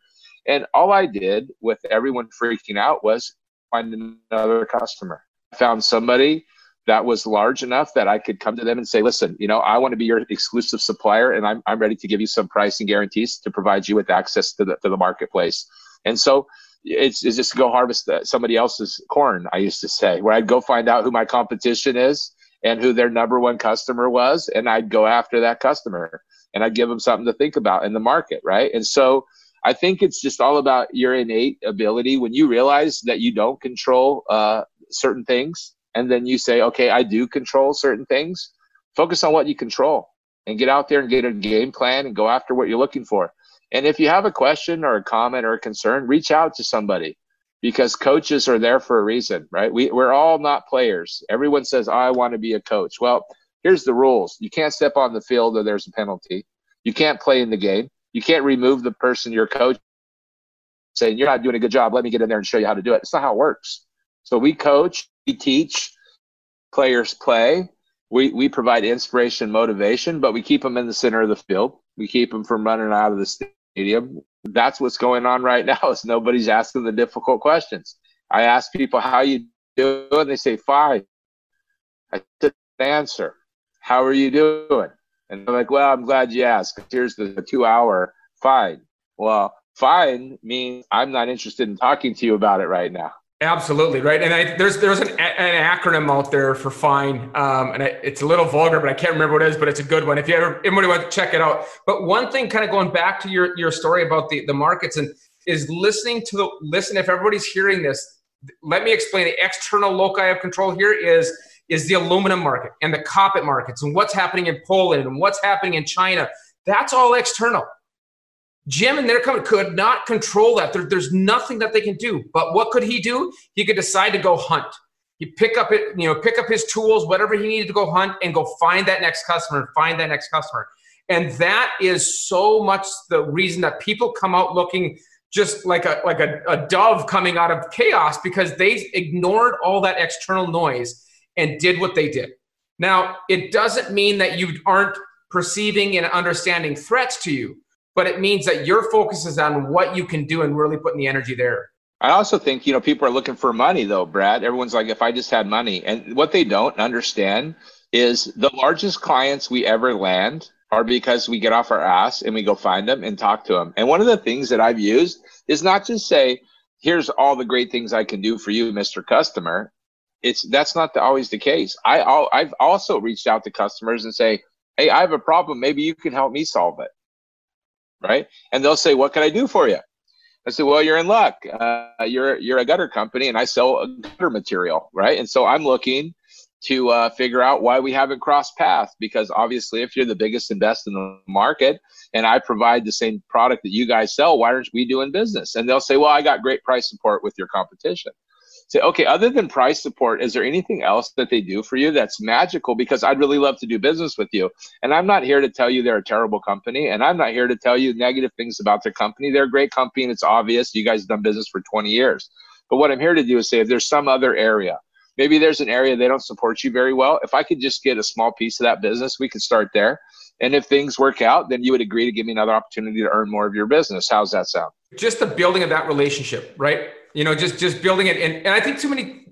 And 0.48 0.65
all 0.74 0.91
I 0.91 1.06
did 1.06 1.52
with 1.62 1.80
everyone 1.89 2.30
freaking 2.41 2.78
out 2.78 3.04
was 3.04 3.36
find 3.72 4.15
another 4.32 4.65
customer. 4.65 5.24
I 5.54 5.58
found 5.58 5.84
somebody 5.84 6.46
that 6.86 7.06
was 7.06 7.26
large 7.26 7.63
enough 7.63 7.93
that 7.93 8.08
I 8.08 8.19
could 8.19 8.39
come 8.39 8.56
to 8.58 8.65
them 8.65 8.78
and 8.78 8.88
say, 8.88 9.02
listen, 9.02 9.38
you 9.39 9.48
know, 9.48 9.60
I 9.60 9.78
want 9.78 9.93
to 9.93 9.98
be 9.98 10.06
your 10.06 10.22
exclusive 10.30 10.82
supplier 10.82 11.32
and 11.32 11.48
I'm, 11.48 11.63
I'm 11.65 11.80
ready 11.80 11.96
to 11.96 12.08
give 12.08 12.19
you 12.19 12.28
some 12.28 12.48
pricing 12.48 12.88
guarantees 12.88 13.38
to 13.39 13.52
provide 13.52 13.88
you 13.88 13.96
with 13.96 14.10
access 14.10 14.54
to 14.54 14.65
the, 14.65 14.76
to 14.84 14.89
the 14.89 14.98
marketplace. 14.98 15.65
And 16.04 16.19
so 16.19 16.48
it's, 16.84 17.24
it's 17.24 17.38
just 17.38 17.56
go 17.56 17.69
harvest 17.69 18.10
somebody 18.24 18.58
else's 18.58 19.02
corn, 19.10 19.48
I 19.54 19.58
used 19.58 19.80
to 19.82 19.88
say, 19.88 20.19
where 20.22 20.34
I'd 20.34 20.48
go 20.48 20.60
find 20.60 20.89
out 20.89 21.06
who 21.06 21.12
my 21.12 21.24
competition 21.24 21.96
is 21.96 22.34
and 22.63 22.82
who 22.82 22.91
their 22.91 23.10
number 23.10 23.39
one 23.39 23.58
customer 23.58 24.10
was. 24.10 24.50
And 24.50 24.67
I'd 24.67 24.89
go 24.89 25.08
after 25.08 25.39
that 25.39 25.62
customer 25.62 26.22
and 26.54 26.63
I'd 26.63 26.76
give 26.76 26.89
them 26.89 27.00
something 27.00 27.26
to 27.26 27.34
think 27.34 27.56
about 27.56 27.86
in 27.86 27.93
the 27.93 28.00
market. 28.02 28.41
Right. 28.43 28.72
And 28.74 28.86
so 28.86 29.26
I 29.63 29.72
think 29.72 30.02
it's 30.02 30.22
just 30.22 30.41
all 30.41 30.58
about 30.58 30.88
your 30.91 31.15
innate 31.15 31.60
ability. 31.65 32.17
When 32.17 32.34
you 32.34 32.48
realize 32.48 33.00
that 33.06 33.22
you 33.22 33.34
don't 33.34 33.62
control 33.62 34.24
uh, 34.30 34.63
certain 34.91 35.24
things, 35.24 35.76
and 35.96 36.10
then 36.10 36.26
you 36.26 36.38
say, 36.38 36.62
okay, 36.62 36.90
I 36.90 37.04
do 37.04 37.28
control 37.28 37.74
certain 37.74 38.06
things, 38.06 38.52
focus 38.96 39.24
on 39.24 39.34
what 39.34 39.48
you 39.48 39.56
control 39.56 40.10
and 40.48 40.60
get 40.60 40.70
out 40.70 40.90
there 40.90 41.00
and 41.00 41.10
get 41.10 41.26
a 41.26 41.32
game 41.32 41.72
plan 41.72 42.06
and 42.06 42.16
go 42.16 42.28
after 42.30 42.54
what 42.54 42.68
you're 42.68 42.80
looking 42.80 43.06
for. 43.06 43.32
And 43.72 43.86
if 43.86 44.00
you 44.00 44.10
have 44.10 44.26
a 44.26 44.32
question 44.32 44.84
or 44.84 44.96
a 44.96 45.04
comment 45.04 45.46
or 45.46 45.54
a 45.54 45.60
concern, 45.60 46.08
reach 46.08 46.32
out 46.32 46.56
to 46.56 46.64
somebody 46.64 47.18
because 47.62 47.96
coaches 47.96 48.48
are 48.48 48.60
there 48.60 48.80
for 48.80 49.00
a 49.00 49.04
reason, 49.04 49.48
right? 49.52 49.74
We, 49.74 49.90
we're 49.90 50.12
all 50.12 50.38
not 50.38 50.68
players. 50.68 51.24
Everyone 51.30 51.66
says, 51.66 51.88
I 51.88 52.12
want 52.12 52.34
to 52.34 52.38
be 52.38 52.54
a 52.54 52.62
coach. 52.62 52.96
Well, 53.00 53.26
here's 53.64 53.84
the 53.84 53.94
rules 53.94 54.38
you 54.40 54.50
can't 54.50 54.74
step 54.74 54.98
on 54.98 55.14
the 55.14 55.22
field 55.22 55.58
or 55.58 55.64
there's 55.64 55.88
a 55.88 55.92
penalty. 55.92 56.46
You 56.84 56.94
can't 56.94 57.20
play 57.20 57.42
in 57.42 57.50
the 57.50 57.58
game. 57.58 57.90
You 58.12 58.22
can't 58.22 58.44
remove 58.44 58.84
the 58.84 58.92
person 58.92 59.32
you're 59.32 59.48
coaching 59.48 59.82
saying, 60.94 61.18
You're 61.18 61.28
not 61.28 61.44
doing 61.44 61.56
a 61.56 61.60
good 61.60 61.72
job. 61.72 61.94
Let 61.94 62.04
me 62.04 62.10
get 62.10 62.22
in 62.22 62.30
there 62.30 62.38
and 62.38 62.46
show 62.46 62.58
you 62.58 62.66
how 62.66 62.74
to 62.74 62.82
do 62.82 62.94
it. 62.94 62.98
It's 62.98 63.14
not 63.14 63.22
how 63.22 63.34
it 63.34 63.38
works. 63.38 63.86
So 64.24 64.38
we 64.38 64.54
coach, 64.54 65.10
we 65.26 65.34
teach, 65.34 65.94
players 66.74 67.14
play. 67.14 67.70
We, 68.10 68.32
we 68.32 68.50
provide 68.50 68.86
inspiration, 68.86 69.52
motivation, 69.52 70.20
but 70.20 70.34
we 70.34 70.42
keep 70.42 70.62
them 70.62 70.78
in 70.78 70.88
the 70.88 70.94
center 70.94 71.22
of 71.22 71.30
the 71.30 71.36
field. 71.36 71.78
We 71.98 72.08
keep 72.08 72.32
them 72.32 72.44
from 72.44 72.64
running 72.64 72.92
out 72.92 73.12
of 73.12 73.18
the 73.18 73.26
stadium. 73.26 74.22
That's 74.44 74.80
what's 74.80 74.98
going 74.98 75.26
on 75.26 75.42
right 75.42 75.66
now 75.66 75.80
is 75.90 76.06
nobody's 76.06 76.48
asking 76.48 76.84
the 76.84 76.92
difficult 76.92 77.42
questions. 77.42 77.96
I 78.30 78.44
ask 78.44 78.72
people, 78.72 79.00
how 79.00 79.22
you 79.22 79.48
doing? 79.76 80.28
They 80.28 80.36
say, 80.36 80.58
fine. 80.58 81.06
I 82.12 82.22
said, 82.42 82.54
answer. 82.80 83.36
How 83.80 84.04
are 84.04 84.14
you 84.14 84.32
doing? 84.32 84.90
And 85.30 85.48
they're 85.48 85.56
like, 85.56 85.72
well, 85.72 85.92
I'm 85.92 86.06
glad 86.06 86.32
you 86.32 86.44
asked. 86.44 86.80
Here's 86.92 87.16
the 87.16 87.46
two 87.48 87.66
hour 87.66 88.14
fine. 88.42 88.82
Well, 89.18 89.54
fine 89.76 90.38
means 90.44 90.86
I'm 90.92 91.12
not 91.12 91.30
interested 91.30 91.68
in 91.68 91.78
talking 91.78 92.14
to 92.16 92.26
you 92.26 92.36
about 92.36 92.62
it 92.62 92.68
right 92.68 92.92
now. 92.92 93.14
Absolutely 93.44 94.00
right, 94.00 94.22
and 94.22 94.34
I, 94.34 94.56
there's 94.56 94.78
there's 94.78 95.00
an, 95.00 95.10
an 95.20 95.78
acronym 95.78 96.10
out 96.10 96.32
there 96.32 96.56
for 96.56 96.72
fine, 96.72 97.30
um, 97.36 97.74
and 97.74 97.84
I, 97.84 97.88
it's 98.02 98.22
a 98.22 98.26
little 98.26 98.46
vulgar, 98.46 98.80
but 98.80 98.88
I 98.88 98.94
can't 98.94 99.12
remember 99.12 99.34
what 99.34 99.42
it 99.42 99.50
is, 99.50 99.58
but 99.58 99.68
it's 99.68 99.82
a 99.82 99.84
good 99.84 100.08
one. 100.08 100.18
If 100.18 100.30
you 100.30 100.36
ever 100.36 100.62
anybody 100.66 100.88
want 100.88 101.04
to 101.04 101.10
check 101.10 101.34
it 101.34 101.42
out. 101.42 101.66
But 101.86 102.04
one 102.04 102.32
thing, 102.32 102.48
kind 102.48 102.64
of 102.64 102.72
going 102.72 102.94
back 102.94 103.20
to 103.20 103.30
your 103.30 103.58
your 103.58 103.70
story 103.70 104.06
about 104.06 104.30
the 104.30 104.46
the 104.46 104.54
markets 104.54 104.96
and 104.96 105.14
is 105.46 105.70
listening 105.70 106.24
to 106.28 106.38
the 106.38 106.50
listen. 106.62 106.96
If 106.96 107.10
everybody's 107.10 107.46
hearing 107.46 107.82
this, 107.82 108.22
let 108.62 108.86
me 108.86 108.94
explain. 108.94 109.26
The 109.26 109.44
external 109.44 109.92
loci 109.92 110.26
of 110.28 110.40
control 110.40 110.72
here 110.72 110.94
is 110.94 111.30
is 111.68 111.86
the 111.90 111.96
aluminum 111.96 112.40
market 112.40 112.72
and 112.82 112.94
the 112.94 113.02
copper 113.02 113.44
markets 113.44 113.84
and 113.84 113.94
what's 113.94 114.14
happening 114.14 114.48
in 114.48 114.62
Poland 114.66 115.06
and 115.06 115.20
what's 115.20 115.44
happening 115.44 115.74
in 115.74 115.84
China. 115.84 116.30
That's 116.66 116.94
all 116.94 117.14
external. 117.14 117.66
Jim 118.67 118.97
and 118.97 119.10
their 119.10 119.19
company 119.19 119.45
could 119.45 119.76
not 119.76 120.06
control 120.06 120.56
that. 120.56 120.73
There, 120.73 120.86
there's 120.86 121.12
nothing 121.12 121.60
that 121.60 121.73
they 121.73 121.82
can 121.82 121.95
do. 121.95 122.23
But 122.34 122.54
what 122.54 122.71
could 122.71 122.84
he 122.84 123.02
do? 123.02 123.32
He 123.56 123.65
could 123.65 123.76
decide 123.76 124.12
to 124.12 124.19
go 124.19 124.38
hunt. 124.38 124.73
He 125.19 125.28
pick 125.28 125.58
up 125.58 125.71
it, 125.71 125.97
you 125.97 126.08
know, 126.08 126.19
pick 126.19 126.39
up 126.39 126.47
his 126.47 126.65
tools, 126.65 127.06
whatever 127.06 127.36
he 127.36 127.47
needed 127.47 127.67
to 127.67 127.73
go 127.73 127.91
hunt, 127.91 128.13
and 128.23 128.34
go 128.34 128.45
find 128.60 128.88
that 128.88 129.02
next 129.02 129.26
customer, 129.26 129.69
find 129.76 129.99
that 129.99 130.10
next 130.10 130.30
customer. 130.30 130.67
And 131.10 131.32
that 131.34 131.71
is 131.82 132.26
so 132.28 132.63
much 132.63 132.88
the 133.10 133.23
reason 133.23 133.62
that 133.62 133.80
people 133.80 134.12
come 134.12 134.34
out 134.34 134.56
looking 134.56 134.97
just 135.32 135.65
like 135.65 135.86
a 135.86 136.02
like 136.06 136.19
a, 136.19 136.41
a 136.47 136.67
dove 136.67 137.08
coming 137.08 137.38
out 137.38 137.52
of 137.52 137.69
chaos 137.71 138.17
because 138.21 138.56
they 138.56 138.89
ignored 138.93 139.56
all 139.63 139.82
that 139.82 139.99
external 139.99 140.47
noise 140.47 141.06
and 141.38 141.60
did 141.60 141.80
what 141.80 141.95
they 141.95 142.10
did. 142.10 142.30
Now, 142.80 143.17
it 143.30 143.52
doesn't 143.52 143.91
mean 143.93 144.17
that 144.19 144.38
you 144.38 144.60
aren't 144.65 144.97
perceiving 145.30 145.97
and 145.97 146.06
understanding 146.08 146.76
threats 146.76 147.21
to 147.23 147.34
you 147.34 147.62
but 147.96 148.08
it 148.08 148.20
means 148.20 148.46
that 148.46 148.66
your 148.66 148.90
focus 148.92 149.26
is 149.26 149.38
on 149.38 149.70
what 149.70 149.96
you 149.96 150.06
can 150.06 150.26
do 150.26 150.42
and 150.42 150.58
really 150.58 150.78
putting 150.78 151.00
the 151.00 151.08
energy 151.08 151.36
there. 151.36 151.70
I 152.02 152.10
also 152.10 152.38
think, 152.38 152.68
you 152.68 152.74
know, 152.74 152.82
people 152.82 153.08
are 153.08 153.12
looking 153.12 153.36
for 153.36 153.54
money 153.54 153.86
though, 153.86 154.06
Brad. 154.06 154.44
Everyone's 154.44 154.74
like, 154.74 154.88
if 154.88 155.02
I 155.02 155.12
just 155.12 155.32
had 155.32 155.48
money. 155.48 155.84
And 155.86 156.16
what 156.16 156.32
they 156.32 156.44
don't 156.44 156.78
understand 156.78 157.56
is 157.92 158.26
the 158.36 158.52
largest 158.54 159.02
clients 159.02 159.50
we 159.50 159.66
ever 159.66 159.94
land 159.94 160.50
are 160.72 160.84
because 160.84 161.30
we 161.30 161.40
get 161.40 161.54
off 161.54 161.72
our 161.72 161.82
ass 161.82 162.24
and 162.24 162.34
we 162.34 162.44
go 162.44 162.56
find 162.56 162.90
them 162.90 163.04
and 163.04 163.18
talk 163.18 163.46
to 163.46 163.54
them. 163.54 163.74
And 163.78 163.88
one 163.88 164.02
of 164.02 164.08
the 164.08 164.18
things 164.18 164.50
that 164.50 164.60
I've 164.60 164.80
used 164.80 165.24
is 165.48 165.64
not 165.64 165.86
just 165.86 166.08
say, 166.08 166.42
here's 166.82 167.10
all 167.10 167.36
the 167.36 167.46
great 167.46 167.72
things 167.72 167.94
I 167.94 168.04
can 168.04 168.22
do 168.22 168.38
for 168.38 168.52
you, 168.52 168.74
Mr. 168.74 169.06
Customer. 169.06 169.72
It's 170.24 170.42
that's 170.50 170.76
not 170.76 170.94
the, 170.94 171.02
always 171.02 171.30
the 171.30 171.38
case. 171.38 171.78
I 171.86 172.02
I've 172.34 172.54
also 172.60 173.00
reached 173.00 173.28
out 173.28 173.44
to 173.44 173.52
customers 173.52 174.06
and 174.06 174.16
say, 174.16 174.42
hey, 174.78 174.90
I 174.90 175.02
have 175.02 175.12
a 175.12 175.20
problem. 175.20 175.60
Maybe 175.60 175.84
you 175.84 175.94
can 175.94 176.14
help 176.14 176.32
me 176.32 176.44
solve 176.44 176.80
it 176.80 176.90
right? 178.04 178.28
And 178.52 178.63
they'll 178.63 178.76
say, 178.76 178.94
"What 178.94 179.13
can 179.13 179.24
I 179.24 179.30
do 179.30 179.48
for 179.48 179.68
you?" 179.68 179.80
I 180.46 180.52
said, 180.52 180.63
"Well, 180.63 180.84
you're 180.84 180.98
in 180.98 181.08
luck. 181.08 181.36
Uh, 181.52 181.89
you're 182.06 182.38
you're 182.39 182.60
a 182.60 182.66
gutter 182.66 182.88
company, 182.88 183.28
and 183.30 183.38
I 183.38 183.46
sell 183.46 183.88
gutter 184.02 184.30
material, 184.30 184.89
right? 184.94 185.18
And 185.18 185.30
so 185.30 185.46
I'm 185.46 185.63
looking 185.63 186.13
to 186.66 186.89
uh, 186.89 187.10
figure 187.10 187.42
out 187.42 187.62
why 187.62 187.80
we 187.80 187.92
haven't 187.92 188.22
crossed 188.22 188.56
paths 188.58 188.96
because 189.00 189.30
obviously, 189.32 189.82
if 189.82 189.96
you're 189.96 190.06
the 190.06 190.16
biggest 190.16 190.50
and 190.52 190.60
best 190.60 190.88
in 190.88 190.94
the 190.94 191.20
market, 191.28 191.80
and 192.13 192.26
I 192.26 192.39
provide 192.39 192.86
the 192.86 192.92
same 192.92 193.22
product 193.30 193.63
that 193.63 193.72
you 193.72 193.86
guys 193.86 194.16
sell, 194.16 194.38
why 194.38 194.54
aren't 194.54 194.70
we 194.74 194.86
doing 194.86 195.12
business?" 195.12 195.56
And 195.56 195.68
they'll 195.68 195.80
say, 195.80 195.98
"Well, 195.98 196.10
I 196.10 196.22
got 196.22 196.42
great 196.42 196.63
price 196.63 196.89
support 196.89 197.24
with 197.24 197.36
your 197.38 197.48
competition." 197.48 198.12
Say, 198.74 198.80
okay, 198.80 199.06
other 199.06 199.30
than 199.30 199.48
price 199.48 199.84
support, 199.84 200.22
is 200.22 200.34
there 200.34 200.44
anything 200.44 200.82
else 200.82 201.12
that 201.16 201.30
they 201.30 201.42
do 201.42 201.62
for 201.62 201.76
you 201.76 201.92
that's 201.92 202.20
magical? 202.20 202.74
Because 202.74 203.04
I'd 203.04 203.20
really 203.20 203.38
love 203.38 203.60
to 203.60 203.68
do 203.68 203.78
business 203.78 204.18
with 204.18 204.30
you. 204.32 204.50
And 204.82 204.92
I'm 204.92 205.06
not 205.06 205.24
here 205.24 205.42
to 205.42 205.50
tell 205.50 205.70
you 205.70 205.84
they're 205.84 205.98
a 205.98 206.04
terrible 206.04 206.40
company. 206.42 206.88
And 206.90 207.04
I'm 207.04 207.16
not 207.16 207.34
here 207.34 207.48
to 207.48 207.56
tell 207.56 207.78
you 207.78 207.94
negative 207.94 208.32
things 208.36 208.60
about 208.60 208.82
their 208.84 208.92
company. 208.92 209.32
They're 209.32 209.44
a 209.44 209.50
great 209.50 209.70
company 209.70 210.06
and 210.06 210.12
it's 210.12 210.24
obvious. 210.24 210.74
You 210.74 210.84
guys 210.84 211.02
have 211.02 211.08
done 211.08 211.22
business 211.22 211.48
for 211.52 211.62
20 211.72 211.92
years. 211.92 212.32
But 212.68 212.78
what 212.78 212.90
I'm 212.90 213.00
here 213.00 213.14
to 213.14 213.24
do 213.24 213.38
is 213.38 213.48
say 213.48 213.60
if 213.60 213.68
there's 213.68 213.88
some 213.88 214.08
other 214.08 214.36
area, 214.36 214.80
maybe 215.20 215.38
there's 215.38 215.60
an 215.60 215.70
area 215.70 215.96
they 215.96 216.08
don't 216.08 216.26
support 216.26 216.64
you 216.64 216.72
very 216.72 216.96
well. 216.96 217.20
If 217.22 217.36
I 217.36 217.44
could 217.44 217.60
just 217.60 217.84
get 217.84 218.00
a 218.00 218.04
small 218.04 218.32
piece 218.32 218.60
of 218.60 218.64
that 218.64 218.82
business, 218.82 219.20
we 219.20 219.30
could 219.30 219.44
start 219.44 219.70
there. 219.76 220.00
And 220.42 220.56
if 220.56 220.66
things 220.66 220.98
work 220.98 221.22
out, 221.22 221.48
then 221.48 221.64
you 221.64 221.72
would 221.74 221.82
agree 221.82 222.06
to 222.06 222.12
give 222.12 222.26
me 222.26 222.32
another 222.32 222.54
opportunity 222.54 223.04
to 223.04 223.10
earn 223.10 223.30
more 223.30 223.46
of 223.46 223.54
your 223.54 223.68
business. 223.68 224.10
How's 224.10 224.32
that 224.32 224.48
sound? 224.48 224.72
Just 224.98 225.20
the 225.20 225.28
building 225.28 225.62
of 225.62 225.70
that 225.70 225.88
relationship, 225.88 226.56
right? 226.58 226.90
You 227.13 227.23
know 227.23 227.36
just 227.36 227.60
just 227.60 227.82
building 227.82 228.08
it. 228.08 228.17
And, 228.17 228.45
and 228.45 228.49
i 228.49 228.60
think 228.60 228.80
too 228.80 228.89
many 228.89 229.26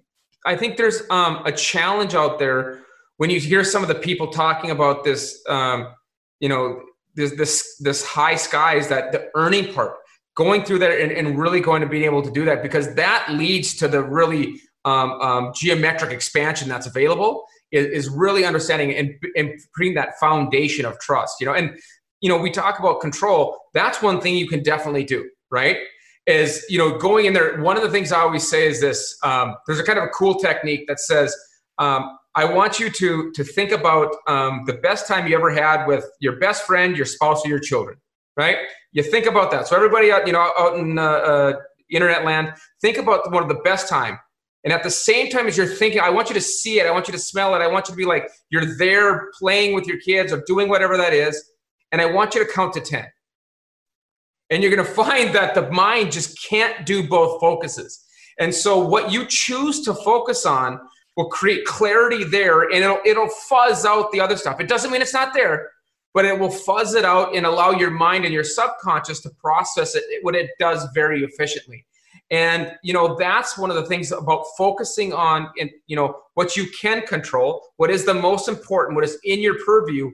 i 0.46 0.56
think 0.56 0.78
there's 0.78 1.04
um, 1.10 1.42
a 1.46 1.52
challenge 1.52 2.16
out 2.16 2.40
there 2.40 2.82
when 3.18 3.30
you 3.30 3.40
hear 3.40 3.64
some 3.64 3.82
of 3.82 3.88
the 3.88 3.96
people 3.96 4.28
talking 4.28 4.72
about 4.72 5.04
this 5.04 5.44
um, 5.50 5.94
you 6.40 6.50
know 6.50 6.82
this 7.16 7.36
this 7.36 7.78
this 7.80 8.06
high 8.06 8.36
skies 8.36 8.88
that 8.88 9.12
the 9.12 9.30
earning 9.36 9.74
part 9.74 9.96
going 10.36 10.64
through 10.64 10.80
that 10.80 10.92
and, 10.92 11.12
and 11.12 11.38
really 11.38 11.60
going 11.60 11.82
to 11.82 11.88
being 11.88 12.04
able 12.04 12.22
to 12.22 12.32
do 12.32 12.46
that 12.46 12.64
because 12.64 12.96
that 12.96 13.28
leads 13.30 13.76
to 13.76 13.88
the 13.88 14.02
really 14.02 14.60
um, 14.86 15.12
um, 15.22 15.52
geometric 15.54 16.12
expansion 16.12 16.70
that's 16.70 16.88
available 16.88 17.46
is, 17.72 17.86
is 17.86 18.10
really 18.10 18.46
understanding 18.46 18.96
and, 18.96 19.14
and 19.36 19.52
putting 19.76 19.94
that 19.94 20.18
foundation 20.20 20.86
of 20.86 20.98
trust 21.00 21.36
you 21.40 21.46
know? 21.46 21.54
And 21.54 21.78
you 22.22 22.30
know 22.30 22.38
we 22.38 22.50
talk 22.50 22.80
about 22.80 23.02
control. 23.02 23.58
That's 23.74 24.02
one 24.02 24.22
thing 24.22 24.36
you 24.36 24.48
can 24.48 24.64
definitely 24.64 25.04
do 25.04 25.30
right 25.50 25.78
is 26.28 26.66
you 26.70 26.78
know 26.78 26.98
going 26.98 27.26
in 27.26 27.34
there 27.34 27.60
one 27.62 27.76
of 27.76 27.84
the 27.84 27.90
things 27.90 28.12
i 28.12 28.20
always 28.20 28.48
say 28.48 28.68
is 28.68 28.80
this 28.80 29.18
um, 29.24 29.56
there's 29.66 29.80
a 29.80 29.84
kind 29.84 29.98
of 29.98 30.06
a 30.06 30.10
cool 30.10 30.36
technique 30.36 30.86
that 30.88 31.00
says 31.00 31.36
um, 31.80 32.18
i 32.36 32.46
want 32.46 32.80
you 32.80 32.90
to 32.90 33.32
to 33.32 33.44
think 33.44 33.72
about 33.72 34.16
um, 34.28 34.64
the 34.66 34.74
best 34.74 35.08
time 35.08 35.28
you 35.28 35.36
ever 35.36 35.50
had 35.50 35.86
with 35.88 36.06
your 36.20 36.38
best 36.40 36.64
friend 36.64 36.96
your 36.96 37.06
spouse 37.06 37.44
or 37.46 37.50
your 37.50 37.60
children 37.60 37.98
right? 38.38 38.58
You 38.94 39.04
think 39.04 39.26
about 39.26 39.52
that. 39.52 39.68
So 39.68 39.76
everybody 39.76 40.12
out 40.12 40.28
you 40.28 40.34
know 40.34 40.52
out 40.58 40.78
in 40.78 40.98
uh, 40.98 41.04
uh, 41.04 41.54
internet 41.90 42.24
land 42.26 42.54
think 42.82 42.98
about 42.98 43.32
one 43.32 43.44
of 43.44 43.50
the 43.50 43.62
best 43.64 43.88
time. 43.88 44.20
And 44.64 44.72
at 44.72 44.84
the 44.84 44.92
same 44.92 45.32
time 45.32 45.48
as 45.48 45.58
you're 45.58 45.66
thinking 45.66 46.02
i 46.02 46.10
want 46.10 46.30
you 46.30 46.36
to 46.36 46.42
see 46.42 46.80
it. 46.80 46.86
I 46.86 46.92
want 46.92 47.08
you 47.08 47.12
to 47.14 47.20
smell 47.20 47.56
it. 47.56 47.60
I 47.60 47.68
want 47.68 47.88
you 47.88 47.94
to 47.94 47.98
be 47.98 48.06
like 48.06 48.30
you're 48.50 48.78
there 48.78 49.30
playing 49.40 49.74
with 49.74 49.88
your 49.88 50.00
kids 50.00 50.32
or 50.32 50.44
doing 50.46 50.70
whatever 50.70 50.98
that 50.98 51.14
is. 51.14 51.52
And 51.92 52.02
i 52.02 52.06
want 52.06 52.36
you 52.36 52.46
to 52.46 52.52
count 52.52 52.74
to 52.74 52.82
10 52.82 53.06
and 54.52 54.62
you're 54.62 54.74
going 54.74 54.86
to 54.86 54.94
find 54.94 55.34
that 55.34 55.56
the 55.56 55.72
mind 55.72 56.12
just 56.12 56.38
can't 56.48 56.86
do 56.86 57.08
both 57.08 57.40
focuses. 57.40 58.06
And 58.38 58.54
so 58.54 58.78
what 58.78 59.12
you 59.12 59.26
choose 59.28 59.82
to 59.82 59.94
focus 59.94 60.46
on 60.46 60.80
will 61.18 61.30
create 61.30 61.66
clarity 61.66 62.24
there 62.24 62.64
and 62.64 62.84
it'll, 62.84 63.00
it'll 63.06 63.30
fuzz 63.50 63.86
out 63.86 64.12
the 64.12 64.20
other 64.20 64.38
stuff. 64.38 64.60
It 64.60 64.68
doesn't 64.68 64.92
mean 64.92 65.02
it's 65.02 65.14
not 65.14 65.34
there, 65.34 65.72
but 66.14 66.26
it 66.26 66.38
will 66.38 66.52
fuzz 66.52 66.94
it 66.94 67.06
out 67.06 67.36
and 67.36 67.46
allow 67.46 67.72
your 67.72 67.92
mind 67.92 68.26
and 68.26 68.34
your 68.34 68.44
subconscious 68.44 69.22
to 69.22 69.30
process 69.32 69.96
it 69.96 70.04
what 70.22 70.36
it 70.36 70.52
does 70.60 70.86
very 70.94 71.24
efficiently. 71.24 71.86
And 72.30 72.72
you 72.82 72.94
know 72.94 73.18
that's 73.18 73.58
one 73.58 73.70
of 73.70 73.76
the 73.76 73.86
things 73.86 74.14
about 74.14 74.46
focusing 74.58 75.12
on 75.12 75.50
in, 75.58 75.70
you 75.88 75.98
know 75.98 76.20
what 76.36 76.56
you 76.56 76.66
can 76.80 77.06
control, 77.06 77.62
what 77.76 77.90
is 77.90 78.06
the 78.06 78.14
most 78.14 78.48
important, 78.48 78.96
what 78.96 79.04
is 79.04 79.18
in 79.26 79.40
your 79.40 79.58
purview. 79.66 80.12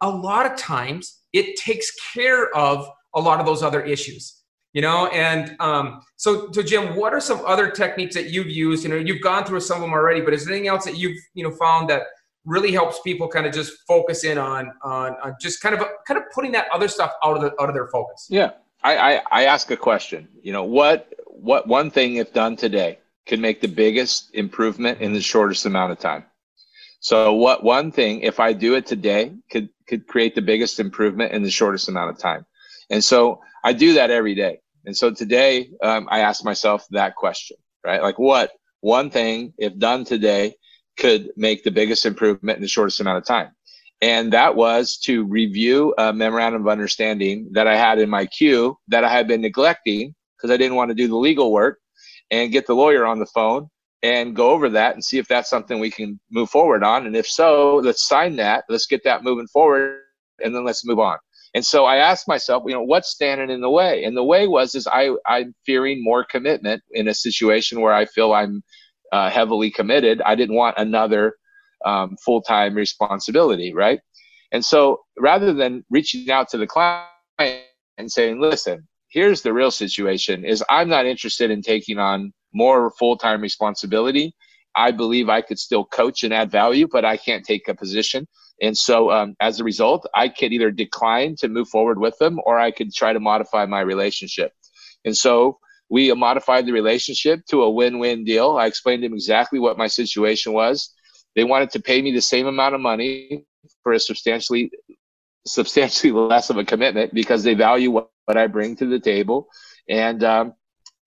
A 0.00 0.08
lot 0.08 0.46
of 0.46 0.56
times 0.56 1.22
it 1.32 1.56
takes 1.56 1.90
care 2.14 2.54
of 2.54 2.88
a 3.16 3.20
lot 3.20 3.40
of 3.40 3.46
those 3.46 3.62
other 3.62 3.82
issues 3.82 4.42
you 4.76 4.82
know? 4.82 5.06
And 5.06 5.56
um, 5.58 6.02
so 6.16 6.52
so 6.52 6.62
jim 6.62 6.96
what 6.96 7.14
are 7.14 7.20
some 7.20 7.40
other 7.46 7.70
techniques 7.70 8.14
that 8.14 8.28
you've 8.28 8.50
used? 8.50 8.84
You 8.84 8.90
know 8.90 8.96
you've 8.96 9.22
gone 9.22 9.44
through 9.44 9.60
some 9.60 9.76
of 9.76 9.82
them 9.82 9.92
already 9.92 10.20
but 10.20 10.34
is 10.34 10.44
there 10.44 10.54
anything 10.54 10.68
else 10.68 10.84
that 10.84 10.98
you've 10.98 11.16
you 11.34 11.42
know 11.42 11.50
found 11.50 11.88
that 11.88 12.02
really 12.44 12.70
helps 12.70 13.00
people 13.00 13.26
kind 13.26 13.46
of 13.46 13.54
just 13.54 13.72
focus 13.88 14.22
in 14.22 14.36
on 14.36 14.70
on, 14.82 15.16
on 15.24 15.34
just 15.40 15.62
kind 15.62 15.74
of 15.74 15.80
kind 16.06 16.18
of 16.18 16.24
putting 16.34 16.52
that 16.52 16.66
other 16.72 16.88
stuff 16.88 17.12
out 17.24 17.36
of 17.36 17.42
the 17.42 17.50
out 17.60 17.70
of 17.70 17.74
their 17.74 17.88
focus? 17.88 18.26
Yeah. 18.28 18.50
I, 18.82 18.96
I 18.98 19.22
i 19.32 19.44
ask 19.46 19.70
a 19.70 19.76
question 19.76 20.28
you 20.42 20.52
know 20.52 20.62
what 20.62 21.14
what 21.26 21.66
one 21.66 21.90
thing 21.90 22.16
if 22.16 22.34
done 22.34 22.54
today 22.54 22.98
could 23.26 23.40
make 23.40 23.62
the 23.62 23.68
biggest 23.68 24.32
improvement 24.34 25.00
in 25.00 25.14
the 25.14 25.22
shortest 25.22 25.64
amount 25.64 25.90
of 25.92 25.98
time? 25.98 26.24
So 27.00 27.32
what 27.32 27.64
one 27.64 27.90
thing 27.90 28.20
if 28.20 28.38
i 28.38 28.52
do 28.52 28.74
it 28.74 28.84
today 28.84 29.32
could 29.50 29.70
could 29.88 30.06
create 30.06 30.34
the 30.34 30.42
biggest 30.42 30.78
improvement 30.78 31.32
in 31.32 31.42
the 31.42 31.50
shortest 31.50 31.88
amount 31.88 32.10
of 32.10 32.18
time 32.18 32.44
and 32.90 33.02
so 33.02 33.40
I 33.64 33.72
do 33.72 33.94
that 33.94 34.10
every 34.10 34.34
day. 34.34 34.60
And 34.84 34.96
so 34.96 35.10
today 35.10 35.70
um, 35.82 36.08
I 36.10 36.20
ask 36.20 36.44
myself 36.44 36.86
that 36.90 37.16
question, 37.16 37.56
right? 37.84 38.02
Like 38.02 38.18
what 38.18 38.52
one 38.80 39.10
thing, 39.10 39.52
if 39.58 39.76
done 39.78 40.04
today, 40.04 40.54
could 40.96 41.30
make 41.36 41.64
the 41.64 41.70
biggest 41.70 42.06
improvement 42.06 42.56
in 42.56 42.62
the 42.62 42.68
shortest 42.68 43.00
amount 43.00 43.18
of 43.18 43.24
time? 43.24 43.50
And 44.00 44.32
that 44.32 44.54
was 44.54 44.98
to 45.04 45.24
review 45.24 45.94
a 45.98 46.12
memorandum 46.12 46.62
of 46.62 46.68
understanding 46.68 47.48
that 47.52 47.66
I 47.66 47.76
had 47.76 47.98
in 47.98 48.10
my 48.10 48.26
queue 48.26 48.78
that 48.88 49.04
I 49.04 49.10
had 49.10 49.26
been 49.26 49.40
neglecting 49.40 50.14
because 50.36 50.50
I 50.50 50.56
didn't 50.56 50.76
want 50.76 50.90
to 50.90 50.94
do 50.94 51.08
the 51.08 51.16
legal 51.16 51.50
work 51.50 51.78
and 52.30 52.52
get 52.52 52.66
the 52.66 52.74
lawyer 52.74 53.06
on 53.06 53.18
the 53.18 53.26
phone 53.26 53.68
and 54.02 54.36
go 54.36 54.50
over 54.50 54.68
that 54.68 54.94
and 54.94 55.02
see 55.02 55.18
if 55.18 55.26
that's 55.26 55.48
something 55.48 55.80
we 55.80 55.90
can 55.90 56.20
move 56.30 56.50
forward 56.50 56.84
on. 56.84 57.06
And 57.06 57.16
if 57.16 57.26
so, 57.26 57.76
let's 57.76 58.06
sign 58.06 58.36
that. 58.36 58.64
Let's 58.68 58.86
get 58.86 59.02
that 59.04 59.24
moving 59.24 59.46
forward 59.48 60.00
and 60.44 60.54
then 60.54 60.64
let's 60.64 60.84
move 60.84 60.98
on. 60.98 61.16
And 61.56 61.64
so 61.64 61.86
I 61.86 61.96
asked 61.96 62.28
myself, 62.28 62.64
you 62.66 62.74
know, 62.74 62.82
what's 62.82 63.08
standing 63.08 63.48
in 63.48 63.62
the 63.62 63.70
way? 63.70 64.04
And 64.04 64.14
the 64.14 64.22
way 64.22 64.46
was 64.46 64.74
is 64.74 64.86
I 64.86 65.12
I'm 65.26 65.54
fearing 65.64 66.04
more 66.04 66.22
commitment 66.22 66.82
in 66.90 67.08
a 67.08 67.14
situation 67.14 67.80
where 67.80 67.94
I 67.94 68.04
feel 68.04 68.34
I'm 68.34 68.62
uh, 69.10 69.30
heavily 69.30 69.70
committed. 69.70 70.20
I 70.20 70.34
didn't 70.34 70.54
want 70.54 70.76
another 70.76 71.34
um, 71.86 72.18
full 72.22 72.42
time 72.42 72.74
responsibility, 72.74 73.72
right? 73.72 74.00
And 74.52 74.62
so 74.62 75.00
rather 75.18 75.54
than 75.54 75.82
reaching 75.88 76.30
out 76.30 76.50
to 76.50 76.58
the 76.58 76.66
client 76.66 77.06
and 77.96 78.12
saying, 78.12 78.38
listen, 78.38 78.86
here's 79.08 79.40
the 79.40 79.54
real 79.54 79.70
situation 79.70 80.44
is 80.44 80.62
I'm 80.68 80.90
not 80.90 81.06
interested 81.06 81.50
in 81.50 81.62
taking 81.62 81.98
on 81.98 82.34
more 82.52 82.90
full 82.98 83.16
time 83.16 83.40
responsibility. 83.40 84.34
I 84.74 84.90
believe 84.90 85.30
I 85.30 85.40
could 85.40 85.58
still 85.58 85.86
coach 85.86 86.22
and 86.22 86.34
add 86.34 86.50
value, 86.50 86.86
but 86.86 87.06
I 87.06 87.16
can't 87.16 87.46
take 87.46 87.66
a 87.66 87.74
position. 87.74 88.28
And 88.62 88.76
so, 88.76 89.10
um, 89.10 89.36
as 89.40 89.60
a 89.60 89.64
result, 89.64 90.06
I 90.14 90.28
could 90.28 90.52
either 90.52 90.70
decline 90.70 91.36
to 91.36 91.48
move 91.48 91.68
forward 91.68 91.98
with 91.98 92.16
them 92.18 92.40
or 92.44 92.58
I 92.58 92.70
could 92.70 92.94
try 92.94 93.12
to 93.12 93.20
modify 93.20 93.66
my 93.66 93.80
relationship. 93.80 94.52
And 95.04 95.16
so, 95.16 95.58
we 95.88 96.12
modified 96.12 96.66
the 96.66 96.72
relationship 96.72 97.44
to 97.46 97.62
a 97.62 97.70
win 97.70 97.98
win 97.98 98.24
deal. 98.24 98.56
I 98.56 98.66
explained 98.66 99.02
to 99.02 99.08
them 99.08 99.14
exactly 99.14 99.58
what 99.58 99.78
my 99.78 99.86
situation 99.86 100.52
was. 100.52 100.92
They 101.34 101.44
wanted 101.44 101.70
to 101.70 101.80
pay 101.80 102.02
me 102.02 102.12
the 102.12 102.22
same 102.22 102.46
amount 102.46 102.74
of 102.74 102.80
money 102.80 103.44
for 103.82 103.92
a 103.92 104.00
substantially 104.00 104.70
substantially 105.46 106.12
less 106.12 106.50
of 106.50 106.56
a 106.56 106.64
commitment 106.64 107.14
because 107.14 107.44
they 107.44 107.54
value 107.54 107.90
what, 107.90 108.10
what 108.24 108.36
I 108.36 108.46
bring 108.46 108.74
to 108.76 108.86
the 108.86 108.98
table. 108.98 109.48
And 109.88 110.24
um, 110.24 110.54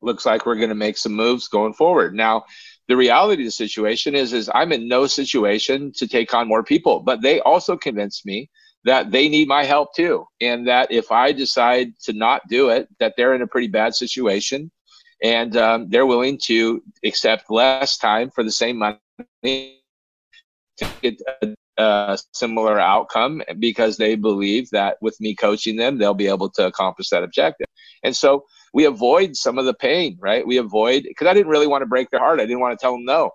looks 0.01 0.25
like 0.25 0.45
we're 0.45 0.55
going 0.55 0.69
to 0.69 0.75
make 0.75 0.97
some 0.97 1.13
moves 1.13 1.47
going 1.47 1.73
forward. 1.73 2.13
Now, 2.13 2.45
the 2.89 2.97
reality 2.97 3.43
of 3.43 3.47
the 3.47 3.51
situation 3.51 4.15
is 4.15 4.33
is 4.33 4.49
I'm 4.53 4.71
in 4.71 4.87
no 4.87 5.05
situation 5.05 5.93
to 5.95 6.07
take 6.07 6.33
on 6.33 6.47
more 6.47 6.63
people, 6.63 6.99
but 7.01 7.21
they 7.21 7.39
also 7.39 7.77
convinced 7.77 8.25
me 8.25 8.49
that 8.83 9.11
they 9.11 9.29
need 9.29 9.47
my 9.47 9.63
help 9.63 9.95
too, 9.95 10.25
and 10.41 10.67
that 10.67 10.91
if 10.91 11.11
I 11.11 11.31
decide 11.31 11.93
to 12.05 12.13
not 12.13 12.41
do 12.49 12.69
it, 12.69 12.89
that 12.99 13.13
they're 13.15 13.35
in 13.35 13.43
a 13.43 13.47
pretty 13.47 13.67
bad 13.67 13.93
situation, 13.93 14.71
and 15.21 15.55
um, 15.55 15.89
they're 15.89 16.07
willing 16.07 16.39
to 16.45 16.81
accept 17.05 17.51
less 17.51 17.97
time 17.97 18.31
for 18.31 18.43
the 18.43 18.51
same 18.51 18.77
money 18.77 19.81
to 20.77 20.91
get 21.03 21.21
a, 21.43 21.55
a 21.77 22.17
similar 22.33 22.79
outcome 22.79 23.43
because 23.59 23.97
they 23.97 24.15
believe 24.15 24.67
that 24.71 24.97
with 24.99 25.19
me 25.21 25.35
coaching 25.35 25.75
them, 25.75 25.99
they'll 25.99 26.15
be 26.15 26.27
able 26.27 26.49
to 26.49 26.65
accomplish 26.65 27.09
that 27.09 27.23
objective. 27.23 27.67
And 28.03 28.15
so 28.15 28.45
we 28.73 28.85
avoid 28.85 29.35
some 29.35 29.57
of 29.57 29.65
the 29.65 29.73
pain, 29.73 30.17
right? 30.19 30.45
We 30.45 30.57
avoid 30.57 31.03
because 31.03 31.27
I 31.27 31.33
didn't 31.33 31.49
really 31.49 31.67
want 31.67 31.81
to 31.81 31.85
break 31.85 32.09
their 32.09 32.19
heart. 32.19 32.39
I 32.39 32.45
didn't 32.45 32.59
want 32.59 32.77
to 32.77 32.81
tell 32.81 32.93
them 32.93 33.05
no. 33.05 33.31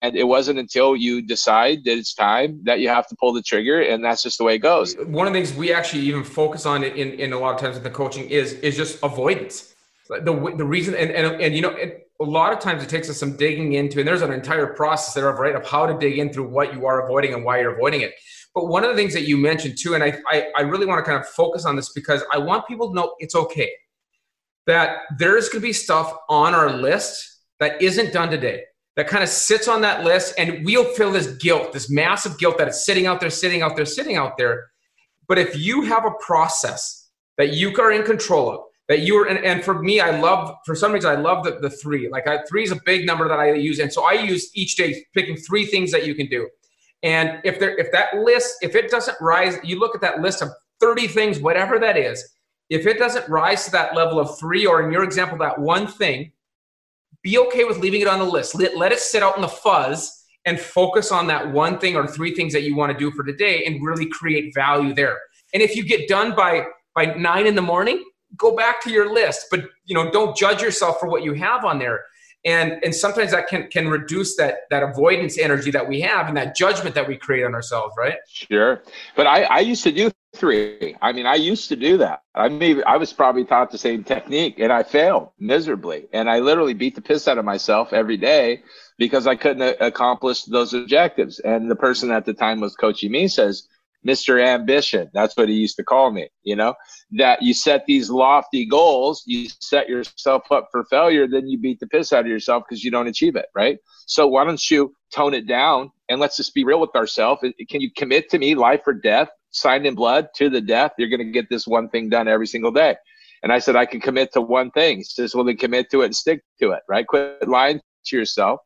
And 0.00 0.14
it 0.14 0.24
wasn't 0.24 0.60
until 0.60 0.94
you 0.94 1.22
decide 1.22 1.84
that 1.84 1.98
it's 1.98 2.14
time 2.14 2.60
that 2.64 2.78
you 2.78 2.88
have 2.88 3.08
to 3.08 3.16
pull 3.18 3.32
the 3.32 3.42
trigger, 3.42 3.80
and 3.80 4.04
that's 4.04 4.22
just 4.22 4.38
the 4.38 4.44
way 4.44 4.54
it 4.54 4.60
goes. 4.60 4.94
One 5.06 5.26
of 5.26 5.32
the 5.32 5.40
things 5.40 5.56
we 5.56 5.72
actually 5.72 6.02
even 6.02 6.22
focus 6.22 6.66
on 6.66 6.84
in, 6.84 7.14
in 7.18 7.32
a 7.32 7.38
lot 7.38 7.54
of 7.54 7.60
times 7.60 7.76
in 7.76 7.82
the 7.82 7.90
coaching 7.90 8.30
is 8.30 8.52
is 8.54 8.76
just 8.76 9.02
avoidance. 9.02 9.74
The, 10.08 10.54
the 10.56 10.64
reason 10.64 10.94
and, 10.94 11.10
and, 11.10 11.40
and 11.40 11.54
you 11.54 11.62
know 11.62 11.70
it, 11.70 12.02
a 12.20 12.24
lot 12.24 12.52
of 12.52 12.60
times 12.60 12.82
it 12.82 12.88
takes 12.88 13.10
us 13.10 13.18
some 13.18 13.36
digging 13.36 13.72
into 13.72 13.98
and 13.98 14.06
there's 14.06 14.22
an 14.22 14.32
entire 14.32 14.74
process 14.74 15.14
there 15.14 15.28
of 15.28 15.38
right 15.38 15.54
of 15.54 15.66
how 15.66 15.86
to 15.86 15.98
dig 15.98 16.18
in 16.18 16.32
through 16.32 16.48
what 16.48 16.72
you 16.72 16.86
are 16.86 17.04
avoiding 17.04 17.34
and 17.34 17.44
why 17.44 17.60
you're 17.60 17.74
avoiding 17.74 18.02
it 18.02 18.14
but 18.54 18.66
one 18.66 18.84
of 18.84 18.90
the 18.90 18.96
things 18.96 19.12
that 19.14 19.22
you 19.22 19.36
mentioned 19.36 19.76
too 19.78 19.94
and 19.94 20.04
I, 20.04 20.18
I, 20.28 20.46
I 20.58 20.60
really 20.62 20.86
want 20.86 21.04
to 21.04 21.10
kind 21.10 21.20
of 21.20 21.28
focus 21.28 21.64
on 21.64 21.76
this 21.76 21.92
because 21.92 22.22
i 22.32 22.38
want 22.38 22.66
people 22.68 22.90
to 22.90 22.94
know 22.94 23.14
it's 23.18 23.34
okay 23.34 23.70
that 24.66 24.98
there's 25.18 25.48
going 25.48 25.60
to 25.60 25.66
be 25.66 25.72
stuff 25.72 26.14
on 26.28 26.54
our 26.54 26.72
list 26.72 27.40
that 27.60 27.80
isn't 27.82 28.12
done 28.12 28.30
today 28.30 28.62
that 28.96 29.08
kind 29.08 29.22
of 29.22 29.28
sits 29.28 29.68
on 29.68 29.80
that 29.80 30.04
list 30.04 30.34
and 30.38 30.64
we'll 30.64 30.92
feel 30.94 31.10
this 31.10 31.28
guilt 31.36 31.72
this 31.72 31.90
massive 31.90 32.38
guilt 32.38 32.58
that 32.58 32.68
it's 32.68 32.84
sitting 32.84 33.06
out 33.06 33.20
there 33.20 33.30
sitting 33.30 33.62
out 33.62 33.76
there 33.76 33.86
sitting 33.86 34.16
out 34.16 34.36
there. 34.36 34.70
But 35.28 35.38
if 35.38 35.56
you 35.56 35.82
have 35.82 36.04
a 36.04 36.10
process 36.20 37.10
that 37.38 37.54
you 37.54 37.74
are 37.80 37.92
in 37.92 38.04
control 38.04 38.50
of 38.50 38.60
that 38.88 39.00
you 39.00 39.16
are 39.16 39.26
and, 39.26 39.42
and 39.44 39.64
for 39.64 39.80
me 39.80 40.00
i 40.00 40.10
love 40.20 40.54
for 40.66 40.74
some 40.74 40.92
reason 40.92 41.10
i 41.10 41.20
love 41.20 41.44
the, 41.44 41.58
the 41.60 41.70
three. 41.70 42.08
Like 42.10 42.26
I, 42.26 42.42
three 42.48 42.64
is 42.64 42.72
a 42.72 42.80
big 42.84 43.06
number 43.06 43.28
that 43.28 43.38
i 43.38 43.52
use 43.52 43.78
and 43.78 43.92
so 43.92 44.04
i 44.04 44.12
use 44.12 44.50
each 44.54 44.76
day 44.76 45.04
picking 45.14 45.36
three 45.36 45.66
things 45.66 45.90
that 45.92 46.06
you 46.06 46.14
can 46.14 46.26
do. 46.26 46.48
And 47.02 47.40
if 47.44 47.58
there 47.58 47.76
if 47.78 47.90
that 47.92 48.14
list 48.18 48.56
if 48.62 48.74
it 48.74 48.90
doesn't 48.90 49.16
rise 49.20 49.56
you 49.64 49.78
look 49.78 49.94
at 49.94 50.00
that 50.02 50.20
list 50.20 50.42
of 50.42 50.50
30 50.80 51.06
things 51.06 51.38
whatever 51.40 51.78
that 51.78 51.96
is 51.96 52.22
if 52.70 52.86
it 52.86 52.98
doesn't 52.98 53.28
rise 53.28 53.64
to 53.66 53.70
that 53.72 53.94
level 53.94 54.18
of 54.18 54.38
three, 54.38 54.66
or 54.66 54.82
in 54.82 54.92
your 54.92 55.04
example, 55.04 55.38
that 55.38 55.58
one 55.58 55.86
thing, 55.86 56.32
be 57.22 57.38
okay 57.38 57.64
with 57.64 57.78
leaving 57.78 58.00
it 58.00 58.08
on 58.08 58.18
the 58.18 58.24
list. 58.24 58.54
Let, 58.54 58.76
let 58.76 58.92
it 58.92 58.98
sit 58.98 59.22
out 59.22 59.36
in 59.36 59.42
the 59.42 59.48
fuzz 59.48 60.24
and 60.44 60.58
focus 60.58 61.12
on 61.12 61.26
that 61.28 61.52
one 61.52 61.78
thing 61.78 61.96
or 61.96 62.06
three 62.06 62.34
things 62.34 62.52
that 62.52 62.62
you 62.62 62.76
want 62.76 62.92
to 62.92 62.98
do 62.98 63.10
for 63.12 63.24
today 63.24 63.64
and 63.64 63.84
really 63.84 64.06
create 64.06 64.52
value 64.54 64.94
there. 64.94 65.18
And 65.54 65.62
if 65.62 65.76
you 65.76 65.84
get 65.84 66.08
done 66.08 66.34
by 66.34 66.64
by 66.94 67.06
nine 67.14 67.46
in 67.46 67.54
the 67.54 67.62
morning, 67.62 68.04
go 68.36 68.56
back 68.56 68.82
to 68.82 68.90
your 68.90 69.12
list. 69.12 69.46
But 69.50 69.64
you 69.84 69.94
know, 69.94 70.10
don't 70.10 70.36
judge 70.36 70.60
yourself 70.60 70.98
for 70.98 71.08
what 71.08 71.22
you 71.22 71.34
have 71.34 71.64
on 71.64 71.78
there. 71.78 72.04
And 72.44 72.80
and 72.82 72.94
sometimes 72.94 73.30
that 73.30 73.46
can 73.46 73.68
can 73.68 73.88
reduce 73.88 74.36
that 74.36 74.60
that 74.70 74.82
avoidance 74.82 75.38
energy 75.38 75.70
that 75.70 75.86
we 75.86 76.00
have 76.00 76.26
and 76.26 76.36
that 76.36 76.56
judgment 76.56 76.94
that 76.96 77.06
we 77.06 77.16
create 77.16 77.44
on 77.44 77.54
ourselves, 77.54 77.94
right? 77.96 78.16
Sure. 78.26 78.82
But 79.14 79.26
I, 79.28 79.44
I 79.44 79.60
used 79.60 79.84
to 79.84 79.92
do 79.92 80.10
three. 80.34 80.96
I 81.00 81.12
mean, 81.12 81.26
I 81.26 81.34
used 81.34 81.68
to 81.68 81.76
do 81.76 81.98
that. 81.98 82.22
I 82.34 82.48
mean, 82.48 82.82
I 82.86 82.96
was 82.96 83.12
probably 83.12 83.44
taught 83.44 83.70
the 83.70 83.78
same 83.78 84.02
technique 84.04 84.58
and 84.58 84.72
I 84.72 84.82
failed 84.82 85.30
miserably. 85.38 86.08
And 86.12 86.28
I 86.28 86.38
literally 86.38 86.74
beat 86.74 86.94
the 86.94 87.02
piss 87.02 87.28
out 87.28 87.38
of 87.38 87.44
myself 87.44 87.92
every 87.92 88.16
day 88.16 88.62
because 88.98 89.26
I 89.26 89.36
couldn't 89.36 89.62
uh, 89.62 89.74
accomplish 89.80 90.44
those 90.44 90.72
objectives. 90.74 91.38
And 91.40 91.70
the 91.70 91.76
person 91.76 92.10
at 92.10 92.24
the 92.24 92.34
time 92.34 92.60
was 92.60 92.76
coaching 92.76 93.12
me 93.12 93.28
says, 93.28 93.68
Mr. 94.06 94.44
Ambition. 94.44 95.08
That's 95.14 95.36
what 95.36 95.48
he 95.48 95.54
used 95.54 95.76
to 95.76 95.84
call 95.84 96.10
me, 96.10 96.28
you 96.42 96.56
know, 96.56 96.74
that 97.12 97.40
you 97.40 97.54
set 97.54 97.86
these 97.86 98.10
lofty 98.10 98.66
goals, 98.66 99.22
you 99.26 99.48
set 99.60 99.88
yourself 99.88 100.50
up 100.50 100.68
for 100.72 100.84
failure, 100.86 101.28
then 101.28 101.46
you 101.46 101.56
beat 101.56 101.78
the 101.78 101.86
piss 101.86 102.12
out 102.12 102.24
of 102.24 102.26
yourself 102.26 102.64
because 102.68 102.82
you 102.82 102.90
don't 102.90 103.06
achieve 103.06 103.36
it, 103.36 103.46
right? 103.54 103.78
So 104.06 104.26
why 104.26 104.44
don't 104.44 104.70
you 104.70 104.92
tone 105.14 105.34
it 105.34 105.46
down 105.46 105.92
and 106.08 106.18
let's 106.18 106.36
just 106.36 106.52
be 106.52 106.64
real 106.64 106.80
with 106.80 106.96
ourselves. 106.96 107.42
Can 107.70 107.80
you 107.80 107.90
commit 107.96 108.28
to 108.30 108.38
me 108.38 108.56
life 108.56 108.80
or 108.86 108.94
death 108.94 109.28
signed 109.52 109.86
in 109.86 109.94
blood 109.94 110.28
to 110.36 110.50
the 110.50 110.60
death, 110.60 110.92
you're 110.98 111.08
going 111.08 111.24
to 111.24 111.30
get 111.30 111.48
this 111.48 111.66
one 111.66 111.88
thing 111.88 112.08
done 112.08 112.26
every 112.26 112.46
single 112.46 112.72
day. 112.72 112.96
And 113.42 113.52
I 113.52 113.58
said, 113.58 113.76
I 113.76 113.86
can 113.86 114.00
commit 114.00 114.32
to 114.32 114.40
one 114.40 114.70
thing. 114.70 114.98
He 114.98 115.04
says, 115.04 115.34
well, 115.34 115.44
then 115.44 115.56
commit 115.56 115.90
to 115.90 116.02
it 116.02 116.06
and 116.06 116.16
stick 116.16 116.42
to 116.60 116.70
it, 116.72 116.82
right? 116.88 117.06
Quit 117.06 117.48
lying 117.48 117.80
to 118.06 118.16
yourself. 118.16 118.60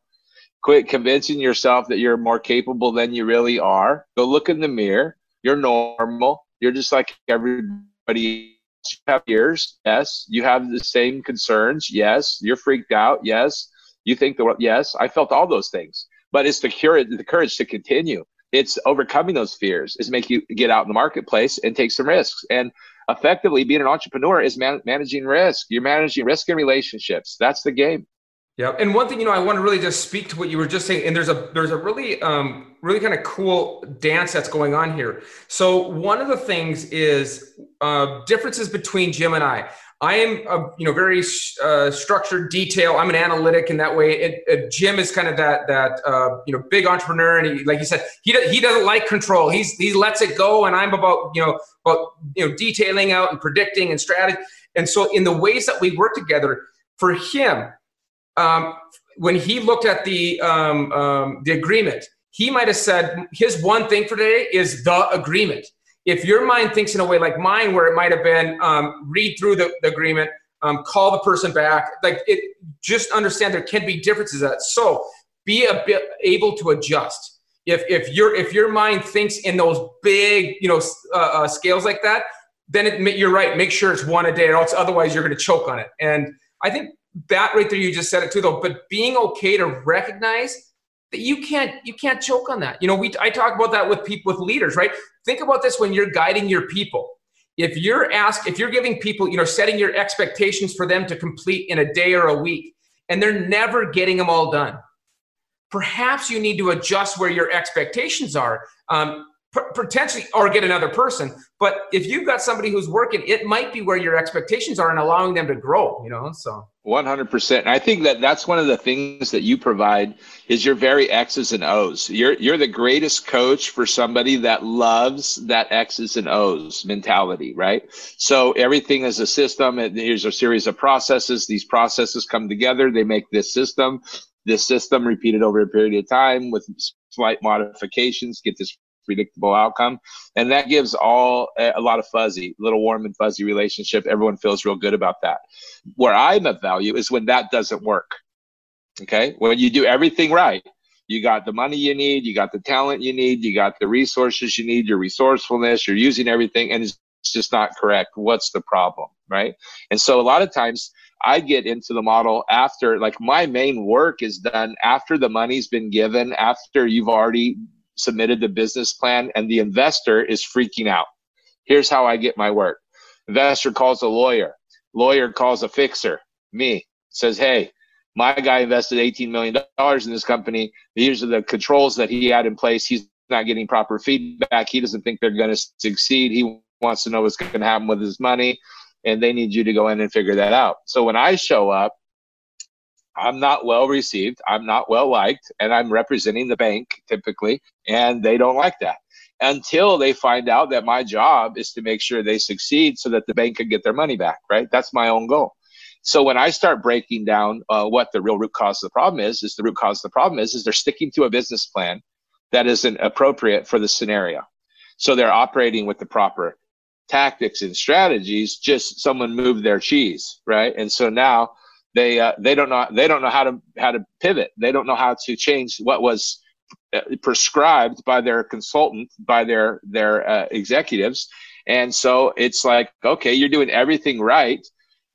Quit 0.63 0.87
convincing 0.87 1.39
yourself 1.39 1.87
that 1.87 1.99
you're 1.99 2.17
more 2.17 2.39
capable 2.39 2.91
than 2.91 3.13
you 3.13 3.25
really 3.25 3.59
are. 3.59 4.05
Go 4.15 4.25
look 4.25 4.49
in 4.49 4.59
the 4.59 4.67
mirror. 4.67 5.17
You're 5.43 5.55
normal. 5.55 6.45
You're 6.59 6.71
just 6.71 6.91
like 6.91 7.15
everybody. 7.27 7.81
You 8.19 8.97
have 9.07 9.23
fears. 9.25 9.77
Yes. 9.85 10.25
You 10.29 10.43
have 10.43 10.69
the 10.69 10.79
same 10.79 11.21
concerns. 11.23 11.89
Yes. 11.91 12.39
You're 12.41 12.55
freaked 12.55 12.91
out. 12.91 13.19
Yes. 13.23 13.69
You 14.03 14.15
think 14.15 14.37
the 14.37 14.45
world. 14.45 14.57
Yes. 14.59 14.95
I 14.95 15.07
felt 15.07 15.31
all 15.31 15.47
those 15.47 15.69
things. 15.69 16.07
But 16.31 16.45
it's 16.45 16.59
the 16.59 16.69
the 16.69 17.23
courage 17.23 17.55
to 17.57 17.65
continue 17.65 18.25
it's 18.51 18.77
overcoming 18.85 19.35
those 19.35 19.55
fears 19.55 19.97
is 19.99 20.09
make 20.09 20.29
you 20.29 20.41
get 20.55 20.69
out 20.69 20.83
in 20.83 20.87
the 20.87 20.93
marketplace 20.93 21.57
and 21.59 21.75
take 21.75 21.91
some 21.91 22.07
risks. 22.07 22.45
And 22.49 22.71
effectively 23.09 23.63
being 23.63 23.81
an 23.81 23.87
entrepreneur 23.87 24.41
is 24.41 24.57
man- 24.57 24.81
managing 24.85 25.25
risk. 25.25 25.67
You're 25.69 25.81
managing 25.81 26.25
risk 26.25 26.49
in 26.49 26.55
relationships. 26.55 27.35
That's 27.39 27.63
the 27.63 27.71
game. 27.71 28.07
Yeah 28.57 28.73
and 28.79 28.95
one 28.95 29.07
thing 29.07 29.19
you 29.19 29.25
know 29.25 29.31
i 29.31 29.37
want 29.37 29.55
to 29.55 29.61
really 29.61 29.77
just 29.77 30.01
speak 30.01 30.29
to 30.29 30.35
what 30.35 30.49
you 30.49 30.57
were 30.57 30.65
just 30.65 30.87
saying 30.87 31.05
and 31.05 31.15
there's 31.15 31.29
a 31.29 31.51
there's 31.53 31.69
a 31.69 31.77
really 31.77 32.19
um 32.23 32.75
really 32.81 32.99
kind 32.99 33.13
of 33.13 33.23
cool 33.23 33.83
dance 33.99 34.33
that's 34.33 34.49
going 34.49 34.73
on 34.73 34.95
here. 34.95 35.21
So 35.47 35.87
one 35.87 36.19
of 36.21 36.27
the 36.27 36.37
things 36.37 36.85
is 36.85 37.53
uh 37.81 38.25
differences 38.25 38.67
between 38.67 39.11
jim 39.11 39.35
and 39.35 39.43
i 39.43 39.69
I 39.99 40.15
am 40.15 40.47
a 40.47 40.69
you 40.77 40.85
know 40.85 40.93
very 40.93 41.23
uh, 41.63 41.89
structured 41.89 42.51
detail. 42.51 42.97
I'm 42.97 43.09
an 43.09 43.15
analytic 43.15 43.71
in 43.71 43.77
that 43.77 43.95
way. 43.95 44.11
It, 44.11 44.43
it, 44.45 44.71
Jim 44.71 44.99
is 44.99 45.11
kind 45.11 45.27
of 45.27 45.37
that 45.37 45.67
that 45.67 46.01
uh, 46.05 46.37
you 46.45 46.53
know 46.55 46.63
big 46.69 46.85
entrepreneur, 46.85 47.39
and 47.39 47.59
he, 47.59 47.63
like 47.63 47.79
you 47.79 47.85
said, 47.85 48.05
he 48.21 48.33
he 48.51 48.61
doesn't 48.61 48.85
like 48.85 49.07
control. 49.07 49.49
He's 49.49 49.71
he 49.73 49.93
lets 49.93 50.21
it 50.21 50.37
go, 50.37 50.65
and 50.65 50.75
I'm 50.75 50.93
about 50.93 51.31
you 51.33 51.43
know 51.43 51.59
about 51.83 52.09
you 52.35 52.47
know 52.47 52.55
detailing 52.55 53.11
out 53.11 53.31
and 53.31 53.41
predicting 53.41 53.89
and 53.89 53.99
strategy. 53.99 54.37
And 54.75 54.87
so 54.87 55.11
in 55.15 55.23
the 55.23 55.35
ways 55.35 55.65
that 55.65 55.81
we 55.81 55.97
work 55.97 56.13
together, 56.13 56.61
for 56.97 57.13
him, 57.13 57.69
um, 58.35 58.75
when 59.15 59.35
he 59.35 59.59
looked 59.59 59.85
at 59.85 60.05
the 60.05 60.39
um, 60.41 60.91
um, 60.91 61.41
the 61.43 61.53
agreement, 61.53 62.05
he 62.29 62.51
might 62.51 62.67
have 62.67 62.77
said 62.77 63.25
his 63.33 63.63
one 63.63 63.87
thing 63.87 64.07
for 64.07 64.15
today 64.15 64.47
is 64.53 64.83
the 64.83 65.09
agreement 65.09 65.65
if 66.07 66.23
your 66.23 66.45
mind 66.45 66.73
thinks 66.73 66.95
in 66.95 67.01
a 67.01 67.05
way 67.05 67.19
like 67.19 67.37
mine, 67.37 67.75
where 67.75 67.85
it 67.85 67.93
might 67.93 68.11
have 68.11 68.23
been 68.23 68.57
um, 68.61 69.07
read 69.07 69.35
through 69.37 69.57
the, 69.57 69.71
the 69.81 69.89
agreement, 69.89 70.31
um, 70.61 70.83
call 70.87 71.11
the 71.11 71.19
person 71.19 71.51
back, 71.51 71.91
like 72.01 72.21
it, 72.27 72.55
just 72.81 73.11
understand 73.11 73.53
there 73.53 73.61
can 73.61 73.85
be 73.85 73.99
differences. 73.99 74.39
That 74.39 74.61
so 74.61 75.05
be 75.45 75.65
a 75.65 75.83
bit 75.85 76.03
able 76.23 76.55
to 76.57 76.69
adjust. 76.71 77.39
If 77.65 77.83
if 77.89 78.09
your 78.15 78.33
if 78.33 78.53
your 78.53 78.71
mind 78.71 79.03
thinks 79.03 79.39
in 79.39 79.57
those 79.57 79.77
big 80.01 80.55
you 80.61 80.69
know 80.69 80.81
uh, 81.13 81.17
uh, 81.17 81.47
scales 81.47 81.83
like 81.83 82.01
that, 82.03 82.23
then 82.69 82.87
it, 82.87 83.17
you're 83.17 83.31
right. 83.31 83.57
Make 83.57 83.71
sure 83.71 83.91
it's 83.91 84.05
one 84.05 84.25
a 84.25 84.33
day, 84.33 84.47
or 84.47 84.55
else 84.55 84.73
otherwise 84.73 85.13
you're 85.13 85.23
going 85.23 85.37
to 85.37 85.43
choke 85.43 85.67
on 85.67 85.77
it. 85.77 85.89
And 85.99 86.33
I 86.63 86.69
think 86.69 86.95
that 87.27 87.53
right 87.53 87.69
there, 87.69 87.77
you 87.77 87.93
just 87.93 88.09
said 88.09 88.23
it 88.23 88.31
too, 88.31 88.39
though. 88.39 88.61
But 88.61 88.87
being 88.89 89.17
okay 89.17 89.57
to 89.57 89.65
recognize 89.65 90.55
that 91.11 91.19
you 91.19 91.41
can't 91.45 91.75
you 91.85 91.93
can't 91.93 92.21
choke 92.21 92.49
on 92.49 92.59
that. 92.61 92.77
You 92.81 92.87
know, 92.87 92.95
we 92.95 93.13
I 93.19 93.29
talk 93.29 93.55
about 93.55 93.71
that 93.71 93.87
with 93.87 94.03
people 94.05 94.31
with 94.31 94.41
leaders, 94.41 94.75
right? 94.75 94.91
Think 95.25 95.41
about 95.41 95.61
this 95.61 95.79
when 95.79 95.93
you're 95.93 96.11
guiding 96.11 96.49
your 96.49 96.67
people. 96.67 97.09
If 97.57 97.75
you're 97.75 98.11
asked, 98.11 98.47
if 98.47 98.59
you're 98.59 98.69
giving 98.69 98.99
people, 98.99 99.27
you 99.27 99.37
know, 99.37 99.45
setting 99.45 99.79
your 99.79 99.95
expectations 99.95 100.75
for 100.75 100.85
them 100.85 101.07
to 101.07 101.15
complete 101.15 101.69
in 101.69 101.79
a 101.79 101.93
day 101.93 102.13
or 102.13 102.27
a 102.27 102.35
week, 102.35 102.75
and 103.09 103.21
they're 103.21 103.47
never 103.47 103.89
getting 103.89 104.17
them 104.17 104.29
all 104.29 104.51
done, 104.51 104.77
perhaps 105.71 106.29
you 106.29 106.39
need 106.39 106.57
to 106.57 106.69
adjust 106.69 107.19
where 107.19 107.31
your 107.31 107.51
expectations 107.51 108.35
are. 108.35 108.63
Um, 108.89 109.25
potentially 109.73 110.25
or 110.33 110.49
get 110.49 110.63
another 110.63 110.89
person 110.89 111.33
but 111.59 111.75
if 111.91 112.05
you've 112.05 112.25
got 112.25 112.41
somebody 112.41 112.69
who's 112.69 112.87
working 112.89 113.23
it 113.25 113.45
might 113.45 113.71
be 113.73 113.81
where 113.81 113.97
your 113.97 114.17
expectations 114.17 114.77
are 114.77 114.89
and 114.91 114.99
allowing 114.99 115.33
them 115.33 115.47
to 115.47 115.55
grow 115.55 116.01
you 116.03 116.09
know 116.09 116.29
so. 116.33 116.67
100% 116.85 117.65
i 117.65 117.79
think 117.79 118.03
that 118.03 118.21
that's 118.21 118.47
one 118.47 118.59
of 118.59 118.67
the 118.67 118.77
things 118.77 119.31
that 119.31 119.41
you 119.41 119.57
provide 119.57 120.15
is 120.47 120.65
your 120.65 120.75
very 120.75 121.09
x's 121.09 121.51
and 121.51 121.63
o's. 121.63 122.09
You're 122.09 122.33
you're 122.33 122.57
the 122.57 122.67
greatest 122.67 123.27
coach 123.27 123.69
for 123.69 123.85
somebody 123.85 124.35
that 124.37 124.63
loves 124.63 125.35
that 125.47 125.67
x's 125.71 126.17
and 126.17 126.27
o's 126.27 126.85
mentality 126.85 127.53
right? 127.55 127.83
So 128.17 128.51
everything 128.53 129.03
is 129.03 129.19
a 129.19 129.27
system. 129.27 129.79
And 129.79 129.95
here's 129.95 130.25
a 130.25 130.31
series 130.31 130.67
of 130.67 130.77
processes. 130.77 131.47
These 131.47 131.65
processes 131.65 132.25
come 132.25 132.47
together. 132.47 132.91
They 132.91 133.03
make 133.03 133.29
this 133.31 133.53
system 133.53 134.01
this 134.45 134.65
system 134.65 135.05
repeated 135.05 135.43
over 135.43 135.59
a 135.59 135.67
period 135.67 135.93
of 135.95 136.07
time 136.07 136.51
with 136.51 136.65
slight 137.09 137.37
modifications 137.43 138.39
get 138.41 138.55
this 138.57 138.77
predictable 139.07 139.55
outcome. 139.55 139.99
And 140.35 140.51
that 140.51 140.67
gives 140.67 140.93
all 140.93 141.49
eh, 141.57 141.71
a 141.75 141.81
lot 141.81 141.97
of 141.97 142.05
fuzzy, 142.07 142.55
little 142.59 142.81
warm 142.81 143.05
and 143.05 143.17
fuzzy 143.17 143.43
relationship. 143.43 144.05
Everyone 144.05 144.37
feels 144.37 144.65
real 144.65 144.75
good 144.75 144.93
about 144.93 145.15
that. 145.23 145.39
Where 145.95 146.13
I'm 146.13 146.45
of 146.45 146.61
value 146.61 146.95
is 146.95 147.09
when 147.09 147.25
that 147.25 147.49
doesn't 147.49 147.81
work. 147.81 148.11
Okay. 149.01 149.33
When 149.39 149.57
you 149.57 149.69
do 149.71 149.85
everything 149.85 150.31
right, 150.31 150.63
you 151.07 151.21
got 151.21 151.45
the 151.45 151.53
money 151.53 151.77
you 151.77 151.95
need, 151.95 152.25
you 152.25 152.35
got 152.35 152.51
the 152.51 152.59
talent 152.59 153.01
you 153.01 153.13
need, 153.13 153.43
you 153.43 153.55
got 153.55 153.79
the 153.79 153.87
resources 153.87 154.57
you 154.57 154.65
need, 154.65 154.87
your 154.87 154.97
resourcefulness, 154.97 155.87
you're 155.87 155.95
using 155.95 156.27
everything, 156.27 156.71
and 156.71 156.83
it's 156.83 156.99
just 157.23 157.51
not 157.51 157.71
correct. 157.79 158.11
What's 158.15 158.51
the 158.51 158.61
problem? 158.61 159.07
Right. 159.29 159.55
And 159.91 159.99
so 159.99 160.19
a 160.19 160.23
lot 160.23 160.41
of 160.41 160.53
times 160.53 160.91
I 161.23 161.39
get 161.39 161.65
into 161.65 161.93
the 161.93 162.01
model 162.01 162.43
after, 162.49 162.99
like, 162.99 163.19
my 163.19 163.45
main 163.45 163.85
work 163.85 164.21
is 164.21 164.37
done 164.37 164.75
after 164.83 165.17
the 165.17 165.29
money's 165.29 165.67
been 165.67 165.89
given, 165.89 166.33
after 166.33 166.85
you've 166.85 167.09
already 167.09 167.57
submitted 167.97 168.39
the 168.39 168.47
business 168.47 168.93
plan 168.93 169.31
and 169.35 169.49
the 169.49 169.59
investor 169.59 170.23
is 170.23 170.43
freaking 170.43 170.87
out. 170.87 171.07
Here's 171.65 171.89
how 171.89 172.05
I 172.05 172.17
get 172.17 172.37
my 172.37 172.51
work. 172.51 172.79
Investor 173.27 173.71
calls 173.71 174.01
a 174.01 174.07
lawyer. 174.07 174.53
Lawyer 174.93 175.31
calls 175.31 175.63
a 175.63 175.69
fixer, 175.69 176.19
me, 176.53 176.85
says, 177.09 177.37
Hey, 177.37 177.71
my 178.15 178.33
guy 178.33 178.59
invested 178.59 178.97
$18 178.97 179.29
million 179.29 179.55
in 179.55 180.11
this 180.11 180.23
company. 180.23 180.71
These 180.95 181.21
are 181.21 181.27
the 181.27 181.43
controls 181.43 181.95
that 181.97 182.09
he 182.09 182.27
had 182.27 182.45
in 182.45 182.55
place. 182.55 182.87
He's 182.87 183.07
not 183.29 183.45
getting 183.45 183.67
proper 183.67 183.99
feedback. 183.99 184.69
He 184.69 184.79
doesn't 184.79 185.01
think 185.01 185.19
they're 185.19 185.29
going 185.29 185.53
to 185.53 185.67
succeed. 185.77 186.31
He 186.31 186.59
wants 186.81 187.03
to 187.03 187.09
know 187.09 187.21
what's 187.21 187.37
going 187.37 187.51
to 187.51 187.63
happen 187.63 187.87
with 187.87 188.01
his 188.01 188.19
money. 188.19 188.57
And 189.03 189.21
they 189.21 189.33
need 189.33 189.53
you 189.53 189.63
to 189.63 189.73
go 189.73 189.89
in 189.89 190.01
and 190.01 190.11
figure 190.11 190.35
that 190.35 190.53
out. 190.53 190.77
So 190.85 191.03
when 191.03 191.15
I 191.15 191.35
show 191.35 191.69
up, 191.69 191.95
I'm 193.17 193.39
not 193.39 193.65
well 193.65 193.87
received. 193.87 194.41
I'm 194.47 194.65
not 194.65 194.89
well 194.89 195.09
liked, 195.09 195.51
and 195.59 195.73
I'm 195.73 195.91
representing 195.91 196.47
the 196.47 196.57
bank 196.57 197.01
typically, 197.07 197.61
and 197.87 198.23
they 198.23 198.37
don't 198.37 198.55
like 198.55 198.75
that 198.81 198.97
until 199.41 199.97
they 199.97 200.13
find 200.13 200.49
out 200.49 200.69
that 200.71 200.85
my 200.85 201.03
job 201.03 201.57
is 201.57 201.71
to 201.73 201.81
make 201.81 202.01
sure 202.01 202.23
they 202.23 202.39
succeed 202.39 202.97
so 202.97 203.09
that 203.09 203.25
the 203.27 203.33
bank 203.35 203.57
can 203.57 203.69
get 203.69 203.83
their 203.83 203.93
money 203.93 204.17
back, 204.17 204.39
right? 204.49 204.67
That's 204.71 204.93
my 204.93 205.09
own 205.09 205.27
goal. 205.27 205.53
So 206.01 206.23
when 206.23 206.37
I 206.37 206.49
start 206.49 206.81
breaking 206.81 207.25
down 207.25 207.61
uh, 207.69 207.85
what 207.85 208.09
the 208.13 208.21
real 208.21 208.37
root 208.37 208.53
cause 208.53 208.81
of 208.81 208.89
the 208.89 208.93
problem 208.93 209.19
is, 209.19 209.43
is 209.43 209.55
the 209.55 209.63
root 209.63 209.75
cause 209.75 209.99
of 209.99 210.09
the 210.09 210.13
problem 210.13 210.39
is, 210.39 210.53
is 210.53 210.63
they're 210.63 210.73
sticking 210.73 211.11
to 211.11 211.23
a 211.23 211.29
business 211.29 211.65
plan 211.65 212.01
that 212.51 212.65
isn't 212.65 212.97
appropriate 212.97 213.67
for 213.67 213.77
the 213.77 213.87
scenario. 213.87 214.41
So 214.97 215.15
they're 215.15 215.31
operating 215.31 215.85
with 215.85 215.99
the 215.99 216.05
proper 216.05 216.57
tactics 217.07 217.61
and 217.61 217.75
strategies, 217.75 218.57
just 218.57 218.99
someone 218.99 219.35
moved 219.35 219.63
their 219.63 219.79
cheese, 219.79 220.41
right? 220.45 220.73
And 220.77 220.91
so 220.91 221.09
now 221.09 221.51
they 221.97 222.19
uh, 222.19 222.33
they 222.37 222.53
don't 222.53 222.69
know 222.69 222.85
they 222.91 223.07
don't 223.07 223.23
know 223.23 223.29
how 223.31 223.43
to 223.43 223.59
how 223.77 223.91
to 223.91 224.05
pivot. 224.21 224.51
They 224.57 224.71
don't 224.71 224.85
know 224.85 224.95
how 224.95 225.15
to 225.25 225.35
change 225.35 225.77
what 225.79 226.03
was 226.03 226.39
uh, 226.93 227.01
prescribed 227.23 228.03
by 228.05 228.21
their 228.21 228.43
consultant, 228.43 229.09
by 229.19 229.43
their 229.43 229.81
their 229.83 230.29
uh, 230.29 230.45
executives, 230.51 231.27
and 231.65 231.93
so 231.93 232.33
it's 232.37 232.63
like, 232.63 232.91
okay, 233.03 233.33
you're 233.33 233.49
doing 233.49 233.71
everything 233.71 234.21
right. 234.21 234.65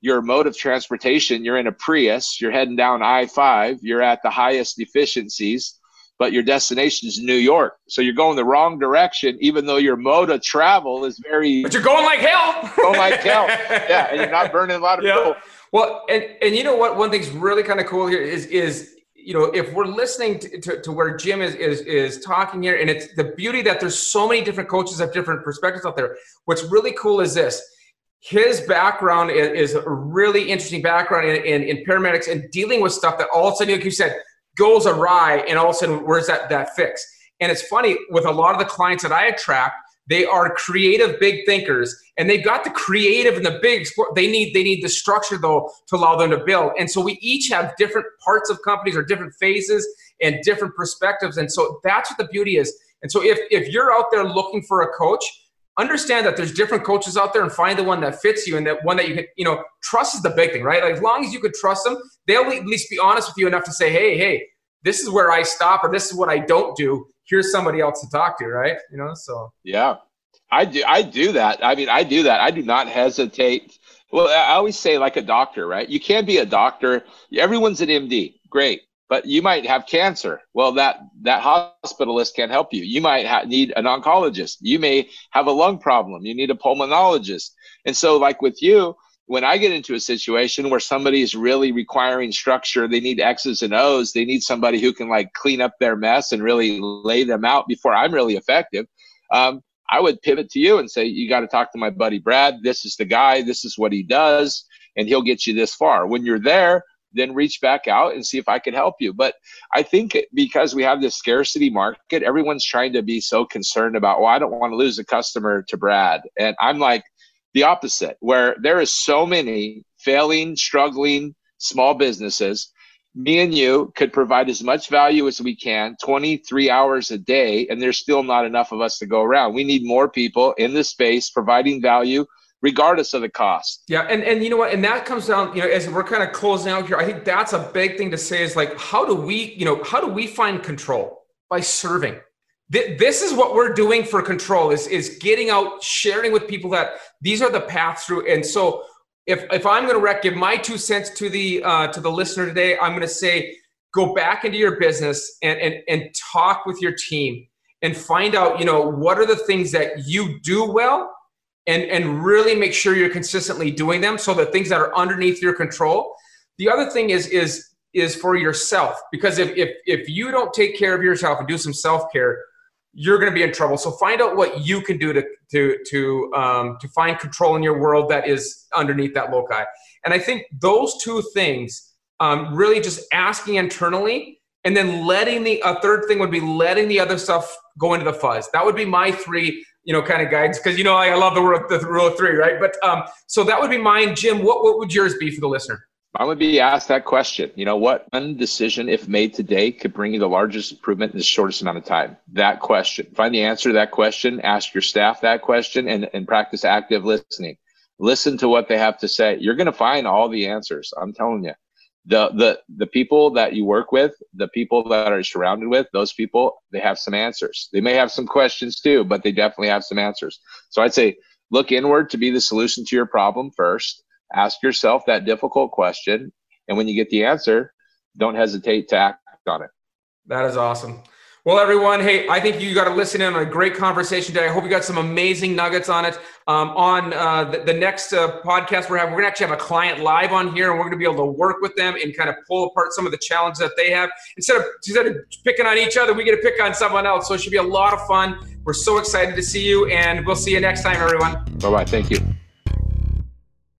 Your 0.00 0.20
mode 0.20 0.48
of 0.48 0.56
transportation, 0.58 1.44
you're 1.44 1.58
in 1.58 1.68
a 1.68 1.72
Prius, 1.72 2.40
you're 2.40 2.50
heading 2.50 2.74
down 2.74 3.00
I 3.04 3.26
five, 3.26 3.78
you're 3.82 4.02
at 4.02 4.18
the 4.24 4.30
highest 4.30 4.80
efficiencies, 4.80 5.78
but 6.18 6.32
your 6.32 6.42
destination 6.42 7.06
is 7.06 7.20
New 7.22 7.36
York, 7.52 7.74
so 7.88 8.02
you're 8.02 8.12
going 8.12 8.34
the 8.34 8.44
wrong 8.44 8.80
direction, 8.80 9.38
even 9.40 9.66
though 9.66 9.76
your 9.76 9.96
mode 9.96 10.30
of 10.30 10.42
travel 10.42 11.04
is 11.04 11.20
very. 11.30 11.62
But 11.62 11.74
you're 11.74 11.82
going 11.82 12.04
like 12.04 12.18
hell. 12.18 12.72
going 12.76 12.98
like 12.98 13.20
hell, 13.20 13.46
yeah, 13.92 14.08
and 14.10 14.20
you're 14.20 14.30
not 14.30 14.50
burning 14.50 14.76
a 14.76 14.80
lot 14.80 14.98
of 14.98 15.04
fuel. 15.04 15.36
Well, 15.72 16.04
and 16.10 16.24
and 16.42 16.54
you 16.54 16.62
know 16.62 16.76
what? 16.76 16.96
One 16.96 17.10
thing's 17.10 17.30
really 17.30 17.62
kind 17.62 17.80
of 17.80 17.86
cool 17.86 18.06
here 18.06 18.20
is 18.20 18.46
is 18.46 18.94
you 19.14 19.32
know 19.32 19.44
if 19.44 19.72
we're 19.72 19.86
listening 19.86 20.38
to, 20.40 20.60
to, 20.60 20.82
to, 20.82 20.92
where 20.92 21.16
Jim 21.16 21.40
is 21.40 21.54
is 21.54 21.80
is 21.80 22.20
talking 22.24 22.62
here, 22.62 22.76
and 22.78 22.90
it's 22.90 23.14
the 23.14 23.24
beauty 23.24 23.62
that 23.62 23.80
there's 23.80 23.98
so 23.98 24.28
many 24.28 24.44
different 24.44 24.68
coaches 24.68 24.98
have 25.00 25.12
different 25.12 25.42
perspectives 25.42 25.86
out 25.86 25.96
there. 25.96 26.16
What's 26.44 26.64
really 26.64 26.92
cool 26.92 27.20
is 27.20 27.34
this. 27.34 27.62
His 28.20 28.60
background 28.60 29.32
is, 29.32 29.70
is 29.70 29.74
a 29.74 29.88
really 29.88 30.42
interesting 30.42 30.80
background 30.80 31.26
in, 31.26 31.44
in, 31.44 31.62
in 31.62 31.84
paramedics 31.84 32.30
and 32.30 32.48
dealing 32.52 32.80
with 32.80 32.92
stuff 32.92 33.18
that 33.18 33.26
all 33.34 33.48
of 33.48 33.54
a 33.54 33.56
sudden, 33.56 33.74
like 33.74 33.84
you 33.84 33.90
said, 33.90 34.14
goes 34.56 34.86
awry, 34.86 35.44
and 35.48 35.58
all 35.58 35.70
of 35.70 35.74
a 35.74 35.78
sudden, 35.78 36.06
where's 36.06 36.26
that 36.26 36.50
that 36.50 36.76
fix? 36.76 37.04
And 37.40 37.50
it's 37.50 37.62
funny 37.62 37.96
with 38.10 38.26
a 38.26 38.30
lot 38.30 38.52
of 38.52 38.58
the 38.58 38.66
clients 38.66 39.02
that 39.02 39.10
I 39.10 39.26
attract, 39.26 39.74
they 40.08 40.24
are 40.24 40.54
creative, 40.54 41.20
big 41.20 41.46
thinkers, 41.46 41.96
and 42.18 42.28
they've 42.28 42.44
got 42.44 42.64
the 42.64 42.70
creative 42.70 43.36
and 43.36 43.46
the 43.46 43.58
big. 43.62 43.86
They 44.14 44.26
need 44.26 44.52
they 44.52 44.62
need 44.62 44.82
the 44.82 44.88
structure 44.88 45.38
though 45.38 45.70
to 45.88 45.96
allow 45.96 46.16
them 46.16 46.30
to 46.30 46.38
build. 46.44 46.72
And 46.78 46.90
so 46.90 47.00
we 47.00 47.18
each 47.20 47.48
have 47.50 47.74
different 47.76 48.06
parts 48.24 48.50
of 48.50 48.60
companies 48.62 48.96
or 48.96 49.04
different 49.04 49.34
phases 49.34 49.86
and 50.20 50.42
different 50.42 50.74
perspectives. 50.74 51.36
And 51.36 51.50
so 51.50 51.80
that's 51.84 52.10
what 52.10 52.18
the 52.18 52.26
beauty 52.26 52.56
is. 52.56 52.76
And 53.02 53.10
so 53.10 53.22
if 53.22 53.38
if 53.50 53.68
you're 53.72 53.92
out 53.92 54.06
there 54.10 54.24
looking 54.24 54.62
for 54.62 54.82
a 54.82 54.92
coach, 54.92 55.24
understand 55.78 56.26
that 56.26 56.36
there's 56.36 56.52
different 56.52 56.84
coaches 56.84 57.16
out 57.16 57.32
there 57.32 57.42
and 57.42 57.52
find 57.52 57.78
the 57.78 57.84
one 57.84 58.00
that 58.00 58.20
fits 58.20 58.46
you 58.46 58.56
and 58.56 58.66
that 58.66 58.84
one 58.84 58.96
that 58.96 59.08
you 59.08 59.14
can 59.14 59.24
you 59.36 59.44
know 59.44 59.62
trust 59.82 60.16
is 60.16 60.22
the 60.22 60.30
big 60.30 60.52
thing, 60.52 60.64
right? 60.64 60.82
Like 60.82 60.94
as 60.94 61.00
long 61.02 61.24
as 61.24 61.32
you 61.32 61.38
could 61.38 61.54
trust 61.54 61.84
them, 61.84 61.96
they'll 62.26 62.50
at 62.50 62.66
least 62.66 62.90
be 62.90 62.98
honest 62.98 63.28
with 63.28 63.36
you 63.38 63.46
enough 63.46 63.64
to 63.64 63.72
say, 63.72 63.90
hey, 63.90 64.18
hey, 64.18 64.42
this 64.82 65.00
is 65.00 65.08
where 65.08 65.30
I 65.30 65.42
stop 65.42 65.84
or 65.84 65.92
this 65.92 66.10
is 66.10 66.14
what 66.14 66.28
I 66.28 66.38
don't 66.38 66.76
do 66.76 67.06
here's 67.32 67.50
somebody 67.50 67.80
else 67.80 68.02
to 68.02 68.10
talk 68.10 68.38
to, 68.38 68.46
right? 68.46 68.76
You 68.90 68.98
know, 68.98 69.14
so 69.14 69.52
yeah, 69.64 69.96
I 70.50 70.66
do. 70.66 70.84
I 70.86 71.00
do 71.00 71.32
that. 71.32 71.64
I 71.64 71.74
mean, 71.74 71.88
I 71.88 72.04
do 72.04 72.24
that. 72.24 72.40
I 72.40 72.50
do 72.50 72.62
not 72.62 72.86
hesitate. 72.88 73.78
Well, 74.12 74.28
I 74.28 74.52
always 74.52 74.78
say 74.78 74.98
like 74.98 75.16
a 75.16 75.22
doctor, 75.22 75.66
right? 75.66 75.88
You 75.88 75.98
can't 75.98 76.26
be 76.26 76.36
a 76.36 76.46
doctor. 76.46 77.04
Everyone's 77.34 77.80
an 77.80 77.88
MD, 77.88 78.34
great, 78.50 78.82
but 79.08 79.24
you 79.24 79.40
might 79.40 79.64
have 79.64 79.86
cancer. 79.86 80.42
Well, 80.52 80.72
that 80.72 81.00
that 81.22 81.42
hospitalist 81.42 82.36
can't 82.36 82.50
help 82.50 82.74
you. 82.74 82.82
You 82.82 83.00
might 83.00 83.26
ha- 83.26 83.44
need 83.46 83.72
an 83.76 83.86
oncologist. 83.86 84.58
You 84.60 84.78
may 84.78 85.08
have 85.30 85.46
a 85.46 85.52
lung 85.52 85.78
problem. 85.78 86.26
You 86.26 86.34
need 86.34 86.50
a 86.50 86.54
pulmonologist. 86.54 87.52
And 87.86 87.96
so, 87.96 88.18
like 88.18 88.42
with 88.42 88.60
you, 88.60 88.94
when 89.26 89.44
I 89.44 89.56
get 89.56 89.72
into 89.72 89.94
a 89.94 90.00
situation 90.00 90.68
where 90.68 90.80
somebody 90.80 91.22
is 91.22 91.34
really 91.34 91.72
requiring 91.72 92.32
structure, 92.32 92.88
they 92.88 93.00
need 93.00 93.20
X's 93.20 93.62
and 93.62 93.72
O's, 93.72 94.12
they 94.12 94.24
need 94.24 94.42
somebody 94.42 94.80
who 94.80 94.92
can 94.92 95.08
like 95.08 95.32
clean 95.34 95.60
up 95.60 95.74
their 95.78 95.96
mess 95.96 96.32
and 96.32 96.42
really 96.42 96.80
lay 96.80 97.24
them 97.24 97.44
out 97.44 97.66
before 97.68 97.94
I'm 97.94 98.12
really 98.12 98.36
effective. 98.36 98.86
Um, 99.32 99.62
I 99.90 100.00
would 100.00 100.22
pivot 100.22 100.50
to 100.50 100.58
you 100.58 100.78
and 100.78 100.90
say, 100.90 101.04
you 101.04 101.28
got 101.28 101.40
to 101.40 101.46
talk 101.46 101.72
to 101.72 101.78
my 101.78 101.90
buddy 101.90 102.18
Brad. 102.18 102.62
This 102.62 102.84
is 102.84 102.96
the 102.96 103.04
guy. 103.04 103.42
This 103.42 103.64
is 103.64 103.78
what 103.78 103.92
he 103.92 104.02
does, 104.02 104.64
and 104.96 105.06
he'll 105.06 105.22
get 105.22 105.46
you 105.46 105.54
this 105.54 105.74
far. 105.74 106.06
When 106.06 106.24
you're 106.24 106.40
there, 106.40 106.82
then 107.14 107.34
reach 107.34 107.60
back 107.60 107.88
out 107.88 108.14
and 108.14 108.26
see 108.26 108.38
if 108.38 108.48
I 108.48 108.58
can 108.58 108.74
help 108.74 108.94
you. 109.00 109.12
But 109.12 109.34
I 109.74 109.82
think 109.82 110.16
because 110.34 110.74
we 110.74 110.82
have 110.82 111.00
this 111.00 111.16
scarcity 111.16 111.70
market, 111.70 112.22
everyone's 112.22 112.64
trying 112.64 112.92
to 112.94 113.02
be 113.02 113.20
so 113.20 113.44
concerned 113.44 113.96
about, 113.96 114.20
well, 114.20 114.30
I 114.30 114.38
don't 114.38 114.58
want 114.58 114.72
to 114.72 114.76
lose 114.76 114.98
a 114.98 115.04
customer 115.04 115.62
to 115.68 115.76
Brad. 115.76 116.22
And 116.38 116.56
I'm 116.60 116.78
like, 116.78 117.04
the 117.54 117.64
opposite, 117.64 118.16
where 118.20 118.56
there 118.60 118.80
is 118.80 118.92
so 118.92 119.26
many 119.26 119.84
failing, 119.98 120.56
struggling 120.56 121.34
small 121.58 121.94
businesses. 121.94 122.72
Me 123.14 123.40
and 123.40 123.54
you 123.54 123.92
could 123.94 124.12
provide 124.12 124.48
as 124.48 124.62
much 124.62 124.88
value 124.88 125.28
as 125.28 125.40
we 125.40 125.54
can 125.54 125.96
23 126.02 126.70
hours 126.70 127.10
a 127.10 127.18
day, 127.18 127.66
and 127.68 127.80
there's 127.80 127.98
still 127.98 128.22
not 128.22 128.46
enough 128.46 128.72
of 128.72 128.80
us 128.80 128.98
to 128.98 129.06
go 129.06 129.22
around. 129.22 129.52
We 129.52 129.64
need 129.64 129.84
more 129.84 130.08
people 130.08 130.52
in 130.54 130.72
the 130.72 130.82
space 130.82 131.28
providing 131.28 131.82
value 131.82 132.24
regardless 132.62 133.12
of 133.12 133.22
the 133.22 133.28
cost. 133.28 133.82
Yeah, 133.88 134.02
and 134.02 134.22
and 134.22 134.42
you 134.42 134.48
know 134.48 134.56
what, 134.56 134.72
and 134.72 134.82
that 134.84 135.04
comes 135.04 135.26
down, 135.26 135.54
you 135.54 135.62
know, 135.62 135.68
as 135.68 135.88
we're 135.88 136.04
kind 136.04 136.22
of 136.22 136.32
closing 136.32 136.72
out 136.72 136.86
here, 136.86 136.96
I 136.96 137.04
think 137.04 137.24
that's 137.24 137.52
a 137.52 137.70
big 137.74 137.98
thing 137.98 138.10
to 138.12 138.18
say 138.18 138.42
is 138.42 138.56
like, 138.56 138.78
how 138.78 139.04
do 139.04 139.14
we, 139.14 139.52
you 139.54 139.64
know, 139.64 139.82
how 139.84 140.00
do 140.00 140.06
we 140.06 140.26
find 140.26 140.62
control 140.62 141.24
by 141.50 141.60
serving? 141.60 142.18
This 142.72 143.22
is 143.22 143.32
what 143.34 143.54
we're 143.54 143.72
doing 143.72 144.02
for 144.02 144.22
control 144.22 144.70
is, 144.70 144.86
is 144.86 145.18
getting 145.20 145.50
out 145.50 145.82
sharing 145.82 146.32
with 146.32 146.48
people 146.48 146.70
that 146.70 146.92
these 147.20 147.42
are 147.42 147.50
the 147.50 147.60
paths 147.60 148.04
through. 148.04 148.26
And 148.32 148.44
so 148.44 148.84
if, 149.26 149.44
if 149.52 149.64
i'm 149.66 149.84
going 149.84 149.94
to 149.94 150.02
rec- 150.02 150.22
give 150.22 150.34
my 150.34 150.56
two 150.56 150.76
cents 150.76 151.10
to 151.10 151.28
the 151.28 151.62
uh, 151.62 151.86
to 151.86 152.00
the 152.00 152.10
listener 152.10 152.44
today 152.44 152.76
i'm 152.78 152.90
going 152.90 153.02
to 153.02 153.06
say 153.06 153.54
go 153.94 154.12
back 154.14 154.44
into 154.44 154.58
your 154.58 154.80
business 154.80 155.36
and, 155.42 155.60
and 155.60 155.76
and 155.88 156.12
talk 156.32 156.66
with 156.66 156.82
your 156.82 156.92
team 156.92 157.46
and 157.82 157.96
find 157.96 158.34
out 158.34 158.58
you 158.58 158.64
know 158.64 158.90
what 158.90 159.18
are 159.18 159.26
the 159.26 159.36
things 159.36 159.70
that 159.70 160.08
you 160.08 160.40
do 160.40 160.68
well 160.68 161.08
and 161.66 161.82
and 161.84 162.24
really 162.24 162.54
make 162.54 162.74
sure 162.74 162.96
you're 162.96 163.10
consistently 163.10 163.70
doing 163.70 164.00
them. 164.00 164.18
So 164.18 164.34
the 164.34 164.46
things 164.46 164.68
that 164.68 164.80
are 164.80 164.94
underneath 164.96 165.40
your 165.40 165.54
control. 165.54 166.14
The 166.58 166.68
other 166.68 166.90
thing 166.90 167.10
is 167.10 167.26
is 167.28 167.68
is 167.94 168.16
for 168.16 168.36
yourself 168.36 168.96
because 169.10 169.38
if 169.38 169.56
if 169.56 169.70
if 169.86 170.08
you 170.08 170.30
don't 170.30 170.52
take 170.52 170.78
care 170.78 170.94
of 170.94 171.02
yourself 171.02 171.38
and 171.38 171.48
do 171.48 171.58
some 171.58 171.72
self 171.72 172.12
care, 172.12 172.42
you're 172.94 173.18
going 173.18 173.30
to 173.30 173.34
be 173.34 173.42
in 173.42 173.52
trouble. 173.52 173.76
So 173.78 173.92
find 173.92 174.20
out 174.20 174.36
what 174.36 174.66
you 174.66 174.82
can 174.82 174.98
do 174.98 175.12
to 175.12 175.24
to 175.50 175.78
to 175.90 176.32
um, 176.34 176.76
to 176.80 176.88
find 176.88 177.18
control 177.18 177.56
in 177.56 177.62
your 177.62 177.78
world 177.80 178.10
that 178.10 178.28
is 178.28 178.66
underneath 178.74 179.14
that 179.14 179.30
loci. 179.30 179.64
And 180.04 180.12
I 180.12 180.18
think 180.18 180.44
those 180.60 181.00
two 181.02 181.22
things, 181.34 181.94
um, 182.20 182.54
really 182.54 182.80
just 182.80 183.06
asking 183.12 183.56
internally, 183.56 184.40
and 184.64 184.76
then 184.76 185.06
letting 185.06 185.44
the 185.44 185.62
a 185.64 185.80
third 185.80 186.04
thing 186.06 186.18
would 186.18 186.30
be 186.30 186.40
letting 186.40 186.88
the 186.88 187.00
other 187.00 187.18
stuff 187.18 187.56
go 187.78 187.94
into 187.94 188.04
the 188.04 188.12
fuzz. 188.12 188.50
That 188.52 188.64
would 188.64 188.76
be 188.76 188.84
my 188.84 189.10
three, 189.10 189.64
you 189.84 189.92
know, 189.92 190.02
kind 190.02 190.22
of 190.22 190.30
guides 190.30 190.58
because 190.58 190.76
you 190.76 190.84
know 190.84 190.94
I, 190.94 191.14
love 191.14 191.34
the, 191.34 191.78
the 191.78 191.86
rule 191.86 192.06
of 192.06 192.16
three, 192.16 192.36
right? 192.36 192.60
But 192.60 192.76
um, 192.86 193.04
so 193.26 193.44
that 193.44 193.60
would 193.60 193.70
be 193.70 193.78
mine. 193.78 194.14
Jim, 194.14 194.42
what 194.42 194.62
what 194.62 194.78
would 194.78 194.92
yours 194.92 195.16
be 195.16 195.30
for 195.30 195.40
the 195.40 195.48
listener? 195.48 195.86
I 196.14 196.24
would 196.24 196.38
be 196.38 196.60
asked 196.60 196.88
that 196.88 197.06
question. 197.06 197.50
You 197.54 197.64
know, 197.64 197.76
what 197.76 198.06
one 198.10 198.36
decision, 198.36 198.88
if 198.88 199.08
made 199.08 199.32
today, 199.32 199.72
could 199.72 199.94
bring 199.94 200.12
you 200.12 200.20
the 200.20 200.28
largest 200.28 200.72
improvement 200.72 201.12
in 201.12 201.18
the 201.18 201.24
shortest 201.24 201.62
amount 201.62 201.78
of 201.78 201.84
time? 201.84 202.18
That 202.32 202.60
question. 202.60 203.06
Find 203.14 203.34
the 203.34 203.42
answer 203.42 203.70
to 203.70 203.72
that 203.74 203.92
question, 203.92 204.40
ask 204.42 204.74
your 204.74 204.82
staff 204.82 205.22
that 205.22 205.40
question, 205.40 205.88
and, 205.88 206.10
and 206.12 206.28
practice 206.28 206.64
active 206.66 207.04
listening. 207.04 207.56
Listen 207.98 208.36
to 208.38 208.48
what 208.48 208.68
they 208.68 208.76
have 208.76 208.98
to 208.98 209.08
say. 209.08 209.38
You're 209.40 209.54
going 209.54 209.66
to 209.66 209.72
find 209.72 210.06
all 210.06 210.28
the 210.28 210.46
answers. 210.46 210.92
I'm 211.00 211.14
telling 211.14 211.44
you. 211.44 211.54
The, 212.04 212.30
the 212.30 212.60
the 212.78 212.88
people 212.88 213.30
that 213.30 213.54
you 213.54 213.64
work 213.64 213.92
with, 213.92 214.12
the 214.34 214.48
people 214.48 214.88
that 214.88 215.12
are 215.12 215.22
surrounded 215.22 215.68
with, 215.68 215.86
those 215.92 216.12
people, 216.12 216.60
they 216.72 216.80
have 216.80 216.98
some 216.98 217.14
answers. 217.14 217.68
They 217.72 217.80
may 217.80 217.94
have 217.94 218.10
some 218.10 218.26
questions 218.26 218.80
too, 218.80 219.04
but 219.04 219.22
they 219.22 219.30
definitely 219.30 219.68
have 219.68 219.84
some 219.84 220.00
answers. 220.00 220.40
So 220.70 220.82
I'd 220.82 220.94
say 220.94 221.16
look 221.52 221.70
inward 221.70 222.10
to 222.10 222.18
be 222.18 222.30
the 222.30 222.40
solution 222.40 222.84
to 222.86 222.96
your 222.96 223.06
problem 223.06 223.52
first 223.56 224.02
ask 224.34 224.62
yourself 224.62 225.04
that 225.06 225.24
difficult 225.24 225.72
question. 225.72 226.32
And 226.68 226.76
when 226.76 226.88
you 226.88 226.94
get 226.94 227.10
the 227.10 227.24
answer, 227.24 227.72
don't 228.16 228.34
hesitate 228.34 228.88
to 228.88 228.96
act 228.96 229.18
on 229.48 229.62
it. 229.62 229.70
That 230.26 230.44
is 230.44 230.56
awesome. 230.56 231.02
Well, 231.44 231.58
everyone, 231.58 231.98
hey, 231.98 232.28
I 232.28 232.38
think 232.38 232.60
you 232.60 232.72
got 232.72 232.84
to 232.84 232.94
listen 232.94 233.20
in 233.20 233.34
on 233.34 233.42
a 233.42 233.44
great 233.44 233.74
conversation 233.74 234.32
today. 234.32 234.46
I 234.46 234.52
hope 234.52 234.62
you 234.62 234.70
got 234.70 234.84
some 234.84 234.98
amazing 234.98 235.56
nuggets 235.56 235.88
on 235.88 236.04
it. 236.04 236.16
Um, 236.46 236.68
on 236.70 237.12
uh, 237.12 237.50
the, 237.50 237.58
the, 237.64 237.72
next 237.72 238.12
uh, 238.12 238.40
podcast 238.42 238.88
we're 238.88 238.98
having, 238.98 239.12
we're 239.12 239.22
going 239.22 239.24
to 239.24 239.26
actually 239.26 239.46
have 239.46 239.58
a 239.58 239.60
client 239.60 240.04
live 240.04 240.30
on 240.32 240.54
here, 240.54 240.70
and 240.70 240.78
we're 240.78 240.84
going 240.84 240.92
to 240.92 240.98
be 240.98 241.04
able 241.04 241.16
to 241.16 241.32
work 241.32 241.56
with 241.60 241.74
them 241.74 241.96
and 242.00 242.16
kind 242.16 242.30
of 242.30 242.36
pull 242.46 242.68
apart 242.68 242.92
some 242.92 243.06
of 243.06 243.12
the 243.12 243.18
challenges 243.18 243.58
that 243.58 243.72
they 243.76 243.90
have. 243.90 244.08
Instead 244.36 244.58
of 244.58 244.66
instead 244.86 245.06
of 245.08 245.16
picking 245.42 245.66
on 245.66 245.78
each 245.78 245.96
other, 245.96 246.14
we 246.14 246.22
get 246.22 246.36
to 246.36 246.42
pick 246.42 246.62
on 246.62 246.74
someone 246.74 247.06
else. 247.06 247.26
So 247.26 247.34
it 247.34 247.40
should 247.40 247.50
be 247.50 247.56
a 247.56 247.62
lot 247.62 247.92
of 247.92 248.06
fun. 248.06 248.38
We're 248.62 248.72
so 248.72 248.98
excited 248.98 249.34
to 249.34 249.42
see 249.42 249.66
you, 249.66 249.86
and 249.86 250.24
we'll 250.24 250.36
see 250.36 250.52
you 250.52 250.60
next 250.60 250.84
time, 250.84 250.96
everyone. 250.96 251.44
Bye 251.58 251.70
bye. 251.70 251.84
Thank 251.84 252.10
you. 252.10 252.18